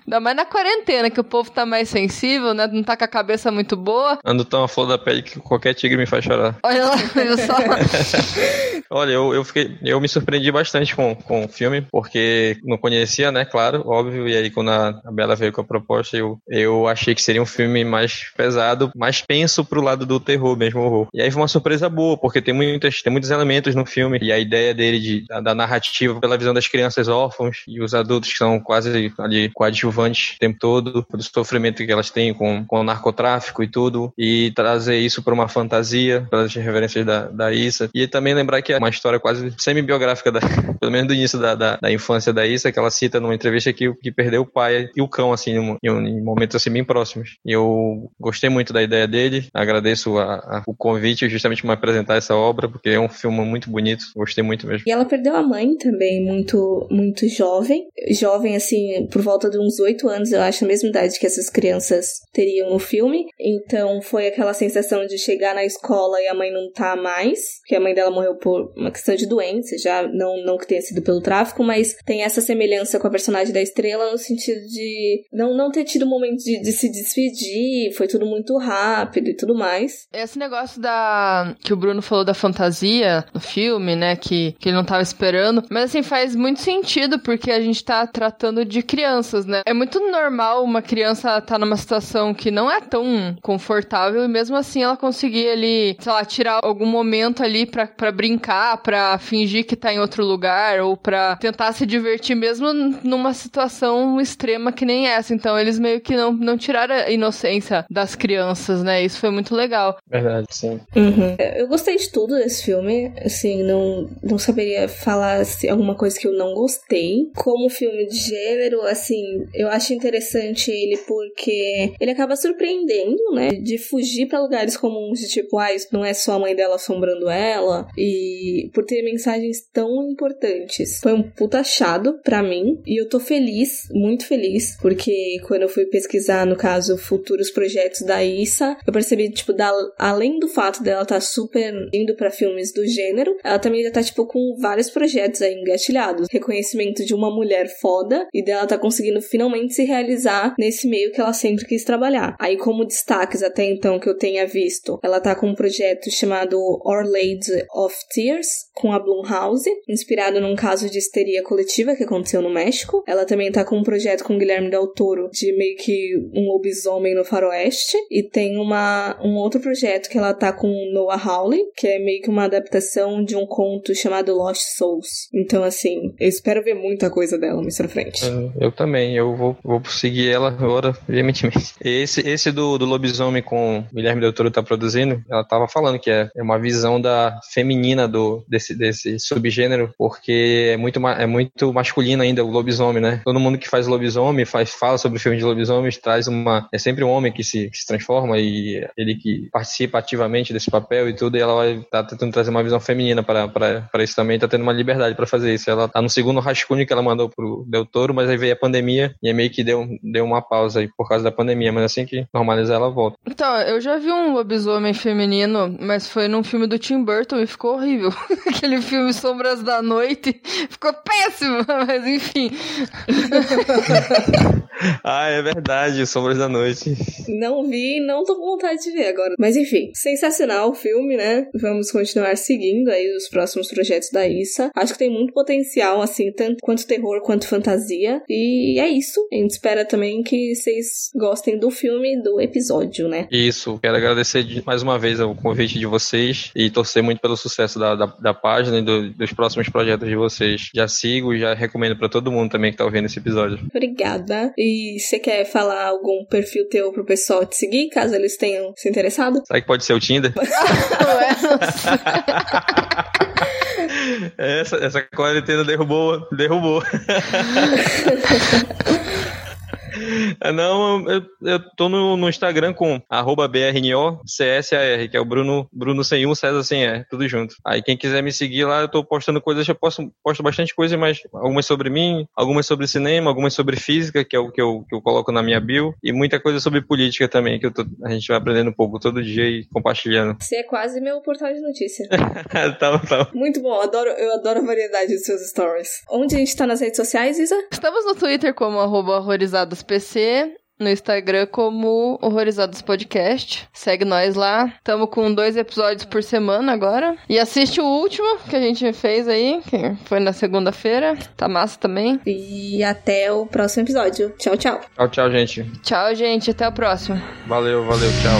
Ainda 0.05 0.19
mais 0.19 0.35
na 0.35 0.45
quarentena, 0.45 1.09
que 1.09 1.19
o 1.19 1.23
povo 1.23 1.51
tá 1.51 1.65
mais 1.65 1.89
sensível, 1.89 2.38
né? 2.53 2.67
Não 2.67 2.83
tá 2.83 2.95
com 2.95 3.03
a 3.03 3.07
cabeça 3.07 3.51
muito 3.51 3.75
boa. 3.75 4.19
Ando 4.25 4.45
tão 4.45 4.67
flor 4.67 4.87
da 4.87 4.97
pele 4.97 5.21
que 5.21 5.39
qualquer 5.39 5.73
tigre 5.73 5.97
me 5.97 6.05
faz 6.05 6.23
chorar. 6.23 6.55
Olha 6.63 6.85
lá, 6.85 6.95
viu 7.15 7.37
só? 7.37 7.55
Olha, 8.91 9.11
eu, 9.11 9.33
eu, 9.35 9.43
fiquei, 9.43 9.77
eu 9.83 10.01
me 10.01 10.07
surpreendi 10.07 10.51
bastante 10.51 10.95
com, 10.95 11.13
com 11.15 11.45
o 11.45 11.47
filme, 11.47 11.85
porque 11.91 12.57
não 12.63 12.77
conhecia, 12.77 13.31
né, 13.31 13.45
claro, 13.45 13.83
óbvio, 13.85 14.27
e 14.27 14.35
aí 14.35 14.49
quando 14.49 14.71
a, 14.71 14.99
a 15.05 15.11
Bela 15.11 15.35
veio 15.35 15.51
com 15.51 15.61
a 15.61 15.63
proposta, 15.63 16.17
eu, 16.17 16.39
eu 16.47 16.87
achei 16.87 17.13
que 17.13 17.21
seria 17.21 17.41
um 17.41 17.45
filme 17.45 17.85
mais 17.85 18.31
pesado, 18.35 18.91
mais 18.95 19.21
penso 19.21 19.63
pro 19.63 19.81
lado 19.81 20.07
do 20.07 20.19
terror 20.19 20.57
mesmo, 20.57 20.81
horror. 20.81 21.07
E 21.13 21.21
aí 21.21 21.29
foi 21.29 21.39
uma 21.39 21.47
surpresa 21.47 21.87
boa, 21.87 22.17
porque 22.17 22.41
tem, 22.41 22.53
muitas, 22.53 23.03
tem 23.03 23.11
muitos 23.11 23.29
elementos 23.29 23.75
no 23.75 23.85
filme, 23.85 24.17
e 24.23 24.31
a 24.31 24.39
ideia 24.39 24.73
dele 24.73 24.99
de, 24.99 25.25
da, 25.27 25.39
da 25.39 25.55
narrativa 25.55 26.19
pela 26.19 26.37
visão 26.37 26.53
das 26.53 26.67
crianças 26.67 27.07
órfãos 27.07 27.63
e 27.67 27.81
os 27.81 27.93
adultos 27.93 28.31
que 28.31 28.37
são 28.37 28.59
quase 28.59 29.13
ali 29.19 29.51
coadjuvantes 29.53 30.35
o 30.35 30.39
tempo 30.39 30.57
todo, 30.59 31.05
do 31.09 31.23
sofrimento 31.23 31.85
que 31.85 31.91
elas 31.91 32.09
têm 32.09 32.28
com, 32.33 32.65
com 32.65 32.79
o 32.79 32.83
narcotráfico 32.83 33.63
e 33.63 33.67
tudo, 33.67 34.11
e 34.17 34.51
trazer 34.55 34.97
isso 34.97 35.21
para 35.23 35.33
uma 35.33 35.47
fantasia, 35.47 36.25
pelas 36.29 36.53
referências 36.53 37.05
da, 37.05 37.27
da 37.27 37.53
Issa. 37.53 37.89
E 37.93 38.07
também 38.07 38.33
lembrar 38.33 38.61
que 38.61 38.75
uma 38.75 38.89
história 38.89 39.19
quase 39.19 39.53
semi-biográfica, 39.57 40.31
pelo 40.79 40.91
menos 40.91 41.07
do 41.07 41.13
início 41.13 41.39
da, 41.39 41.55
da, 41.55 41.77
da, 41.77 41.91
infância 41.91 42.33
da 42.33 42.45
Issa, 42.45 42.71
que 42.71 42.79
ela 42.79 42.91
cita 42.91 43.19
numa 43.19 43.35
entrevista 43.35 43.71
que, 43.73 43.93
que 43.95 44.11
perdeu 44.11 44.41
o 44.41 44.45
pai 44.45 44.89
e 44.95 45.01
o 45.01 45.07
cão, 45.07 45.31
assim, 45.31 45.51
em, 45.51 45.77
em 45.83 46.21
momentos 46.21 46.55
assim 46.55 46.71
bem 46.71 46.83
próximos. 46.83 47.37
E 47.45 47.51
eu 47.51 48.09
gostei 48.19 48.49
muito 48.49 48.73
da 48.73 48.81
ideia 48.81 49.07
dele, 49.07 49.47
agradeço 49.53 50.17
a, 50.17 50.35
a, 50.35 50.63
o 50.67 50.73
convite 50.73 51.29
justamente 51.29 51.61
para 51.61 51.73
apresentar 51.73 52.15
essa 52.15 52.35
obra, 52.35 52.67
porque 52.69 52.89
é 52.89 52.99
um 52.99 53.09
filme 53.09 53.43
muito 53.45 53.69
bonito, 53.69 54.05
gostei 54.15 54.43
muito 54.43 54.67
mesmo. 54.67 54.83
E 54.87 54.91
ela 54.91 55.05
perdeu 55.05 55.35
a 55.35 55.43
mãe 55.43 55.75
também, 55.77 56.23
muito, 56.23 56.87
muito 56.89 57.27
jovem. 57.27 57.87
Jovem, 58.11 58.55
assim, 58.55 59.07
por 59.11 59.21
volta 59.21 59.49
de 59.49 59.57
uns 59.57 59.79
oito 59.79 60.07
anos, 60.07 60.31
eu 60.31 60.41
acho, 60.41 60.63
a 60.63 60.67
mesma 60.67 60.89
idade 60.89 61.19
que 61.19 61.25
essas 61.25 61.49
crianças 61.49 62.18
teriam 62.33 62.69
no 62.69 62.79
filme. 62.79 63.25
Então 63.39 64.01
foi 64.01 64.27
aquela 64.27 64.53
sensação 64.53 65.05
de 65.05 65.17
chegar 65.17 65.55
na 65.55 65.65
escola 65.65 66.21
e 66.21 66.27
a 66.27 66.33
mãe 66.33 66.51
não 66.51 66.71
tá 66.71 66.95
mais, 66.95 67.39
porque 67.61 67.75
a 67.75 67.79
mãe 67.79 67.93
dela 67.93 68.11
morreu 68.11 68.35
por 68.35 68.71
uma 68.75 68.91
questão 68.91 69.15
de 69.15 69.27
doença, 69.27 69.77
já 69.77 70.07
não, 70.07 70.43
não 70.43 70.57
que 70.57 70.67
tenha 70.67 70.81
sido 70.81 71.01
pelo 71.01 71.21
tráfico, 71.21 71.63
mas 71.63 71.95
tem 72.05 72.23
essa 72.23 72.41
semelhança 72.41 72.99
com 72.99 73.07
a 73.07 73.11
personagem 73.11 73.53
da 73.53 73.61
estrela 73.61 74.11
no 74.11 74.17
sentido 74.17 74.59
de 74.67 75.23
não, 75.31 75.55
não 75.55 75.71
ter 75.71 75.83
tido 75.83 76.05
um 76.05 76.09
momento 76.09 76.37
de, 76.37 76.61
de 76.61 76.71
se 76.71 76.89
despedir, 76.91 77.93
foi 77.93 78.07
tudo 78.07 78.25
muito 78.25 78.57
rápido 78.57 79.29
e 79.29 79.35
tudo 79.35 79.55
mais. 79.55 80.07
Esse 80.13 80.37
negócio 80.37 80.81
da 80.81 81.55
que 81.63 81.73
o 81.73 81.77
Bruno 81.77 82.01
falou 82.01 82.23
da 82.23 82.33
fantasia 82.33 83.25
no 83.33 83.39
filme, 83.39 83.95
né, 83.95 84.15
que, 84.15 84.55
que 84.59 84.69
ele 84.69 84.77
não 84.77 84.85
tava 84.85 85.01
esperando, 85.01 85.63
mas 85.69 85.85
assim 85.85 86.03
faz 86.03 86.35
muito 86.35 86.59
sentido 86.59 87.19
porque 87.19 87.51
a 87.51 87.61
gente 87.61 87.83
tá 87.83 88.05
tratando 88.05 88.63
de 88.65 88.81
crianças, 88.81 89.45
né? 89.45 89.61
É 89.65 89.73
muito 89.73 89.99
normal 90.11 90.63
uma 90.63 90.81
criança 90.81 91.29
estar 91.29 91.41
tá 91.41 91.59
numa 91.59 91.77
situação 91.77 92.08
que 92.35 92.51
não 92.51 92.69
é 92.71 92.81
tão 92.81 93.35
confortável 93.41 94.23
e 94.23 94.27
mesmo 94.27 94.55
assim 94.55 94.83
ela 94.83 94.97
conseguir 94.97 95.49
ali, 95.49 95.97
sei 95.99 96.11
lá, 96.11 96.25
tirar 96.25 96.59
algum 96.63 96.85
momento 96.85 97.43
ali 97.43 97.65
pra, 97.65 97.87
pra 97.87 98.11
brincar, 98.11 98.77
pra 98.81 99.17
fingir 99.17 99.65
que 99.65 99.75
tá 99.75 99.93
em 99.93 99.99
outro 99.99 100.25
lugar 100.25 100.81
ou 100.81 100.95
pra 100.95 101.35
tentar 101.37 101.71
se 101.73 101.85
divertir 101.85 102.35
mesmo 102.35 102.73
numa 103.03 103.33
situação 103.33 104.19
extrema 104.19 104.71
que 104.71 104.85
nem 104.85 105.07
essa. 105.07 105.33
Então 105.33 105.57
eles 105.57 105.79
meio 105.79 106.01
que 106.01 106.15
não, 106.15 106.31
não 106.31 106.57
tiraram 106.57 106.95
a 106.95 107.11
inocência 107.11 107.85
das 107.89 108.15
crianças, 108.15 108.83
né? 108.83 109.03
Isso 109.03 109.19
foi 109.19 109.29
muito 109.29 109.55
legal. 109.55 109.97
Verdade, 110.07 110.47
sim. 110.49 110.79
Uhum. 110.95 111.35
Eu 111.55 111.67
gostei 111.67 111.95
de 111.97 112.11
tudo 112.11 112.35
desse 112.35 112.63
filme, 112.63 113.11
assim, 113.23 113.63
não, 113.63 114.09
não 114.23 114.37
saberia 114.37 114.87
falar 114.87 115.45
se 115.45 115.69
alguma 115.69 115.95
coisa 115.95 116.19
que 116.19 116.27
eu 116.27 116.33
não 116.33 116.53
gostei. 116.53 117.29
Como 117.35 117.69
filme 117.69 118.07
de 118.07 118.15
gênero, 118.15 118.81
assim, 118.81 119.47
eu 119.53 119.67
acho 119.69 119.93
interessante 119.93 120.71
ele 120.71 120.97
porque 121.07 121.93
ele 121.99 122.11
acaba 122.11 122.35
surpreendendo, 122.35 123.31
né? 123.33 123.49
De 123.49 123.77
fugir 123.77 124.27
para 124.27 124.41
lugares 124.41 124.77
comuns, 124.77 125.19
de 125.19 125.27
tipo, 125.27 125.57
ah, 125.57 125.73
isso 125.73 125.87
não 125.91 126.03
é 126.03 126.13
só 126.13 126.33
a 126.33 126.39
mãe 126.39 126.55
dela 126.55 126.75
assombrando 126.75 127.29
ela, 127.29 127.87
e 127.97 128.69
por 128.73 128.85
ter 128.85 129.01
mensagens 129.03 129.67
tão 129.71 130.09
importantes. 130.09 130.99
Foi 131.01 131.13
um 131.13 131.23
puta 131.23 131.59
achado 131.59 132.19
pra 132.23 132.41
mim, 132.41 132.81
e 132.85 132.99
eu 132.99 133.07
tô 133.07 133.19
feliz, 133.19 133.87
muito 133.91 134.25
feliz, 134.25 134.77
porque 134.81 135.39
quando 135.47 135.63
eu 135.63 135.69
fui 135.69 135.85
pesquisar, 135.85 136.45
no 136.45 136.55
caso, 136.55 136.97
futuros 136.97 137.51
projetos 137.51 138.01
da 138.01 138.23
Issa, 138.23 138.77
eu 138.85 138.93
percebi, 138.93 139.29
tipo, 139.31 139.53
da, 139.53 139.71
além 139.97 140.39
do 140.39 140.47
fato 140.47 140.83
dela 140.83 141.05
tá 141.05 141.19
super 141.19 141.73
indo 141.93 142.15
para 142.15 142.31
filmes 142.31 142.73
do 142.73 142.85
gênero, 142.87 143.35
ela 143.43 143.59
também 143.59 143.83
já 143.83 143.91
tá, 143.91 144.01
tipo, 144.01 144.25
com 144.25 144.55
vários 144.59 144.89
projetos 144.89 145.41
aí 145.41 145.53
engatilhados. 145.53 146.27
Reconhecimento 146.31 147.05
de 147.05 147.13
uma 147.13 147.33
mulher 147.33 147.67
foda, 147.81 148.27
e 148.33 148.43
dela 148.43 148.67
tá 148.67 148.77
conseguindo 148.77 149.21
finalmente 149.21 149.73
se 149.73 149.83
realizar 149.83 150.55
nesse 150.57 150.87
meio 150.87 151.11
que 151.11 151.19
ela 151.19 151.33
sempre 151.33 151.65
quis 151.65 151.83
trabalhar. 151.89 152.35
Aí, 152.39 152.55
como 152.55 152.85
destaques 152.85 153.41
até 153.41 153.63
então 153.63 153.99
que 153.99 154.07
eu 154.07 154.15
tenha 154.15 154.45
visto, 154.45 154.99
ela 155.01 155.19
tá 155.19 155.33
com 155.33 155.47
um 155.47 155.55
projeto 155.55 156.11
chamado 156.11 156.55
Our 156.85 157.03
Lady 157.03 157.65
of 157.73 157.95
Tears, 158.13 158.47
com 158.75 158.93
a 158.93 158.99
Blumhouse, 158.99 159.67
inspirado 159.87 160.39
num 160.39 160.55
caso 160.55 160.87
de 160.87 160.99
histeria 160.99 161.41
coletiva 161.41 161.95
que 161.95 162.03
aconteceu 162.03 162.43
no 162.43 162.49
México. 162.53 163.03
Ela 163.07 163.25
também 163.25 163.51
tá 163.51 163.65
com 163.65 163.75
um 163.75 163.83
projeto 163.83 164.23
com 164.23 164.37
Guilherme 164.37 164.69
Del 164.69 164.85
Toro 164.93 165.31
de 165.31 165.51
meio 165.57 165.75
que 165.77 166.15
um 166.31 166.45
lobisomem 166.49 167.15
no 167.15 167.25
faroeste. 167.25 167.97
E 168.11 168.21
tem 168.21 168.57
uma, 168.57 169.19
um 169.23 169.35
outro 169.37 169.59
projeto 169.59 170.09
que 170.09 170.17
ela 170.17 170.33
tá 170.35 170.53
com 170.53 170.67
Noah 170.93 171.19
Hawley, 171.19 171.71
que 171.75 171.87
é 171.87 171.97
meio 171.97 172.21
que 172.21 172.29
uma 172.29 172.43
adaptação 172.43 173.23
de 173.23 173.35
um 173.35 173.47
conto 173.47 173.95
chamado 173.95 174.35
Lost 174.35 174.77
Souls. 174.77 175.27
Então, 175.33 175.63
assim, 175.63 176.13
eu 176.19 176.27
espero 176.27 176.63
ver 176.63 176.75
muita 176.75 177.09
coisa 177.09 177.35
dela 177.35 177.63
mais 177.63 177.77
pra 177.77 177.87
frente. 177.87 178.23
Eu, 178.23 178.51
eu 178.61 178.71
também, 178.71 179.15
eu 179.15 179.35
vou, 179.35 179.57
vou 179.63 179.83
seguir 179.85 180.29
ela 180.29 180.49
agora, 180.49 180.95
veementemente. 181.07 181.78
Esse, 181.81 182.21
esse 182.27 182.51
do, 182.51 182.77
do 182.77 182.85
lobisomem 182.85 183.41
com 183.41 183.85
Guilherme 183.93 184.21
Del 184.21 184.33
Toro 184.33 184.51
tá 184.51 184.61
produzindo, 184.61 185.23
ela 185.29 185.43
tava 185.43 185.67
falando 185.67 185.99
que 185.99 186.09
é, 186.09 186.29
é 186.35 186.41
uma 186.41 186.59
visão 186.59 186.99
da 186.99 187.39
feminina 187.51 188.07
do, 188.07 188.43
desse, 188.47 188.75
desse 188.75 189.19
subgênero, 189.19 189.93
porque 189.97 190.71
é 190.73 190.77
muito, 190.77 191.05
é 191.07 191.25
muito 191.25 191.73
masculino 191.73 192.23
ainda 192.23 192.43
o 192.43 192.49
lobisomem, 192.49 193.01
né? 193.01 193.21
Todo 193.23 193.39
mundo 193.39 193.57
que 193.57 193.69
faz 193.69 193.87
lobisomem, 193.87 194.45
faz, 194.45 194.71
fala 194.71 194.97
sobre 194.97 195.19
filme 195.19 195.37
de 195.37 195.43
lobisomens, 195.43 195.97
traz 195.97 196.27
uma. 196.27 196.67
É 196.73 196.77
sempre 196.77 197.03
um 197.03 197.09
homem 197.09 197.31
que 197.31 197.43
se, 197.43 197.69
que 197.69 197.77
se 197.77 197.85
transforma 197.85 198.37
e 198.37 198.87
ele 198.97 199.15
que 199.15 199.49
participa 199.51 199.99
ativamente 199.99 200.53
desse 200.53 200.69
papel 200.69 201.09
e 201.09 201.15
tudo, 201.15 201.37
e 201.37 201.41
ela 201.41 201.55
vai 201.55 201.81
tá 201.89 202.03
tentando 202.03 202.31
trazer 202.31 202.49
uma 202.49 202.63
visão 202.63 202.79
feminina 202.79 203.23
para 203.23 204.03
isso 204.03 204.15
também, 204.15 204.39
tá 204.39 204.47
tendo 204.47 204.61
uma 204.61 204.73
liberdade 204.73 205.15
para 205.15 205.27
fazer 205.27 205.53
isso. 205.53 205.69
Ela 205.69 205.87
tá 205.87 206.01
no 206.01 206.09
segundo 206.09 206.39
rascunho 206.39 206.85
que 206.85 206.93
ela 206.93 207.01
mandou 207.01 207.29
pro 207.29 207.65
Del 207.67 207.85
Toro, 207.85 208.13
mas 208.13 208.29
aí 208.29 208.37
veio 208.37 208.53
a 208.53 208.57
pandemia 208.57 209.15
e 209.21 209.29
é 209.29 209.33
meio 209.33 209.49
que 209.49 209.63
deu, 209.63 209.87
deu 210.01 210.25
uma 210.25 210.41
pausa 210.41 210.79
aí 210.79 210.89
por 210.97 211.07
causa 211.07 211.23
da 211.23 211.31
pandemia, 211.31 211.68
mas 211.71 211.83
assim 211.83 212.05
que 212.05 212.25
normalizar 212.33 212.77
ela 212.77 212.89
volta. 212.89 213.17
Então, 213.25 213.61
eu 213.61 213.79
já 213.81 213.97
vi 213.97 214.11
um 214.11 214.33
lobisomem 214.33 214.93
feminino, 214.93 215.75
mas 215.79 216.07
foi 216.07 216.27
num 216.27 216.43
filme 216.43 216.67
do 216.67 216.77
Tim 216.77 217.03
Burton 217.03 217.39
e 217.39 217.47
ficou 217.47 217.75
horrível. 217.75 218.09
Aquele 218.47 218.81
filme 218.81 219.13
Sombras 219.13 219.61
da 219.63 219.81
Noite 219.81 220.39
ficou 220.69 220.93
péssimo, 220.93 221.65
mas 221.87 222.05
enfim. 222.05 222.51
ah, 225.03 225.27
é 225.27 225.41
verdade, 225.41 226.05
Sombras 226.05 226.37
da 226.37 226.49
Noite. 226.49 226.95
Não 227.27 227.67
vi, 227.67 227.99
não 227.99 228.23
tô 228.23 228.35
com 228.35 228.45
vontade 228.45 228.81
de 228.81 228.91
ver 228.91 229.07
agora. 229.07 229.35
Mas 229.37 229.55
enfim, 229.55 229.91
sensacional 229.93 230.69
o 230.69 230.75
filme, 230.75 231.15
né? 231.15 231.47
Vamos 231.59 231.91
continuar 231.91 232.37
seguindo 232.37 232.89
aí 232.89 233.15
os 233.15 233.29
próximos 233.29 233.67
projetos 233.67 234.09
da 234.11 234.27
Issa. 234.27 234.69
Acho 234.75 234.93
que 234.93 234.99
tem 234.99 235.09
muito 235.09 235.33
potencial, 235.33 236.01
assim, 236.01 236.31
tanto 236.31 236.57
quanto 236.61 236.87
terror 236.87 237.21
quanto 237.21 237.47
fantasia. 237.47 238.21
E 238.27 238.79
é 238.79 238.87
isso. 238.87 239.19
A 239.31 239.35
gente 239.35 239.51
espera 239.51 239.85
também 239.85 240.23
que 240.23 240.55
vocês 240.55 241.09
gostem 241.15 241.48
do 241.57 241.71
filme 241.71 242.21
do 242.21 242.39
episódio, 242.41 243.07
né? 243.07 243.27
Isso. 243.31 243.79
Quero 243.81 243.95
agradecer 243.95 244.45
mais 244.65 244.83
uma 244.83 244.99
vez 244.99 245.19
o 245.19 245.33
convite 245.35 245.79
de 245.79 245.85
vocês 245.85 246.51
e 246.55 246.69
torcer 246.69 247.01
muito 247.01 247.21
pelo 247.21 247.37
sucesso 247.37 247.79
da, 247.79 247.95
da, 247.95 248.05
da 248.05 248.33
página 248.33 248.79
e 248.79 248.81
do, 248.81 249.09
dos 249.11 249.33
próximos 249.33 249.69
projetos 249.69 250.07
de 250.07 250.15
vocês. 250.15 250.69
Já 250.73 250.87
sigo 250.87 251.33
e 251.33 251.39
já 251.39 251.53
recomendo 251.53 251.95
para 251.97 252.09
todo 252.09 252.31
mundo 252.31 252.51
também 252.51 252.71
que 252.71 252.77
tá 252.77 252.85
ouvindo 252.85 253.05
esse 253.05 253.19
episódio. 253.19 253.59
Obrigada. 253.73 254.53
E 254.57 254.97
você 254.99 255.19
quer 255.19 255.45
falar 255.45 255.87
algum 255.87 256.25
perfil 256.25 256.67
teu 256.69 256.91
pro 256.91 257.05
pessoal 257.05 257.45
te 257.45 257.55
seguir, 257.55 257.89
caso 257.89 258.15
eles 258.15 258.37
tenham 258.37 258.73
se 258.75 258.89
interessado? 258.89 259.41
Será 259.45 259.61
que 259.61 259.67
pode 259.67 259.85
ser 259.85 259.93
o 259.93 259.99
Tinder? 259.99 260.33
Essa, 264.37 264.77
essa 264.77 265.01
quarentena 265.01 265.63
derrubou, 265.63 266.27
derrubou. 266.31 266.83
É, 270.41 270.51
não, 270.51 271.09
eu, 271.09 271.21
eu 271.41 271.59
tô 271.75 271.89
no, 271.89 272.15
no 272.15 272.29
Instagram 272.29 272.73
com 272.73 273.01
arroba 273.09 273.47
BRNO 273.47 274.21
CSAR, 274.25 275.09
que 275.09 275.17
é 275.17 275.19
o 275.19 275.25
Bruno, 275.25 275.67
Bruno 275.71 276.03
sem 276.03 276.25
um, 276.25 276.33
César 276.35 276.63
sem 276.63 276.83
R, 276.85 277.05
tudo 277.09 277.27
junto. 277.27 277.55
Aí 277.65 277.81
quem 277.81 277.97
quiser 277.97 278.23
me 278.23 278.31
seguir 278.31 278.65
lá, 278.65 278.81
eu 278.81 278.87
tô 278.87 279.03
postando 279.03 279.41
coisas, 279.41 279.67
eu 279.67 279.75
posto, 279.75 280.11
posto 280.23 280.43
bastante 280.43 280.73
coisa, 280.73 280.97
mas 280.97 281.19
algumas 281.33 281.65
sobre 281.65 281.89
mim, 281.89 282.25
algumas 282.35 282.65
sobre 282.65 282.87
cinema, 282.87 283.29
algumas 283.29 283.53
sobre 283.53 283.75
física, 283.75 284.23
que 284.23 284.35
é 284.35 284.39
o 284.39 284.51
que 284.51 284.61
eu, 284.61 284.85
que 284.87 284.95
eu 284.95 285.01
coloco 285.01 285.31
na 285.31 285.43
minha 285.43 285.59
bio, 285.59 285.93
e 286.03 286.11
muita 286.11 286.39
coisa 286.39 286.59
sobre 286.59 286.81
política 286.81 287.27
também, 287.27 287.59
que 287.59 287.65
eu 287.65 287.73
tô, 287.73 287.85
a 288.03 288.09
gente 288.09 288.27
vai 288.27 288.37
aprendendo 288.37 288.69
um 288.69 288.75
pouco 288.75 288.99
todo 288.99 289.23
dia 289.23 289.45
e 289.45 289.65
compartilhando. 289.67 290.37
Você 290.39 290.57
é 290.57 290.63
quase 290.63 291.01
meu 291.01 291.21
portal 291.21 291.53
de 291.53 291.61
notícia. 291.61 292.07
tá, 292.79 292.99
tá. 292.99 293.27
Muito 293.33 293.61
bom, 293.61 293.79
adoro, 293.81 294.09
eu 294.11 294.33
adoro 294.33 294.59
a 294.59 294.65
variedade 294.65 295.13
dos 295.13 295.23
seus 295.23 295.41
stories. 295.49 295.89
Onde 296.09 296.35
a 296.35 296.39
gente 296.39 296.55
tá 296.55 296.65
nas 296.65 296.81
redes 296.81 296.97
sociais, 296.97 297.37
Isa? 297.39 297.55
Estamos 297.71 298.05
no 298.05 298.15
Twitter 298.15 298.53
como 298.53 298.79
arroba 298.79 299.19
horrorizadospc, 299.89 300.59
no 300.79 300.89
Instagram 300.89 301.45
como 301.47 302.17
Horrorizados 302.21 302.81
Podcast. 302.81 303.67
Segue 303.73 304.05
nós 304.05 304.35
lá. 304.35 304.71
Tamo 304.83 305.07
com 305.07 305.33
dois 305.33 305.57
episódios 305.57 306.05
por 306.05 306.23
semana 306.23 306.71
agora. 306.71 307.17
E 307.27 307.37
assiste 307.37 307.81
o 307.81 307.85
último 307.85 308.37
que 308.49 308.55
a 308.55 308.61
gente 308.61 308.93
fez 308.93 309.27
aí, 309.27 309.59
que 309.67 309.95
foi 310.05 310.19
na 310.21 310.31
segunda-feira. 310.31 311.17
Tá 311.35 311.49
massa 311.49 311.77
também. 311.77 312.19
E 312.25 312.81
até 312.83 313.31
o 313.31 313.45
próximo 313.45 313.83
episódio. 313.83 314.33
Tchau, 314.37 314.55
tchau. 314.55 314.79
Tchau, 314.95 315.09
tchau, 315.09 315.31
gente. 315.31 315.63
Tchau, 315.83 316.15
gente. 316.15 316.51
Até 316.51 316.67
o 316.67 316.71
próximo. 316.71 317.21
Valeu, 317.45 317.83
valeu, 317.83 318.09
tchau. 318.21 318.39